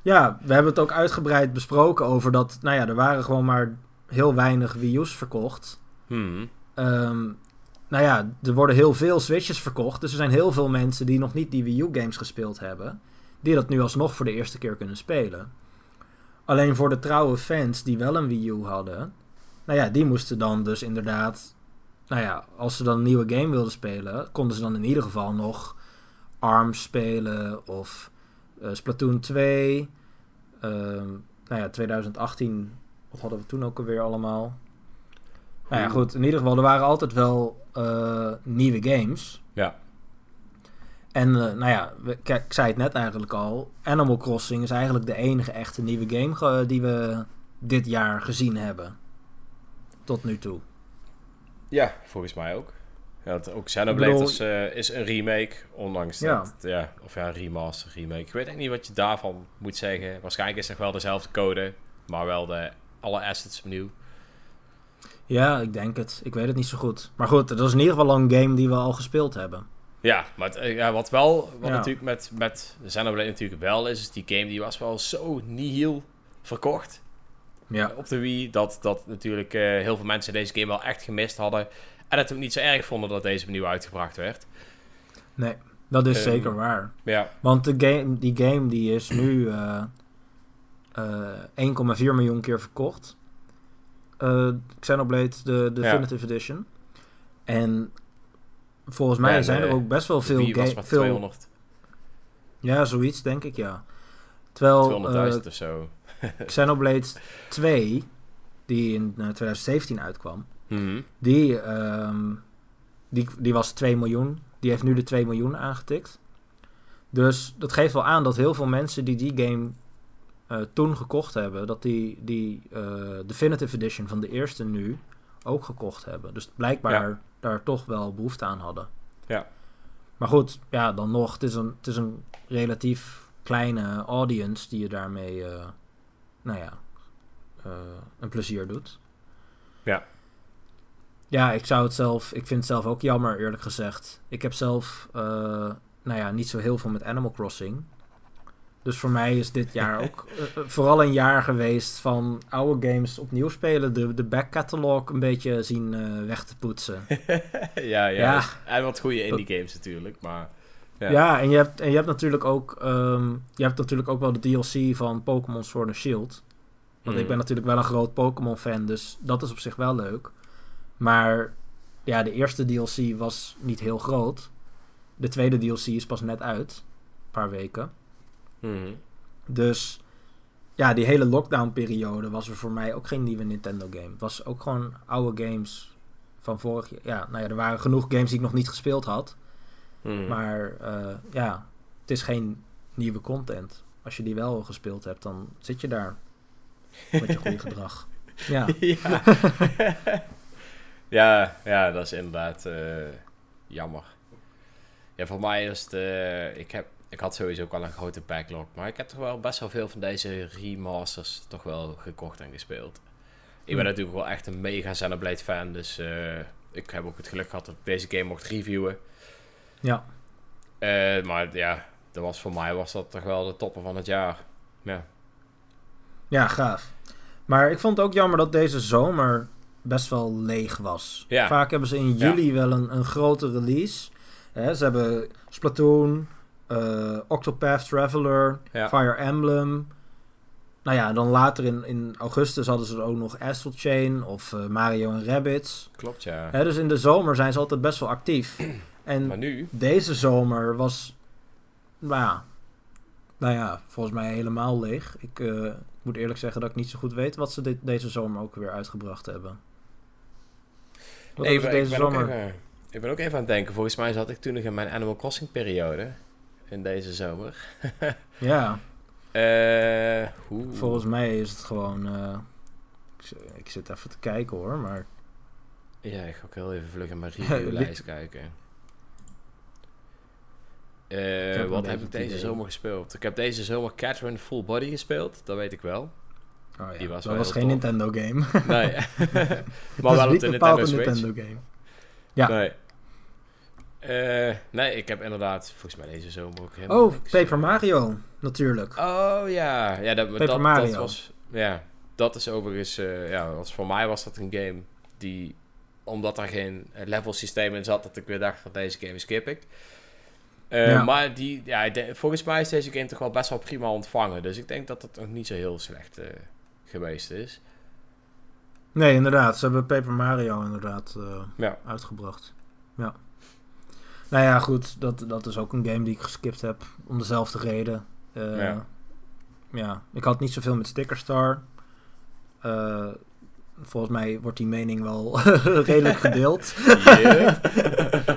ja, 0.07 0.37
we 0.41 0.53
hebben 0.53 0.71
het 0.71 0.81
ook 0.81 0.91
uitgebreid 0.91 1.53
besproken 1.53 2.05
over 2.05 2.31
dat, 2.31 2.57
nou 2.61 2.75
ja, 2.75 2.87
er 2.87 2.95
waren 2.95 3.23
gewoon 3.23 3.45
maar 3.45 3.77
heel 4.05 4.35
weinig 4.35 4.73
Wii 4.73 4.97
U's 4.97 5.15
verkocht. 5.15 5.79
Hmm. 6.07 6.49
Um, 6.75 7.37
nou 7.87 8.03
ja, 8.03 8.29
er 8.43 8.53
worden 8.53 8.75
heel 8.75 8.93
veel 8.93 9.19
Switches 9.19 9.61
verkocht. 9.61 10.01
Dus 10.01 10.11
er 10.11 10.17
zijn 10.17 10.29
heel 10.29 10.51
veel 10.51 10.69
mensen 10.69 11.05
die 11.05 11.19
nog 11.19 11.33
niet 11.33 11.51
die 11.51 11.63
Wii 11.63 11.81
U 11.81 11.89
games 11.91 12.17
gespeeld 12.17 12.59
hebben. 12.59 13.01
Die 13.39 13.55
dat 13.55 13.69
nu 13.69 13.81
alsnog 13.81 14.15
voor 14.15 14.25
de 14.25 14.31
eerste 14.31 14.57
keer 14.57 14.75
kunnen 14.75 14.97
spelen. 14.97 15.51
Alleen 16.45 16.75
voor 16.75 16.89
de 16.89 16.99
trouwe 16.99 17.37
fans 17.37 17.83
die 17.83 17.97
wel 17.97 18.15
een 18.15 18.27
Wii 18.27 18.49
U 18.49 18.63
hadden. 18.63 19.13
Nou 19.65 19.79
ja, 19.79 19.89
die 19.89 20.05
moesten 20.05 20.39
dan 20.39 20.63
dus 20.63 20.83
inderdaad. 20.83 21.55
Nou 22.07 22.21
ja, 22.21 22.45
als 22.57 22.77
ze 22.77 22.83
dan 22.83 22.97
een 22.97 23.03
nieuwe 23.03 23.35
game 23.35 23.49
wilden 23.49 23.71
spelen. 23.71 24.31
Konden 24.31 24.55
ze 24.55 24.61
dan 24.61 24.75
in 24.75 24.83
ieder 24.83 25.03
geval 25.03 25.33
nog 25.33 25.75
ARMS 26.39 26.81
spelen. 26.81 27.67
Of 27.67 28.11
uh, 28.61 28.69
Splatoon 28.73 29.19
2. 29.19 29.89
Uh, 30.63 30.71
nou 31.47 31.61
ja, 31.61 31.69
2018. 31.69 32.73
Wat 33.09 33.21
hadden 33.21 33.39
we 33.39 33.45
toen 33.45 33.63
ook 33.63 33.79
alweer 33.79 34.01
allemaal? 34.01 34.57
Nou 35.69 35.81
ja, 35.81 35.89
goed. 35.89 36.13
In 36.15 36.23
ieder 36.23 36.39
geval, 36.39 36.55
er 36.55 36.61
waren 36.61 36.85
altijd 36.85 37.13
wel 37.13 37.65
uh, 37.73 38.31
nieuwe 38.43 38.89
games. 38.89 39.43
Ja. 39.53 39.75
En 41.11 41.29
uh, 41.29 41.35
nou 41.35 41.67
ja, 41.67 41.93
kijk, 42.23 42.45
ik 42.45 42.53
zei 42.53 42.67
het 42.67 42.77
net 42.77 42.93
eigenlijk 42.93 43.33
al. 43.33 43.71
Animal 43.83 44.17
Crossing 44.17 44.63
is 44.63 44.71
eigenlijk 44.71 45.05
de 45.05 45.15
enige 45.15 45.51
echte 45.51 45.81
nieuwe 45.81 46.15
game 46.15 46.65
die 46.65 46.81
we 46.81 47.25
dit 47.59 47.85
jaar 47.85 48.21
gezien 48.21 48.57
hebben. 48.57 48.97
Tot 50.03 50.23
nu 50.23 50.37
toe. 50.37 50.59
Ja, 51.69 51.93
volgens 52.03 52.33
mij 52.33 52.55
ook. 52.55 52.73
Ja, 53.27 53.33
het, 53.33 53.51
ook 53.51 53.65
Xenoblade 53.65 54.37
uh, 54.41 54.75
is 54.75 54.93
een 54.93 55.03
remake, 55.03 55.55
ondanks 55.71 56.19
ja. 56.19 56.37
dat... 56.37 56.53
Ja, 56.59 56.93
of 57.03 57.13
ja, 57.13 57.29
remaster, 57.29 57.91
remake. 57.95 58.19
Ik 58.19 58.31
weet 58.31 58.47
echt 58.47 58.57
niet 58.57 58.69
wat 58.69 58.87
je 58.87 58.93
daarvan 58.93 59.47
moet 59.57 59.75
zeggen. 59.75 60.21
Waarschijnlijk 60.21 60.59
is 60.59 60.67
het 60.67 60.77
wel 60.77 60.91
dezelfde 60.91 61.29
code, 61.31 61.73
maar 62.07 62.25
wel 62.25 62.45
de, 62.45 62.71
alle 62.99 63.25
assets 63.25 63.59
opnieuw. 63.59 63.89
Ja, 65.25 65.59
ik 65.59 65.73
denk 65.73 65.97
het. 65.97 66.21
Ik 66.23 66.33
weet 66.33 66.47
het 66.47 66.55
niet 66.55 66.65
zo 66.65 66.77
goed. 66.77 67.11
Maar 67.15 67.27
goed, 67.27 67.47
dat 67.47 67.59
is 67.59 67.73
in 67.73 67.79
ieder 67.79 67.95
geval 67.95 68.15
een 68.15 68.31
game 68.31 68.55
die 68.55 68.69
we 68.69 68.75
al 68.75 68.93
gespeeld 68.93 69.33
hebben. 69.33 69.67
Ja, 70.01 70.25
maar 70.35 70.49
het, 70.49 70.65
ja, 70.65 70.91
wat 70.91 71.09
wel, 71.09 71.51
wat 71.59 71.69
ja. 71.69 71.75
natuurlijk 71.75 72.05
met, 72.05 72.31
met 72.37 72.77
Xenoblade 72.85 73.29
natuurlijk 73.29 73.61
wel 73.61 73.87
is, 73.87 73.99
is 73.99 74.11
die 74.11 74.23
game 74.25 74.47
die 74.47 74.59
was 74.59 74.77
wel 74.77 74.99
zo 74.99 75.41
nihil 75.45 76.03
verkocht. 76.41 77.01
Ja. 77.67 77.91
Op 77.95 78.07
de 78.07 78.17
Wii, 78.17 78.49
dat, 78.49 78.77
dat 78.81 79.07
natuurlijk 79.07 79.53
uh, 79.53 79.61
heel 79.61 79.95
veel 79.95 80.05
mensen 80.05 80.33
deze 80.33 80.53
game 80.53 80.67
wel 80.67 80.83
echt 80.83 81.03
gemist 81.03 81.37
hadden. 81.37 81.67
En 82.07 82.17
het 82.17 82.33
ook 82.33 82.39
niet 82.39 82.53
zo 82.53 82.59
erg 82.59 82.85
vonden 82.85 83.09
dat 83.09 83.23
deze 83.23 83.45
opnieuw 83.45 83.65
uitgebracht 83.65 84.17
werd. 84.17 84.45
Nee, 85.35 85.55
dat 85.87 86.07
is 86.07 86.25
um, 86.25 86.31
zeker 86.31 86.55
waar. 86.55 86.91
Ja. 87.03 87.29
Want 87.39 87.63
de 87.63 87.73
game, 87.77 88.17
die 88.17 88.35
game 88.35 88.67
die 88.67 88.93
is 88.93 89.09
nu 89.09 89.47
uh, 89.47 89.83
uh, 90.99 91.97
1,4 91.97 92.03
miljoen 92.03 92.41
keer 92.41 92.59
verkocht 92.59 93.17
uh, 94.19 94.49
Xenoblade, 94.79 95.35
de 95.43 95.71
Definitive 95.73 96.27
ja. 96.27 96.33
Edition. 96.33 96.65
En 97.43 97.91
volgens 98.87 99.19
mij 99.19 99.43
zijn 99.43 99.61
er 99.61 99.69
ook 99.69 99.87
best 99.87 100.07
wel 100.07 100.21
veel 100.21 100.45
games. 100.45 100.73
Veel... 100.73 101.01
200. 101.01 101.47
Ja, 102.59 102.85
zoiets 102.85 103.21
denk 103.21 103.43
ik, 103.43 103.55
ja. 103.55 103.83
Terwijl 104.51 105.07
200.000 105.33 105.39
uh, 105.39 105.45
of 105.45 105.53
zo. 105.53 105.89
Xenoblade 106.45 107.07
2, 107.49 108.03
die 108.65 108.93
in 108.93 109.03
uh, 109.03 109.23
2017 109.23 110.01
uitkwam, 110.01 110.45
mm 110.67 110.77
-hmm. 110.77 111.03
die, 111.17 111.69
um, 111.69 112.43
die, 113.09 113.27
die 113.39 113.53
was 113.53 113.71
2 113.71 113.97
miljoen. 113.97 114.39
Die 114.59 114.71
heeft 114.71 114.83
nu 114.83 114.93
de 114.93 115.03
2 115.03 115.25
miljoen 115.25 115.57
aangetikt. 115.57 116.19
Dus 117.09 117.55
dat 117.57 117.73
geeft 117.73 117.93
wel 117.93 118.05
aan 118.05 118.23
dat 118.23 118.35
heel 118.35 118.53
veel 118.53 118.67
mensen 118.67 119.05
die 119.05 119.15
die 119.15 119.47
game 119.47 119.69
uh, 120.51 120.61
toen 120.73 120.97
gekocht 120.97 121.33
hebben, 121.33 121.67
dat 121.67 121.81
die, 121.81 122.17
die 122.21 122.61
uh, 122.73 123.19
Definitive 123.25 123.75
Edition 123.75 124.07
van 124.07 124.19
de 124.19 124.29
eerste 124.29 124.65
nu 124.65 124.97
ook 125.43 125.63
gekocht 125.63 126.05
hebben. 126.05 126.33
Dus 126.33 126.49
blijkbaar 126.55 127.09
ja. 127.09 127.21
daar 127.39 127.63
toch 127.63 127.85
wel 127.85 128.13
behoefte 128.13 128.45
aan 128.45 128.59
hadden. 128.59 128.87
Ja. 129.27 129.47
Maar 130.17 130.27
goed, 130.27 130.59
ja, 130.69 130.93
dan 130.93 131.11
nog, 131.11 131.33
het 131.33 131.43
is 131.43 131.55
een, 131.55 131.75
het 131.77 131.87
is 131.87 131.97
een 131.97 132.23
relatief 132.47 133.29
kleine 133.43 134.03
audience 134.03 134.69
die 134.69 134.79
je 134.79 134.89
daarmee, 134.89 135.35
uh, 135.37 135.65
nou 136.41 136.59
ja, 136.59 136.73
een 138.19 138.29
plezier 138.29 138.67
doet. 138.67 138.99
Ja. 139.83 140.05
Ja, 141.27 141.51
ik 141.51 141.65
zou 141.65 141.83
het 141.83 141.93
zelf, 141.93 142.33
ik 142.33 142.47
vind 142.47 142.59
het 142.59 142.65
zelf 142.65 142.85
ook 142.85 143.01
jammer, 143.01 143.39
eerlijk 143.39 143.61
gezegd. 143.61 144.21
Ik 144.27 144.41
heb 144.41 144.53
zelf, 144.53 145.07
nou 145.11 146.19
ja, 146.19 146.31
niet 146.31 146.47
zo 146.49 146.57
heel 146.57 146.77
veel 146.77 146.89
met 146.89 147.03
Animal 147.03 147.31
Crossing. 147.31 147.83
Dus 148.87 148.97
voor 148.97 149.09
mij 149.09 149.37
is 149.37 149.51
dit 149.51 149.73
jaar 149.73 149.99
ook 150.03 150.25
uh, 150.39 150.63
vooral 150.65 151.03
een 151.03 151.13
jaar 151.13 151.43
geweest 151.43 151.99
van 151.99 152.41
oude 152.49 152.87
games 152.87 153.19
opnieuw 153.19 153.49
spelen. 153.49 153.93
De, 153.93 154.13
de 154.13 154.23
back 154.23 154.51
catalog 154.51 155.09
een 155.09 155.19
beetje 155.19 155.63
zien 155.63 155.93
uh, 155.93 156.25
weg 156.25 156.43
te 156.43 156.57
poetsen. 156.57 157.05
ja, 157.75 158.07
ja, 158.07 158.07
ja. 158.07 158.43
En 158.65 158.83
wat 158.83 158.99
goede 158.99 159.27
indie 159.27 159.45
games 159.45 159.73
natuurlijk, 159.73 160.17
maar... 160.21 160.49
Ja, 160.99 161.09
ja 161.09 161.39
en, 161.39 161.49
je 161.49 161.55
hebt, 161.55 161.81
en 161.81 161.89
je 161.89 161.95
hebt 161.95 162.07
natuurlijk 162.07 162.45
ook 162.45 162.77
um, 162.83 163.43
je 163.55 163.63
hebt 163.63 163.77
natuurlijk 163.77 164.09
ook 164.09 164.19
wel 164.19 164.33
de 164.33 164.39
DLC 164.39 164.95
van 164.95 165.23
Pokémon 165.23 165.63
Sword 165.63 165.87
and 165.87 165.95
Shield. 165.95 166.43
Want 167.03 167.15
mm. 167.15 167.21
ik 167.21 167.27
ben 167.27 167.37
natuurlijk 167.37 167.67
wel 167.67 167.77
een 167.77 167.83
groot 167.83 168.13
Pokémon 168.13 168.57
fan, 168.57 168.85
dus 168.85 169.17
dat 169.19 169.41
is 169.41 169.51
op 169.51 169.59
zich 169.59 169.75
wel 169.75 169.95
leuk. 169.95 170.31
Maar 170.97 171.53
ja, 172.03 172.23
de 172.23 172.31
eerste 172.31 172.65
DLC 172.65 173.17
was 173.17 173.57
niet 173.59 173.79
heel 173.79 173.97
groot. 173.97 174.49
De 175.15 175.27
tweede 175.27 175.57
DLC 175.57 175.85
is 175.85 176.05
pas 176.05 176.21
net 176.21 176.41
uit. 176.41 176.83
Een 177.25 177.31
paar 177.31 177.49
weken. 177.49 177.91
Mm. 178.59 178.95
Dus 179.45 180.01
ja, 180.75 180.93
die 180.93 181.05
hele 181.05 181.25
lockdown-periode 181.25 182.29
was 182.29 182.49
er 182.49 182.55
voor 182.55 182.71
mij 182.71 182.93
ook 182.93 183.07
geen 183.07 183.23
nieuwe 183.23 183.43
Nintendo-game. 183.43 184.09
Het 184.11 184.19
was 184.19 184.45
ook 184.45 184.61
gewoon 184.61 184.93
oude 185.05 185.43
games 185.43 185.97
van 186.39 186.59
vorig 186.59 186.89
jaar. 186.89 186.99
Ja, 187.03 187.27
nou 187.31 187.43
ja, 187.43 187.49
er 187.49 187.55
waren 187.55 187.79
genoeg 187.79 188.05
games 188.07 188.29
die 188.29 188.37
ik 188.37 188.43
nog 188.43 188.53
niet 188.53 188.69
gespeeld 188.69 189.05
had. 189.05 189.35
Mm. 190.01 190.27
Maar 190.27 190.77
uh, 190.81 191.15
ja, 191.31 191.67
het 192.01 192.11
is 192.11 192.21
geen 192.21 192.63
nieuwe 192.93 193.21
content. 193.21 193.83
Als 194.01 194.17
je 194.17 194.23
die 194.23 194.35
wel 194.35 194.63
gespeeld 194.63 195.03
hebt, 195.03 195.23
dan 195.23 195.49
zit 195.59 195.81
je 195.81 195.87
daar 195.87 196.17
met 197.11 197.27
je 197.27 197.35
goede 197.35 197.59
gedrag. 197.67 198.07
Ja. 198.35 198.67
Ja. 198.79 199.21
ja, 201.07 201.55
ja, 201.63 201.91
dat 201.91 202.05
is 202.05 202.13
inderdaad 202.13 202.65
uh, 202.65 202.73
jammer. 203.67 204.03
Ja, 205.15 205.25
voor 205.25 205.39
mij 205.39 205.65
is 205.65 205.83
het... 205.83 205.93
Uh, 205.93 206.57
ik 206.57 206.71
heb 206.71 206.85
ik 207.09 207.19
had 207.19 207.35
sowieso 207.35 207.63
ook 207.63 207.73
al 207.73 207.83
een 207.83 207.91
grote 207.91 208.21
backlog. 208.21 208.65
Maar 208.73 208.87
ik 208.87 208.97
heb 208.97 209.07
toch 209.07 209.19
wel 209.19 209.39
best 209.39 209.59
wel 209.59 209.69
veel 209.69 209.87
van 209.87 209.99
deze 209.99 210.45
remasters 210.45 211.45
toch 211.47 211.63
wel 211.63 211.95
gekocht 211.99 212.39
en 212.39 212.51
gespeeld. 212.51 213.01
Ik 213.63 213.75
ben 213.75 213.85
hm. 213.85 213.89
natuurlijk 213.89 214.15
wel 214.15 214.27
echt 214.27 214.47
een 214.47 214.61
mega 214.61 214.91
Xenoblade 214.91 215.37
fan. 215.37 215.71
Dus 215.71 215.99
uh, 215.99 216.39
ik 216.71 216.89
heb 216.89 217.05
ook 217.05 217.17
het 217.17 217.27
geluk 217.27 217.49
gehad 217.49 217.65
dat 217.65 217.75
ik 217.75 217.85
deze 217.85 218.07
game 218.09 218.23
mocht 218.23 218.47
reviewen. 218.47 218.97
Ja. 219.79 220.05
Uh, 220.79 221.23
maar 221.23 221.55
ja, 221.55 221.85
dat 222.11 222.23
was 222.23 222.41
voor 222.41 222.53
mij 222.53 222.73
was 222.73 222.91
dat 222.91 223.11
toch 223.11 223.23
wel 223.23 223.45
de 223.45 223.55
toppen 223.55 223.81
van 223.81 223.95
het 223.95 224.05
jaar. 224.05 224.37
Ja. 224.81 225.05
Ja, 226.27 226.47
gaaf. 226.47 226.91
Maar 227.45 227.71
ik 227.71 227.79
vond 227.79 227.97
het 227.97 228.05
ook 228.05 228.13
jammer 228.13 228.37
dat 228.37 228.51
deze 228.51 228.79
zomer 228.79 229.47
best 229.87 230.09
wel 230.09 230.35
leeg 230.37 230.77
was. 230.77 231.25
Ja. 231.27 231.47
Vaak 231.47 231.71
hebben 231.71 231.89
ze 231.89 231.97
in 231.97 232.17
Ja. 232.17 232.27
juli 232.29 232.53
wel 232.53 232.71
een, 232.71 232.95
een 232.95 233.05
grote 233.05 233.51
release. 233.51 234.09
Hè, 234.51 234.73
ze 234.73 234.83
hebben 234.83 235.27
Splatoon, 235.49 236.27
eh, 236.67 237.17
Octopath 237.27 237.87
Traveler, 237.87 238.59
Ja. 238.71 238.87
Fire 238.89 239.13
Emblem. 239.15 239.87
Nou 240.83 240.97
ja, 240.97 241.13
dan 241.13 241.27
later 241.27 241.65
in, 241.65 241.83
in 241.85 242.15
augustus 242.17 242.67
hadden 242.67 242.85
ze 242.87 242.95
er 242.95 243.01
ook 243.03 243.17
nog 243.17 243.39
Astral 243.39 243.73
Chain 243.75 244.23
of 244.23 244.53
eh, 244.53 244.65
Mario 244.65 245.11
en 245.11 245.25
Rabbids. 245.25 245.89
Klopt, 245.95 246.23
ja. 246.23 246.49
Hè, 246.51 246.63
dus 246.63 246.77
in 246.77 246.87
de 246.87 246.97
zomer 246.97 247.35
zijn 247.35 247.53
ze 247.53 247.59
altijd 247.59 247.81
best 247.81 247.99
wel 247.99 248.09
actief. 248.09 248.57
En 249.03 249.27
Maar 249.27 249.37
nu? 249.37 249.67
deze 249.71 250.13
zomer 250.15 250.75
was, 250.75 251.15
nou 251.99 252.21
ja, 252.21 252.43
nou 253.37 253.53
ja, 253.53 253.81
volgens 253.87 254.15
mij 254.15 254.33
helemaal 254.33 254.79
leeg. 254.79 255.15
Ik 255.19 255.39
eh, 255.39 255.71
moet 256.01 256.15
eerlijk 256.17 256.39
zeggen 256.39 256.61
dat 256.61 256.69
ik 256.69 256.75
niet 256.75 256.89
zo 256.89 256.99
goed 256.99 257.13
weet 257.13 257.35
wat 257.35 257.51
ze 257.51 257.61
dit, 257.61 257.77
deze 257.81 258.09
zomer 258.09 258.41
ook 258.41 258.55
weer 258.55 258.71
uitgebracht 258.71 259.25
hebben. 259.25 259.59
Wat 261.37 261.47
ben, 261.61 261.71
deze 261.71 261.91
ik, 261.91 261.97
zomer? 261.97 262.29
even, 262.29 262.53
ik 262.89 263.01
ben 263.01 263.09
ook 263.11 263.19
even 263.19 263.31
aan 263.31 263.37
het 263.37 263.47
denken. 263.47 263.73
Volgens 263.73 263.95
mij 263.95 264.13
zat 264.13 264.29
ik 264.29 264.37
toen 264.37 264.53
nog 264.53 264.63
in 264.63 264.73
mijn 264.73 264.89
Animal 264.89 265.15
Crossing 265.15 265.51
periode. 265.51 266.11
In 266.69 266.83
deze 266.83 267.13
zomer. 267.13 267.55
Ja, 268.37 268.79
Eh 269.31 270.27
volgens 270.71 271.05
mij 271.05 271.39
is 271.39 271.49
het 271.49 271.59
gewoon. 271.59 272.07
eh, 272.15 272.37
ik, 273.55 273.69
zit 273.69 273.89
even 273.89 274.09
te 274.09 274.19
kijken 274.19 274.57
hoor, 274.57 274.77
maar. 274.77 275.05
Ja, 276.01 276.23
ik 276.23 276.35
ga 276.35 276.45
ook 276.45 276.55
heel 276.55 276.73
even 276.73 276.87
vlug 276.87 277.09
in 277.09 277.19
mijn 277.19 277.31
reviewlijst 277.35 278.03
kijken. 278.03 278.41
Eh, 281.07 281.55
heb 281.55 281.67
wat 281.67 281.85
heb 281.85 282.01
ik 282.01 282.11
deze 282.11 282.25
idee. 282.25 282.39
zomer 282.39 282.65
gespeeld? 282.65 283.13
Ik 283.13 283.23
heb 283.23 283.35
deze 283.35 283.63
zomer 283.63 283.91
Catherine 283.95 284.37
Full 284.37 284.63
Body 284.63 284.89
gespeeld, 284.89 285.41
dat 285.43 285.57
weet 285.57 285.71
ik 285.73 285.81
wel. 285.81 286.11
Oh 286.79 286.91
ja, 286.91 286.97
Die 286.97 287.07
was 287.07 287.23
dat 287.23 287.31
wel 287.33 287.41
was 287.41 287.51
geen. 287.51 287.67
Nintendo 287.67 288.09
game. 288.11 288.45
Nee, 288.67 288.95
dat 289.33 289.63
maar 290.03 290.15
wel 290.15 290.29
op 290.33 290.39
de 290.39 290.47
Nintendo 290.49 290.85
Switch. 290.85 291.05
Nintendo 291.05 291.41
game. 291.41 291.57
Ja. 292.33 292.47
Nee. 292.47 292.71
Eh, 293.99 294.55
nee, 294.69 294.95
ik 294.95 295.07
heb 295.07 295.21
inderdaad 295.21 295.71
volgens 295.71 295.95
mij 295.95 296.07
deze 296.07 296.31
zomer 296.31 296.61
ook 296.61 296.75
helemaal 296.75 297.03
Oh, 297.05 297.11
niks, 297.11 297.29
Paper 297.31 297.59
Mario, 297.59 298.17
natuurlijk. 298.39 298.97
Oh 298.97 299.41
ja, 299.47 299.99
ja 299.99 300.13
dat, 300.13 300.29
Paper 300.31 300.47
dat, 300.47 300.59
Mario. 300.59 300.85
dat 300.85 300.95
was. 300.95 301.31
Ja, 301.51 301.83
dat 302.15 302.35
is 302.35 302.49
overigens. 302.49 302.97
eh, 302.97 303.29
ja, 303.29 303.53
was, 303.53 303.73
voor 303.73 303.87
mij 303.87 304.07
was 304.07 304.23
dat 304.23 304.37
een 304.37 304.47
game 304.51 304.79
die. 305.17 305.55
Omdat 306.03 306.37
er 306.37 306.47
geen 306.47 306.87
level 307.05 307.33
systeem 307.33 307.75
in 307.75 307.83
zat, 307.83 308.03
dat 308.03 308.17
ik 308.17 308.25
weer 308.27 308.39
dacht 308.39 308.59
van 308.59 308.71
deze 308.71 308.97
game 308.99 309.19
skip 309.19 309.47
ik. 309.47 309.61
Eh, 310.67 310.87
Ja. 310.91 311.03
Maar 311.03 311.33
die, 311.33 311.61
ja, 311.65 311.89
denk- 311.89 312.15
volgens 312.15 312.43
mij 312.43 312.61
is 312.61 312.69
deze 312.69 312.91
game 312.91 313.05
toch 313.05 313.19
wel 313.19 313.29
best 313.29 313.49
wel 313.49 313.59
prima 313.59 313.89
ontvangen. 313.91 314.41
Dus 314.43 314.57
ik 314.57 314.67
denk 314.67 314.87
dat 314.87 315.01
het 315.01 315.15
nog 315.19 315.27
niet 315.27 315.47
zo 315.47 315.53
heel 315.53 315.79
slecht 315.79 316.19
geweest 316.87 317.31
is. 317.31 317.61
Nee, 318.91 319.13
inderdaad. 319.15 319.57
Ze 319.57 319.65
hebben 319.65 319.85
Paper 319.85 320.11
Mario 320.11 320.61
inderdaad 320.61 321.15
eh, 321.17 321.23
Ja. 321.55 321.77
uitgebracht. 321.85 322.53
Ja. 322.95 323.13
Nou 324.29 324.43
ja, 324.43 324.59
goed. 324.59 325.01
Dat, 325.01 325.23
dat 325.27 325.45
is 325.45 325.57
ook 325.57 325.73
een 325.73 325.85
game 325.85 326.03
die 326.03 326.13
ik 326.13 326.21
geskipt 326.21 326.61
heb. 326.61 326.83
Om 327.05 327.17
dezelfde 327.17 327.59
reden. 327.59 328.05
Eh, 328.33 328.57
Ja. 328.57 328.85
ja. 329.71 330.01
Ik 330.13 330.23
had 330.23 330.39
niet 330.39 330.53
zoveel 330.53 330.75
met 330.75 330.87
Sticker 330.87 331.17
Star. 331.17 331.61
Eh, 332.61 333.07
volgens 333.81 334.11
mij 334.13 334.39
wordt 334.41 334.57
die 334.57 334.67
mening 334.67 335.01
wel 335.01 335.39
redelijk 335.91 336.17
gedeeld. 336.17 336.73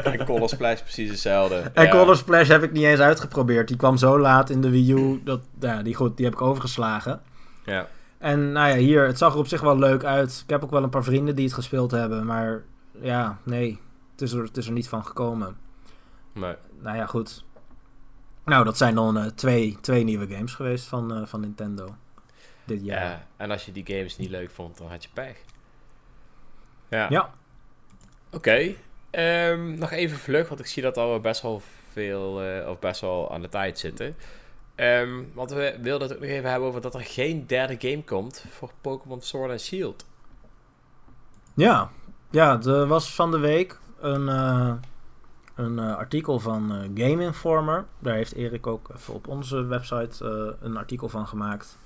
En 0.04 0.24
Color 0.24 0.48
Splash 0.48 0.80
precies 0.80 1.10
hetzelfde. 1.10 1.54
En 1.74 1.84
Ja. 1.84 1.90
Color 1.90 2.16
Splash 2.16 2.48
heb 2.48 2.62
ik 2.62 2.72
niet 2.72 2.84
eens 2.84 3.00
uitgeprobeerd. 3.00 3.68
Die 3.68 3.76
kwam 3.76 3.96
zo 3.96 4.18
laat 4.18 4.50
in 4.50 4.60
de 4.60 4.70
Wii 4.70 4.92
U. 4.92 5.20
Dat, 5.24 5.40
ja, 5.60 5.82
die, 5.82 5.94
goed, 5.94 6.16
die 6.16 6.24
heb 6.26 6.34
ik 6.34 6.40
overgeslagen. 6.42 7.20
Ja. 7.64 7.86
En 8.20 8.52
nou 8.52 8.68
ja, 8.68 8.76
hier, 8.76 9.06
het 9.06 9.18
zag 9.18 9.32
er 9.32 9.38
op 9.38 9.46
zich 9.46 9.60
wel 9.60 9.78
leuk 9.78 10.04
uit. 10.04 10.40
Ik 10.44 10.50
heb 10.50 10.64
ook 10.64 10.70
wel 10.70 10.82
een 10.82 10.90
paar 10.90 11.04
vrienden 11.04 11.34
die 11.34 11.44
het 11.44 11.54
gespeeld 11.54 11.90
hebben. 11.90 12.26
Maar 12.26 12.62
ja, 13.00 13.38
nee, 13.42 13.80
het 14.12 14.22
is 14.22 14.32
er, 14.32 14.42
het 14.42 14.56
is 14.56 14.66
er 14.66 14.72
niet 14.72 14.88
van 14.88 15.04
gekomen. 15.04 15.56
Nee. 16.32 16.54
Nou 16.78 16.96
ja, 16.96 17.06
goed. 17.06 17.44
Nou, 18.44 18.64
dat 18.64 18.76
zijn 18.76 18.94
dan 18.94 19.18
eh, 19.18 19.26
twee, 19.26 19.78
twee 19.80 20.04
nieuwe 20.04 20.26
games 20.26 20.54
geweest 20.54 20.86
van, 20.86 21.14
eh, 21.14 21.26
van 21.26 21.40
Nintendo. 21.40 21.94
Dit 22.64 22.84
jaar. 22.84 23.04
Ja, 23.04 23.26
en 23.36 23.50
als 23.50 23.64
je 23.64 23.72
die 23.72 23.86
games 23.86 24.16
niet 24.16 24.30
leuk 24.30 24.50
vond, 24.50 24.78
dan 24.78 24.88
had 24.88 25.02
je 25.02 25.08
pech. 25.12 25.36
Ja. 26.88 27.06
Ja. 27.08 27.30
Oké. 28.30 28.74
Ehm, 29.10 29.78
nog 29.78 29.90
even 29.90 30.18
vlug, 30.18 30.48
want 30.48 30.60
ik 30.60 30.66
zie 30.66 30.82
dat 30.82 30.96
al 30.96 31.20
best 31.20 31.42
wel 31.42 31.62
veel, 31.92 32.42
eh, 32.42 32.68
of 32.68 32.78
best 32.78 33.00
wel 33.00 33.32
aan 33.32 33.42
de 33.42 33.48
tijd 33.48 33.78
zitten. 33.78 34.16
Ehm, 34.80 35.22
want 35.34 35.50
we 35.50 35.78
wilden 35.80 36.08
het 36.08 36.16
ook 36.16 36.22
nog 36.22 36.30
even 36.30 36.50
hebben 36.50 36.68
over 36.68 36.80
dat 36.80 36.94
er 36.94 37.00
geen 37.00 37.46
derde 37.46 37.76
game 37.88 38.04
komt 38.04 38.44
voor 38.50 38.70
Pokémon 38.80 39.20
Sword 39.20 39.50
and 39.50 39.60
Shield. 39.60 40.06
Ja, 41.54 41.90
ja 42.30 42.62
er 42.62 42.86
was 42.86 43.14
van 43.14 43.30
de 43.30 43.38
week 43.38 43.78
een, 44.00 44.28
eh, 44.28 44.72
een 45.54 45.78
eh, 45.78 45.96
artikel 45.96 46.38
van 46.38 46.72
eh, 46.72 46.78
Game 47.06 47.22
Informer. 47.22 47.86
Daar 47.98 48.14
heeft 48.14 48.34
Erik 48.34 48.66
ook 48.66 48.90
even 48.96 49.14
op 49.14 49.28
onze 49.28 49.64
website 49.64 50.24
eh, 50.24 50.66
een 50.66 50.76
artikel 50.76 51.08
van 51.08 51.26
gemaakt. 51.26 51.78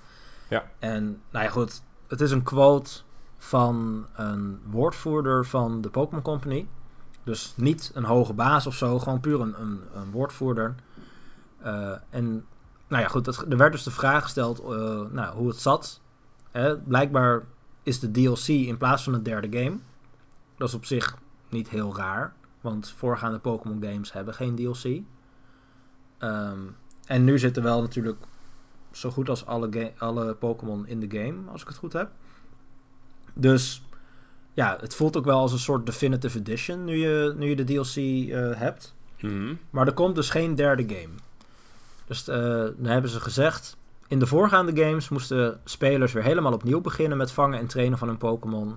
Ja. 0.48 0.64
En 0.78 1.20
nou 1.30 1.44
ja, 1.44 1.50
goed. 1.50 1.82
Het 2.08 2.20
is 2.20 2.30
een 2.30 2.42
quote 2.42 3.00
van 3.38 4.06
een 4.14 4.60
woordvoerder 4.70 5.46
van 5.46 5.80
de 5.80 5.88
Pokémon 5.90 6.22
Company. 6.22 6.66
Dus 7.24 7.52
niet 7.56 7.90
een 7.94 8.04
hoge 8.04 8.32
baas 8.32 8.66
of 8.66 8.74
zo, 8.74 8.98
gewoon 8.98 9.20
puur 9.20 9.40
een, 9.40 9.60
een, 9.60 9.80
een 9.94 10.10
woordvoerder. 10.10 10.74
Eh, 11.64 11.92
en 12.10 12.46
nou 12.88 13.02
ja, 13.02 13.08
goed, 13.08 13.26
het, 13.26 13.36
er 13.36 13.56
werd 13.56 13.72
dus 13.72 13.82
de 13.82 13.90
vraag 13.90 14.22
gesteld 14.22 14.58
eh, 14.58 15.00
nou, 15.10 15.36
hoe 15.36 15.48
het 15.48 15.60
zat. 15.60 16.00
Hè, 16.50 16.78
blijkbaar 16.78 17.42
is 17.82 18.00
de 18.00 18.10
DLC 18.10 18.48
in 18.48 18.76
plaats 18.76 19.02
van 19.02 19.14
een 19.14 19.22
derde 19.22 19.58
game. 19.58 19.76
Dat 20.56 20.68
is 20.68 20.74
op 20.74 20.84
zich 20.84 21.16
niet 21.48 21.68
heel 21.68 21.96
raar, 21.96 22.34
want 22.60 22.90
voorgaande 22.96 23.38
Pokémon 23.38 23.82
games 23.82 24.12
hebben 24.12 24.34
geen 24.34 24.54
DLC. 24.54 25.02
Ehm, 26.18 26.58
en 27.06 27.24
nu 27.24 27.38
zitten 27.38 27.62
wel 27.62 27.80
natuurlijk 27.80 28.18
zo 28.90 29.10
goed 29.10 29.28
als 29.28 29.46
alle, 29.46 29.92
alle 29.98 30.34
Pokémon 30.34 30.86
in 30.86 31.00
de 31.00 31.18
game, 31.18 31.50
als 31.50 31.62
ik 31.62 31.68
het 31.68 31.76
goed 31.76 31.92
heb. 31.92 32.10
Dus 33.34 33.82
ja, 34.52 34.76
het 34.80 34.94
voelt 34.94 35.16
ook 35.16 35.24
wel 35.24 35.38
als 35.38 35.52
een 35.52 35.58
soort 35.58 35.86
definitive 35.86 36.38
edition 36.38 36.84
nu 36.84 36.96
je, 36.96 37.34
nu 37.36 37.48
je 37.48 37.56
de 37.56 37.64
DLC 37.64 37.96
eh, 37.96 38.60
hebt. 38.60 38.94
Mhm. 39.20 39.54
Maar 39.70 39.86
er 39.86 39.92
komt 39.92 40.14
dus 40.14 40.30
geen 40.30 40.54
derde 40.54 40.82
game. 40.82 41.14
Dus 42.06 42.28
eh, 42.28 42.36
dan 42.76 42.86
hebben 42.86 43.10
ze 43.10 43.20
gezegd. 43.20 43.76
In 44.08 44.18
de 44.18 44.26
voorgaande 44.26 44.82
games 44.84 45.08
moesten 45.08 45.60
spelers 45.64 46.12
weer 46.12 46.22
helemaal 46.22 46.52
opnieuw 46.52 46.80
beginnen 46.80 47.18
met 47.18 47.32
vangen 47.32 47.58
en 47.58 47.66
trainen 47.66 47.98
van 47.98 48.08
hun 48.08 48.18
Pokémon. 48.18 48.76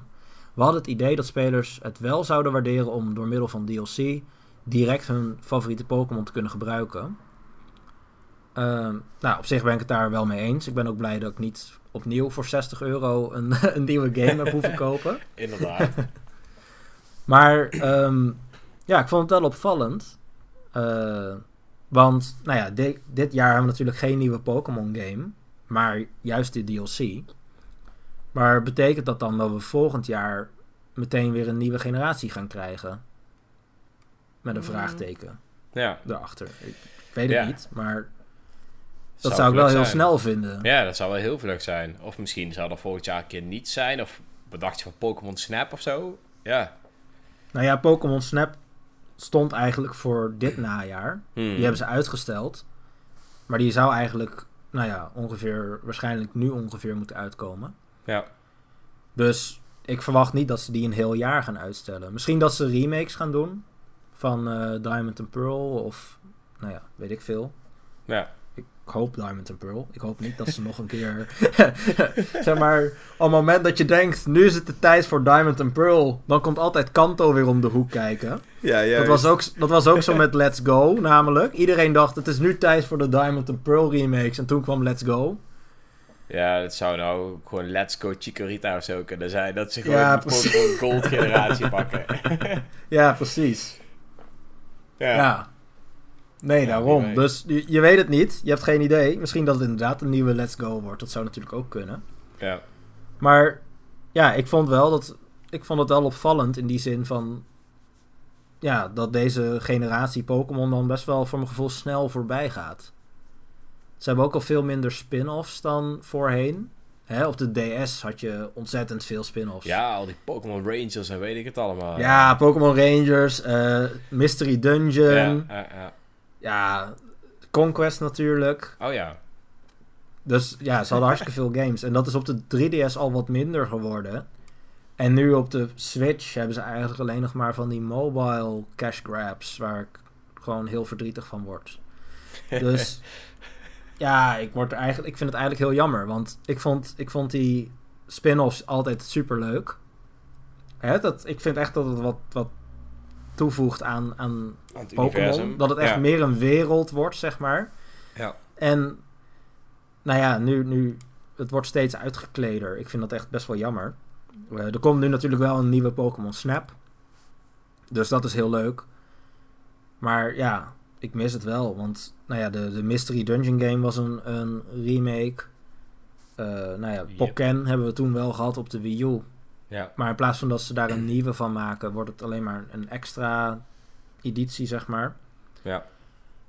We 0.53 0.61
hadden 0.61 0.81
het 0.81 0.89
idee 0.89 1.15
dat 1.15 1.25
spelers 1.25 1.79
het 1.81 1.99
wel 1.99 2.23
zouden 2.23 2.51
waarderen 2.51 2.91
om 2.91 3.13
door 3.13 3.27
middel 3.27 3.47
van 3.47 3.65
DLC 3.65 4.21
direct 4.63 5.07
hun 5.07 5.37
favoriete 5.41 5.85
Pokémon 5.85 6.23
te 6.23 6.31
kunnen 6.31 6.51
gebruiken. 6.51 7.17
Ehm, 8.53 8.95
nou, 9.19 9.37
op 9.37 9.45
zich 9.45 9.63
ben 9.63 9.73
ik 9.73 9.79
het 9.79 9.87
daar 9.87 10.09
wel 10.09 10.25
mee 10.25 10.39
eens. 10.39 10.67
Ik 10.67 10.73
ben 10.73 10.87
ook 10.87 10.97
blij 10.97 11.19
dat 11.19 11.31
ik 11.31 11.39
niet 11.39 11.71
opnieuw 11.91 12.29
voor 12.29 12.45
60 12.45 12.81
euro 12.81 13.33
een, 13.33 13.53
een 13.75 13.83
nieuwe 13.83 14.09
game 14.13 14.43
heb 14.43 14.51
hoeven 14.51 14.75
kopen. 14.75 15.17
Inderdaad. 15.35 15.89
Maar 17.25 17.67
ehm, 17.67 18.31
ja, 18.85 18.99
ik 18.99 19.07
vond 19.07 19.29
het 19.29 19.39
wel 19.39 19.49
opvallend. 19.49 20.17
Eh, 20.71 21.33
want, 21.87 22.37
nou 22.43 22.57
ja, 22.57 22.69
di- 22.69 22.97
dit 23.05 23.33
jaar 23.33 23.45
hebben 23.45 23.65
we 23.65 23.71
natuurlijk 23.71 23.97
geen 23.97 24.17
nieuwe 24.17 24.39
Pokémon 24.39 24.95
game. 24.99 25.27
Maar 25.67 26.03
juist 26.21 26.53
de 26.53 26.63
DLC. 26.63 27.23
Maar 28.31 28.63
betekent 28.63 29.05
dat 29.05 29.19
dan 29.19 29.37
dat 29.37 29.51
we 29.51 29.59
volgend 29.59 30.05
jaar 30.05 30.49
meteen 30.93 31.31
weer 31.31 31.47
een 31.47 31.57
nieuwe 31.57 31.79
generatie 31.79 32.29
gaan 32.29 32.47
krijgen? 32.47 33.01
Met 34.41 34.55
een 34.55 34.61
Mm. 34.61 34.67
vraagteken 34.67 35.39
ja. 35.73 35.99
erachter. 36.07 36.47
Ik 36.59 36.75
weet 37.13 37.29
het 37.29 37.37
Ja. 37.37 37.45
niet, 37.45 37.67
maar 37.71 38.07
dat 39.21 39.35
zou 39.35 39.49
ik 39.49 39.55
wel 39.55 39.65
heel 39.67 39.75
zijn. 39.75 39.85
snel 39.85 40.17
vinden. 40.17 40.59
Ja, 40.63 40.83
dat 40.83 40.95
zou 40.95 41.11
wel 41.11 41.19
heel 41.19 41.39
vlug 41.39 41.61
zijn. 41.61 41.95
Of 42.01 42.17
misschien 42.17 42.53
zou 42.53 42.69
dat 42.69 42.79
volgend 42.79 43.05
jaar 43.05 43.19
een 43.19 43.27
keer 43.27 43.41
niet 43.41 43.69
zijn. 43.69 44.01
Of 44.01 44.21
bedacht 44.49 44.77
je 44.77 44.83
van 44.83 44.93
Pokémon 44.97 45.37
Snap 45.37 45.73
of 45.73 45.81
zo. 45.81 46.19
Ja. 46.43 46.75
Nou 47.51 47.65
ja, 47.65 47.75
Pokémon 47.77 48.21
Snap 48.21 48.55
stond 49.17 49.51
eigenlijk 49.51 49.93
voor 49.93 50.33
dit 50.37 50.57
najaar. 50.57 51.21
Hmm. 51.33 51.43
Die 51.43 51.59
hebben 51.59 51.77
ze 51.77 51.85
uitgesteld. 51.85 52.65
Maar 53.45 53.57
die 53.57 53.71
zou 53.71 53.93
eigenlijk, 53.93 54.45
nou 54.69 54.87
ja, 54.87 55.11
ongeveer, 55.13 55.79
waarschijnlijk 55.83 56.33
nu 56.33 56.49
ongeveer 56.49 56.95
moeten 56.95 57.15
uitkomen. 57.15 57.75
Ja. 58.05 58.25
Dus 59.13 59.61
ik 59.85 60.01
verwacht 60.01 60.33
niet 60.33 60.47
dat 60.47 60.59
ze 60.59 60.71
die 60.71 60.85
een 60.85 60.91
heel 60.91 61.13
jaar 61.13 61.43
gaan 61.43 61.57
uitstellen. 61.57 62.13
Misschien 62.13 62.39
dat 62.39 62.53
ze 62.53 62.67
remakes 62.67 63.15
gaan 63.15 63.31
doen 63.31 63.63
van 64.11 64.47
eh, 64.49 64.81
Diamond 64.81 65.19
and 65.19 65.29
Pearl 65.29 65.83
of, 65.83 66.19
nou 66.59 66.71
ja, 66.71 66.81
weet 66.95 67.11
ik 67.11 67.21
veel. 67.21 67.51
Ja. 68.05 68.31
Ik 68.57 68.93
hoop 68.93 69.15
Diamond 69.15 69.49
and 69.49 69.59
Pearl. 69.59 69.87
Ik 69.91 70.01
hoop 70.01 70.19
niet 70.19 70.37
dat 70.37 70.47
ze 70.47 70.61
nog 70.69 70.77
een 70.77 70.85
keer, 70.85 71.27
zeg 72.41 72.57
maar, 72.57 72.83
op 72.83 72.91
het 73.17 73.29
moment 73.31 73.63
dat 73.63 73.77
je 73.77 73.85
denkt, 73.85 74.25
nu 74.27 74.45
is 74.45 74.55
het 74.55 74.65
de 74.65 74.79
tijd 74.79 75.07
voor 75.07 75.23
Diamond 75.23 75.59
and 75.59 75.73
Pearl, 75.73 76.21
dan 76.25 76.41
komt 76.41 76.59
altijd 76.59 76.91
Kanto 76.91 77.33
weer 77.33 77.47
om 77.47 77.61
de 77.61 77.67
hoek 77.67 77.89
kijken. 77.89 78.41
Ja, 78.59 78.79
ja. 78.79 78.97
Dat 78.97 79.07
was, 79.07 79.25
ook, 79.25 79.41
dat 79.59 79.69
was 79.69 79.87
ook 79.87 80.01
zo 80.01 80.15
met 80.15 80.33
Let's 80.41 80.59
Go, 80.63 80.93
namelijk. 80.93 81.53
Iedereen 81.53 81.91
dacht, 81.93 82.15
het 82.15 82.27
is 82.27 82.39
nu 82.39 82.57
tijd 82.57 82.85
voor 82.85 82.97
de 82.97 83.09
Diamond 83.09 83.49
and 83.49 83.63
Pearl 83.63 83.91
remakes. 83.91 84.37
En 84.37 84.45
toen 84.45 84.61
kwam 84.61 84.83
Let's 84.83 85.03
Go. 85.03 85.37
Ja, 86.27 86.61
dat 86.61 86.75
zou 86.75 86.97
nou 86.97 87.37
gewoon 87.45 87.69
Let's 87.69 87.95
Go 87.99 88.13
Chikorita 88.19 88.77
of 88.77 88.83
zo 88.83 89.03
kunnen 89.03 89.29
zijn. 89.29 89.55
Dat 89.55 89.73
ze 89.73 89.81
gewoon 89.81 89.97
Ja, 89.97 90.17
de 90.17 90.75
Gold 90.79 91.05
generatie 91.05 91.69
pakken. 91.69 92.05
Ja, 92.87 93.13
precies. 93.13 93.79
ja. 94.97 95.15
Ja. 95.15 95.47
Nee, 96.41 96.61
Ja, 96.61 96.67
daarom. 96.67 97.13
Dus 97.13 97.43
je, 97.47 97.63
je 97.67 97.79
weet 97.79 97.97
het 97.97 98.09
niet. 98.09 98.41
Je 98.43 98.49
hebt 98.49 98.63
geen 98.63 98.81
idee. 98.81 99.19
Misschien 99.19 99.45
dat 99.45 99.55
het 99.55 99.63
inderdaad 99.63 100.01
een 100.01 100.09
nieuwe 100.09 100.33
Let's 100.33 100.55
Go 100.55 100.81
wordt. 100.81 100.99
Dat 100.99 101.11
zou 101.11 101.25
natuurlijk 101.25 101.55
ook 101.55 101.69
kunnen. 101.69 102.03
ja. 102.37 102.61
Maar 103.17 103.61
ja, 104.11 104.33
ik 104.33 104.47
vond 104.47 104.69
wel 104.69 104.89
dat. 104.89 105.17
Ik 105.49 105.65
vond 105.65 105.79
het 105.79 105.89
wel 105.89 106.03
opvallend 106.03 106.57
in 106.57 106.67
die 106.67 106.79
zin 106.79 107.05
van. 107.05 107.43
Ja, 108.59 108.87
dat 108.87 109.13
deze 109.13 109.55
generatie 109.59 110.23
Pokémon 110.23 110.69
dan 110.69 110.87
best 110.87 111.05
wel 111.05 111.25
voor 111.25 111.37
mijn 111.37 111.49
gevoel 111.49 111.69
snel 111.69 112.09
voorbij 112.09 112.49
gaat. 112.49 112.93
Ze 113.97 114.09
hebben 114.09 114.25
ook 114.25 114.33
al 114.33 114.41
veel 114.41 114.63
minder 114.63 114.91
spin-offs 114.91 115.61
dan 115.61 115.97
voorheen. 116.01 116.69
Hè, 117.05 117.27
op 117.27 117.37
de 117.37 117.51
DS 117.51 118.01
had 118.01 118.19
je 118.19 118.49
ontzettend 118.53 119.03
veel 119.03 119.23
spin-offs. 119.23 119.65
Ja, 119.65 119.95
al 119.95 120.05
die 120.05 120.15
Pokémon 120.23 120.63
Rangers 120.63 121.09
en 121.09 121.19
weet 121.19 121.35
ik 121.35 121.45
het 121.45 121.57
allemaal. 121.57 121.99
Ja, 121.99 122.35
Pokémon 122.35 122.75
Rangers, 122.75 123.41
eh, 123.41 123.83
Mystery 124.09 124.59
Dungeon. 124.59 125.13
ja, 125.15 125.43
ja, 125.55 125.67
ja. 125.73 125.93
Ja, 126.37 126.93
Conquest 127.51 127.99
natuurlijk. 127.99 128.75
Oh 128.79 128.93
ja. 128.93 129.17
Dus 130.23 130.55
ja, 130.59 130.83
ze 130.83 130.89
hadden 130.89 131.07
hartstikke 131.07 131.41
veel 131.41 131.51
games. 131.53 131.83
En 131.83 131.93
dat 131.93 132.07
is 132.07 132.15
op 132.15 132.25
de 132.25 132.41
3DS 132.55 132.97
al 132.97 133.11
wat 133.11 133.27
minder 133.27 133.67
geworden. 133.67 134.27
En 134.95 135.13
nu 135.13 135.33
op 135.33 135.51
de 135.51 135.69
Switch 135.75 136.33
hebben 136.33 136.53
ze 136.53 136.61
eigenlijk 136.61 136.99
alleen 136.99 137.21
nog 137.21 137.33
maar 137.33 137.53
van 137.53 137.69
die 137.69 137.81
mobile 137.81 138.63
cash 138.75 138.99
grabs. 139.03 139.57
Waar 139.57 139.79
ik 139.79 139.99
gewoon 140.33 140.67
heel 140.67 140.85
verdrietig 140.85 141.27
van 141.27 141.43
word. 141.43 141.79
Dus 142.49 143.01
ja, 143.97 144.37
ik, 144.37 144.53
word 144.53 144.71
er 144.71 144.77
eigenlijk, 144.77 145.07
ik 145.07 145.17
vind 145.17 145.29
het 145.29 145.39
eigenlijk 145.39 145.69
heel 145.69 145.79
jammer. 145.79 146.07
Want 146.07 146.39
ik 146.45 146.59
vond, 146.59 146.93
ik 146.97 147.09
vond 147.09 147.31
die 147.31 147.71
spin-offs 148.07 148.65
altijd 148.65 149.01
super 149.01 149.39
leuk. 149.39 149.77
Hè, 150.77 150.99
dat, 150.99 151.27
ik 151.27 151.39
vind 151.39 151.57
echt 151.57 151.73
dat 151.73 151.85
het 151.85 151.99
wat, 151.99 152.17
wat 152.31 152.49
toevoegt 153.35 153.83
aan, 153.83 154.13
aan 154.17 154.21
Aan 154.27 154.55
het 154.77 154.93
Pokémon. 154.93 155.27
universum. 155.27 155.57
Dat 155.57 155.69
het 155.69 155.77
echt 155.77 155.93
ja. 155.93 155.99
meer 155.99 156.21
een 156.21 156.37
wereld 156.37 156.91
wordt, 156.91 157.15
zeg 157.15 157.39
maar. 157.39 157.71
Ja. 158.15 158.35
En 158.53 158.99
nou 160.01 160.19
ja, 160.19 160.37
nu, 160.37 160.63
nu 160.63 160.97
het 161.35 161.51
wordt 161.51 161.67
steeds 161.67 161.95
uitgekleder. 161.95 162.77
Ik 162.77 162.89
vind 162.89 163.01
dat 163.01 163.11
echt 163.11 163.29
best 163.29 163.47
wel 163.47 163.57
jammer. 163.57 163.93
Eh, 164.55 164.65
er 164.65 164.79
komt 164.79 164.99
nu 164.99 165.07
natuurlijk 165.07 165.41
wel 165.41 165.57
een 165.57 165.69
nieuwe 165.69 165.91
Pokémon 165.91 166.33
Snap. 166.33 166.75
Dus 167.89 168.07
dat 168.09 168.25
is 168.25 168.33
heel 168.33 168.49
leuk. 168.49 168.83
Maar 169.99 170.35
ja, 170.35 170.73
ik 170.99 171.13
mis 171.13 171.33
het 171.33 171.43
wel. 171.43 171.75
Want 171.75 172.13
nou 172.25 172.41
ja, 172.41 172.49
de, 172.49 172.71
de 172.71 172.83
Mystery 172.83 173.23
Dungeon 173.23 173.59
game 173.59 173.79
was 173.79 173.97
een, 173.97 174.19
een 174.23 174.61
remake. 174.83 175.43
Eh, 176.35 176.45
nou 176.55 176.93
ja, 176.93 177.05
Yep. 177.07 177.17
Pokken 177.17 177.65
hebben 177.65 177.85
we 177.85 177.93
toen 177.93 178.13
wel 178.13 178.33
gehad 178.33 178.57
op 178.57 178.69
de 178.69 178.81
Wii 178.81 179.03
U. 179.03 179.21
Ja. 179.67 179.91
Maar 179.95 180.09
in 180.09 180.15
plaats 180.15 180.39
van 180.39 180.49
dat 180.49 180.61
ze 180.61 180.73
daar 180.73 180.89
een 180.89 181.05
nieuwe 181.05 181.33
van 181.33 181.51
maken, 181.51 181.91
wordt 181.91 182.09
het 182.09 182.21
alleen 182.21 182.43
maar 182.43 182.65
een 182.71 182.89
extra 182.89 183.61
editie, 184.21 184.65
zeg 184.67 184.87
maar. 184.87 185.15
Ja. 185.61 185.85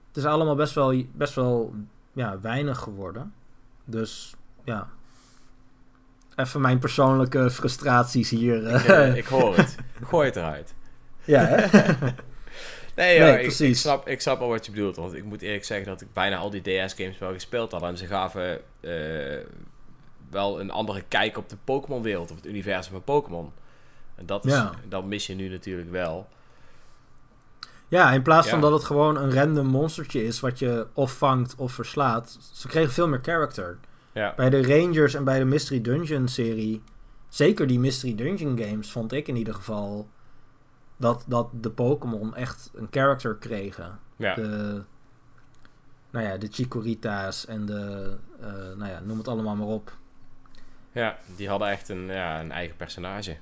Het 0.08 0.16
is 0.16 0.24
allemaal 0.24 0.54
best 0.54 0.74
wel, 0.74 1.02
best 1.12 1.34
wel 1.34 1.74
ja, 2.12 2.40
weinig 2.40 2.78
geworden. 2.78 3.32
Dus 3.84 4.34
ja. 4.64 4.88
Even 6.36 6.60
mijn 6.60 6.78
persoonlijke 6.78 7.50
frustraties 7.50 8.30
hier. 8.30 8.56
Ik, 8.74 8.84
eh, 8.84 9.08
eh, 9.08 9.16
ik 9.16 9.26
hoor 9.26 9.56
het. 9.56 9.76
Gooi 10.08 10.26
het 10.26 10.36
eruit. 10.36 10.74
ja, 11.24 11.44
hè? 11.44 11.66
Nee, 12.94 13.18
Nee, 13.18 13.30
ik, 13.30 13.36
ik, 13.36 13.42
precies. 13.42 13.80
snap, 13.80 14.08
ik 14.08 14.20
snap 14.20 14.40
al 14.40 14.48
wat 14.48 14.66
je 14.66 14.72
bedoelt. 14.72 14.96
Want 14.96 15.14
ik 15.14 15.24
moet 15.24 15.42
eerlijk 15.42 15.64
zeggen 15.64 15.86
dat 15.86 16.00
ik 16.00 16.12
bijna 16.12 16.36
al 16.36 16.50
die 16.50 16.60
DS-games 16.62 17.18
wel 17.18 17.32
gespeeld 17.32 17.72
had. 17.72 17.82
En 17.82 17.96
ze 17.98 18.06
gaven 18.06 18.60
eh, 18.80 19.44
wel 20.30 20.60
een 20.60 20.70
andere 20.70 21.02
kijk 21.08 21.36
op 21.36 21.48
de 21.48 21.56
Pokémon-wereld. 21.64 22.30
Of 22.30 22.36
het 22.36 22.46
universum 22.46 22.92
van 22.92 23.04
Pokémon. 23.04 23.52
En 24.14 24.26
dat, 24.26 24.44
is, 24.44 24.52
Ja. 24.52 24.72
dat 24.88 25.04
mis 25.04 25.26
je 25.26 25.34
nu 25.34 25.48
natuurlijk 25.48 25.90
wel. 25.90 26.28
Ja, 27.89 28.12
in 28.12 28.22
plaats 28.22 28.49
van 28.49 28.59
Ja. 28.59 28.64
dat 28.64 28.72
het 28.72 28.84
gewoon 28.84 29.16
een 29.16 29.32
random 29.34 29.66
monstertje 29.66 30.24
is 30.24 30.41
wat 30.41 30.59
je 30.59 30.86
of 30.93 31.16
vangt 31.18 31.55
of 31.57 31.72
verslaat. 31.72 32.39
Ze 32.53 32.68
kregen 32.68 32.93
veel 32.93 33.09
meer 33.09 33.20
character. 33.22 33.78
Ja, 34.12 34.32
Bij 34.36 34.51
de 34.51 34.62
Rangers 34.62 35.14
en 35.14 35.24
bij 35.24 35.39
de 35.39 35.45
Mystery 35.45 35.80
Dungeon 35.80 36.28
serie, 36.28 36.82
zeker 37.28 37.66
die 37.66 37.78
Mystery 37.78 38.14
Dungeon 38.14 38.59
games, 38.59 38.91
vond 38.93 39.12
ik 39.12 39.28
in 39.28 39.36
ieder 39.36 39.55
geval 39.55 40.09
dat, 40.97 41.24
dat 41.26 41.49
de 41.53 41.70
Pokémon 41.70 42.34
echt 42.34 42.70
een 42.74 42.89
character 42.91 43.34
kregen. 43.36 43.99
ja. 44.16 44.34
De, 44.34 44.82
nou 46.11 46.26
ja, 46.26 46.36
de 46.36 46.49
Chikorita's 46.51 47.47
en 47.47 47.66
de, 47.66 48.16
eh, 48.41 48.47
nou 48.53 48.91
ja, 48.91 49.01
noem 49.01 49.18
het 49.18 49.28
allemaal 49.28 49.57
maar 49.57 49.66
op. 49.66 49.97
ja 50.93 51.16
die 51.36 51.49
hadden 51.49 51.68
echt 51.68 51.89
een, 51.89 52.07
ja, 52.07 52.41
een 52.41 52.53
eigen 52.53 52.76
personage. 52.76 53.36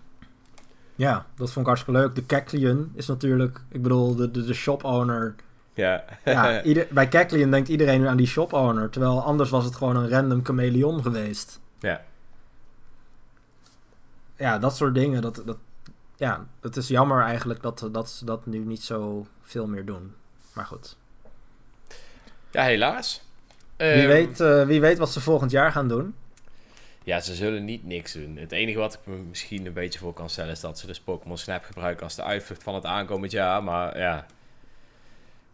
Ja, 0.97 1.27
dat 1.37 1.53
vond 1.53 1.67
ik 1.67 1.67
hartstikke 1.67 2.01
leuk. 2.01 2.15
De 2.15 2.25
Kecleon 2.25 2.93
is 2.95 3.07
natuurlijk, 3.07 3.61
ik 3.69 3.83
bedoel, 3.83 4.15
de, 4.15 4.31
de, 4.31 4.45
de 4.45 4.55
shop 4.55 4.85
owner. 4.85 5.35
Ja, 5.75 6.05
Ja, 6.25 6.63
ieder, 6.63 6.87
bij 6.91 7.09
Kecleon 7.09 7.51
denkt 7.51 7.69
iedereen 7.69 8.01
nu 8.01 8.07
aan 8.07 8.17
die 8.17 8.27
shop 8.27 8.53
owner, 8.53 8.91
terwijl 8.91 9.23
anders 9.23 9.51
was 9.51 9.65
het 9.65 9.77
gewoon 9.77 9.97
een 9.97 10.09
random 10.09 10.45
chameleon 10.45 11.03
geweest. 11.03 11.61
ja. 11.81 12.03
ja, 14.37 14.59
dat 14.59 14.77
soort 14.77 14.95
dingen. 14.95 15.23
Dat, 15.23 15.43
dat, 15.45 15.57
ja, 16.17 16.47
het 16.61 16.77
is 16.77 16.89
jammer 16.89 17.23
eigenlijk 17.23 17.63
dat, 17.63 17.89
dat 17.93 18.11
ze 18.11 18.25
dat 18.25 18.47
nu 18.47 18.59
niet 18.59 18.83
zo 18.83 19.27
veel 19.43 19.67
meer 19.67 19.85
doen. 19.85 20.15
Maar 20.53 20.67
goed. 20.67 20.97
ja 22.51 22.63
helaas. 22.63 23.25
Wie, 23.77 23.87
Ehm, 23.89 24.07
weet, 24.07 24.41
eh, 24.41 24.67
wie 24.67 24.81
weet 24.81 24.99
wat 24.99 25.13
ze 25.13 25.21
volgend 25.21 25.51
jaar 25.51 25.73
gaan 25.73 25.89
doen. 25.89 26.15
Ja, 27.07 27.21
ze 27.21 27.35
zullen 27.35 27.65
niet 27.65 27.85
niks 27.85 28.13
doen. 28.13 28.37
Het 28.37 28.53
enige 28.53 28.79
wat 28.79 28.95
ik 28.95 29.01
me 29.05 29.17
misschien 29.17 29.67
een 29.67 29.73
beetje 29.73 29.99
voor 29.99 30.13
kan 30.13 30.31
stellen 30.31 30.51
is 30.53 30.61
dat 30.61 30.79
ze 30.79 30.87
dus 30.87 31.01
Pokémon 31.01 31.39
Snap 31.39 31.65
gebruiken 31.65 32.03
als 32.05 32.15
de 32.15 32.23
uitvlucht 32.23 32.63
van 32.63 32.75
het 32.75 32.85
aankomend 32.85 33.33
jaar. 33.33 33.63
Maar 33.65 33.99
ja, 33.99 34.27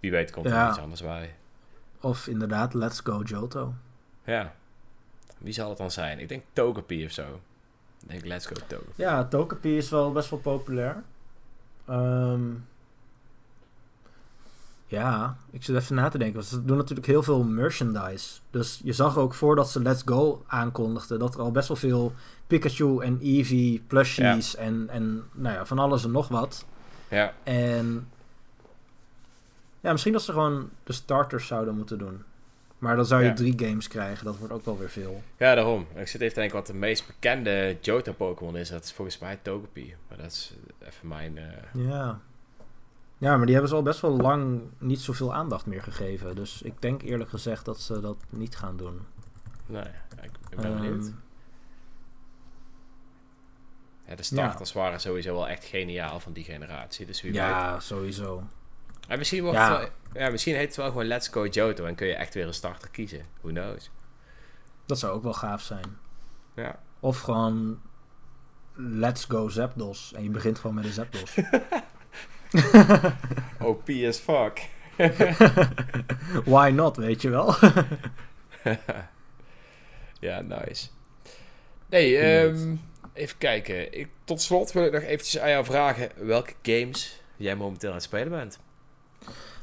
wie 0.01 0.11
weet 0.11 0.31
komt 0.31 0.47
er 0.47 0.53
Ja. 0.53 0.69
iets 0.69 0.79
anders 0.79 1.03
bij. 1.03 1.35
Of 2.01 2.27
inderdaad, 2.27 2.75
Let's 2.75 3.01
Go 3.01 3.23
Johto. 3.23 3.75
Ja, 4.25 4.55
wie 5.39 5.53
zal 5.53 5.69
het 5.69 5.79
dan 5.79 5.91
zijn? 5.91 6.19
Ik 6.19 6.29
denk 6.29 6.43
Togepi 6.53 7.05
of 7.05 7.11
zo. 7.11 7.41
Ik 8.03 8.09
denk 8.09 8.25
Let's 8.25 8.47
Go 8.47 8.55
Togepi. 8.67 8.93
Ja, 8.97 9.25
Togepi 9.25 9.77
is 9.77 9.91
wel 9.91 10.13
best 10.13 10.31
wel 10.31 10.39
populair. 10.39 11.03
Ehm, 11.87 12.43
ja, 14.93 15.37
ik 15.51 15.63
zit 15.65 15.77
even 15.77 15.95
na 15.95 16.09
te 16.09 16.19
denken. 16.19 16.37
Want 16.37 16.47
ze 16.47 16.65
doen 16.65 16.77
natuurlijk 16.77 17.07
heel 17.07 17.23
veel 17.23 17.45
merchandise. 17.45 18.39
Dus 18.51 18.81
je 18.85 18.93
zag 18.93 19.19
ook 19.19 19.35
voordat 19.35 19.71
ze 19.71 19.83
Let's 19.83 20.03
Go 20.05 20.45
aankondigden... 20.47 21.19
dat 21.19 21.35
er 21.35 21.41
al 21.41 21.51
best 21.51 21.69
wel 21.69 21.77
veel 21.77 22.13
Pikachu 22.47 22.99
en 23.01 23.19
Eevee 23.23 23.83
plushies... 23.87 24.57
En, 24.57 24.87
en 24.91 25.23
nou 25.33 25.55
ja, 25.55 25.67
van 25.67 25.79
alles 25.79 26.05
en 26.05 26.11
nog 26.11 26.29
wat... 26.29 26.65
Ja, 27.09 27.35
En 27.43 28.09
ja, 29.81 29.93
misschien 29.93 30.13
dat 30.13 30.23
ze 30.23 30.33
gewoon 30.33 30.71
de 30.85 30.93
starters 30.93 31.47
zouden 31.47 31.75
moeten 31.77 31.99
doen. 31.99 32.23
Maar 32.79 32.97
dan 32.97 33.07
zou 33.07 33.23
je 33.23 33.29
Ja. 33.29 33.35
drie 33.35 33.55
games 33.57 33.89
krijgen. 33.89 34.25
Dat 34.25 34.37
wordt 34.39 34.53
ook 34.53 34.65
wel 34.65 34.79
weer 34.79 34.89
veel. 34.91 35.23
ja, 35.37 35.55
daarom. 35.55 35.87
Ik 35.95 36.09
zit 36.09 36.21
even 36.21 36.35
te 36.35 36.41
denken 36.41 36.57
wat 36.59 36.67
de 36.67 36.75
meest 36.75 37.07
bekende 37.07 37.77
Johto 37.81 38.13
Pokémon 38.13 38.57
is. 38.57 38.69
Dat 38.69 38.85
is 38.85 38.93
volgens 38.93 39.19
mij 39.19 39.39
Togepi. 39.43 39.95
Maar 40.09 40.19
dat 40.19 40.27
is 40.27 40.55
even 40.79 41.09
mijn... 41.09 41.39
eh, 41.39 41.45
Ja. 41.89 42.21
Ja, 43.23 43.37
maar 43.37 43.45
die 43.45 43.53
hebben 43.55 43.69
ze 43.71 43.77
al 43.77 43.83
best 43.83 44.01
wel 44.01 44.17
lang 44.17 44.61
niet 44.79 45.01
zoveel 45.01 45.35
aandacht 45.35 45.67
meer 45.67 45.83
gegeven. 45.83 46.35
Dus 46.35 46.63
ik 46.63 46.83
denk 46.83 47.03
eerlijk 47.03 47.31
gezegd 47.31 47.65
dat 47.65 47.81
ze 47.81 48.01
dat 48.01 48.17
niet 48.29 48.57
gaan 48.57 48.77
doen. 48.77 49.01
ja, 49.67 49.87
ik, 50.23 50.31
ik 50.51 50.57
ben 50.57 50.65
Ehm, 50.65 50.75
benieuwd. 50.81 51.13
Ja, 54.07 54.15
de 54.15 54.23
starters 54.23 54.73
waren 54.73 55.01
sowieso 55.01 55.33
wel 55.35 55.49
echt 55.49 55.65
geniaal 55.65 56.21
van 56.21 56.33
die 56.33 56.45
generatie. 56.45 57.07
Dus 57.07 57.23
wie 57.23 57.31
weet. 57.33 57.41
ja, 57.41 57.81
sowieso. 57.81 58.43
En 59.09 59.19
misschien, 59.19 59.43
wordt 59.43 59.59
Ja. 59.59 59.81
het 59.81 59.91
wel, 60.13 60.23
ja, 60.23 60.31
misschien 60.31 60.55
heet 60.55 60.67
het 60.67 60.77
wel 60.77 60.87
gewoon 60.87 61.05
Let's 61.07 61.29
Go 61.29 61.47
Johto 61.47 61.85
en 61.85 61.95
kun 61.95 62.07
je 62.07 62.15
echt 62.15 62.35
weer 62.35 62.47
een 62.47 62.55
starter 62.55 62.91
kiezen. 62.91 63.25
Who 63.41 63.49
knows? 63.51 63.91
Dat 64.87 64.99
zou 64.99 65.13
ook 65.13 65.23
wel 65.23 65.33
gaaf 65.33 65.63
zijn. 65.63 65.97
Ja. 66.55 66.79
Of 67.01 67.21
gewoon 67.21 67.81
Let's 68.75 69.25
Go 69.25 69.49
Zapdos. 69.49 70.13
En 70.13 70.23
je 70.23 70.31
begint 70.31 70.59
gewoon 70.59 70.75
met 70.77 70.85
een 70.85 70.93
Zapdos. 70.93 71.35
OP 73.69 73.89
as 74.09 74.19
fuck. 74.19 74.61
Why 76.53 76.71
not, 76.75 76.97
weet 76.97 77.23
je 77.23 77.31
wel? 77.31 77.51
ja, 80.21 80.41
nice. 80.41 80.89
Nee, 81.89 82.17
ehm, 82.17 82.75
even 83.13 83.39
kijken. 83.39 83.99
Ik, 83.99 84.09
tot 84.25 84.41
slot 84.41 84.73
wil 84.73 84.85
ik 84.85 84.93
nog 84.93 85.03
eventjes 85.03 85.39
aan 85.39 85.51
jou 85.51 85.65
vragen 85.65 86.11
welke 86.17 86.53
games 86.63 87.21
jij 87.37 87.57
momenteel 87.57 87.89
aan 87.89 87.95
het 87.95 88.05
spelen 88.05 88.31
bent. 88.31 88.59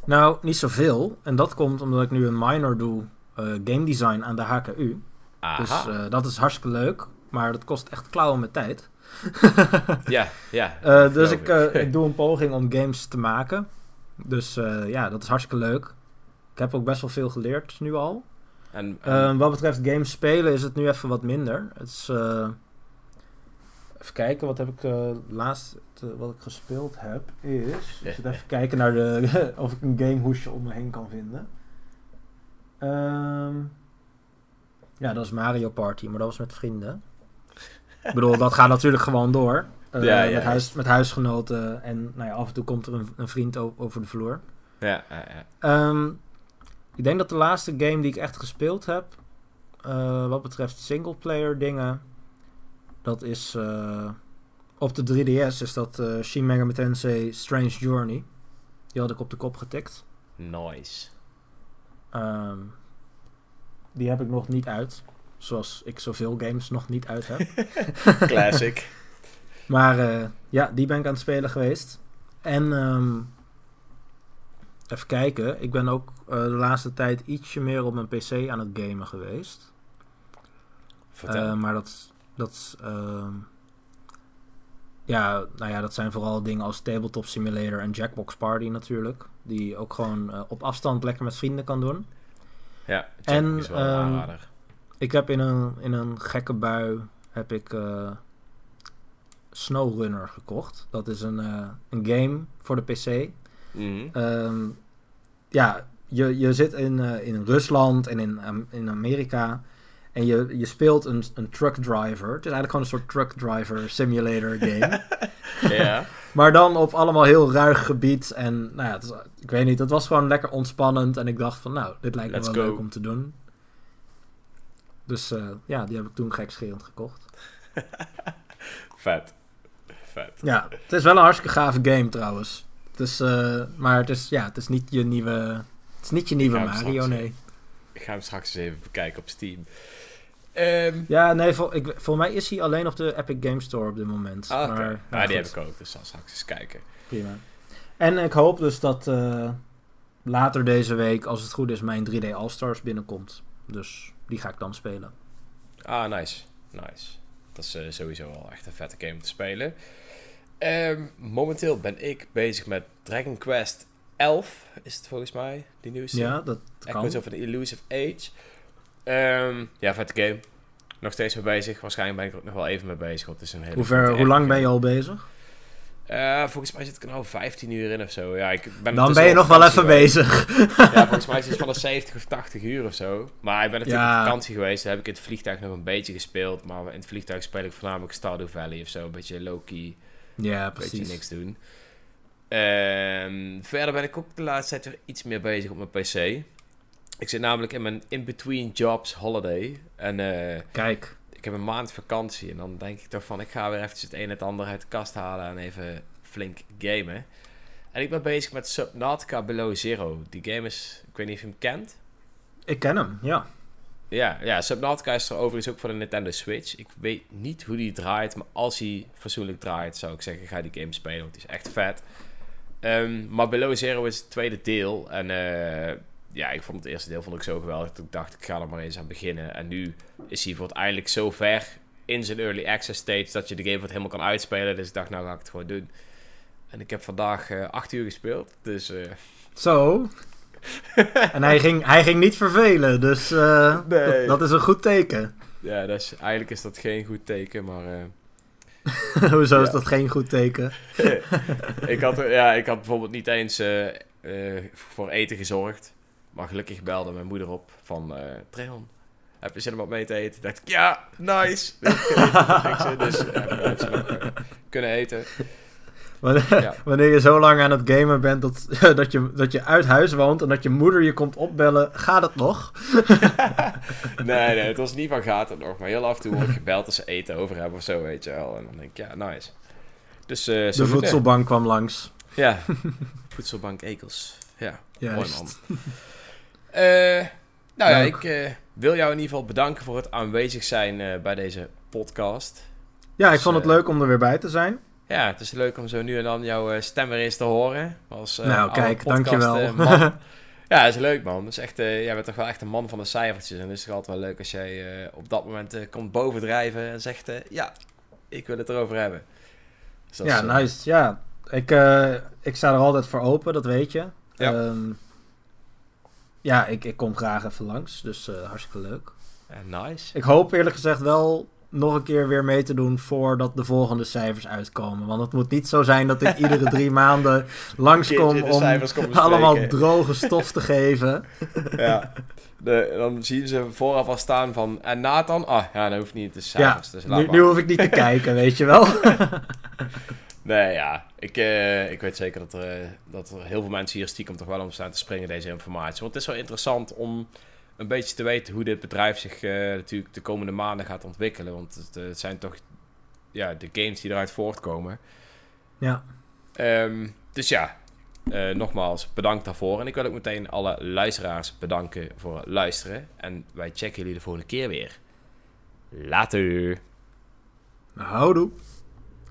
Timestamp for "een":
2.27-2.37, 12.05-12.15, 29.81-29.97, 42.93-43.09, 43.15-43.27, 95.39-95.73, 95.93-96.19, 101.21-101.39, 101.89-102.05, 111.05-111.23, 111.33-111.49, 112.81-112.85, 131.15-131.21, 158.65-158.71, 173.53-173.63, 185.71-185.83, 189.05-189.11, 190.65-190.73, 201.53-201.63, 204.13-204.23, 244.51-244.59, 302.61-302.67, 321.93-322.03, 347.75-347.87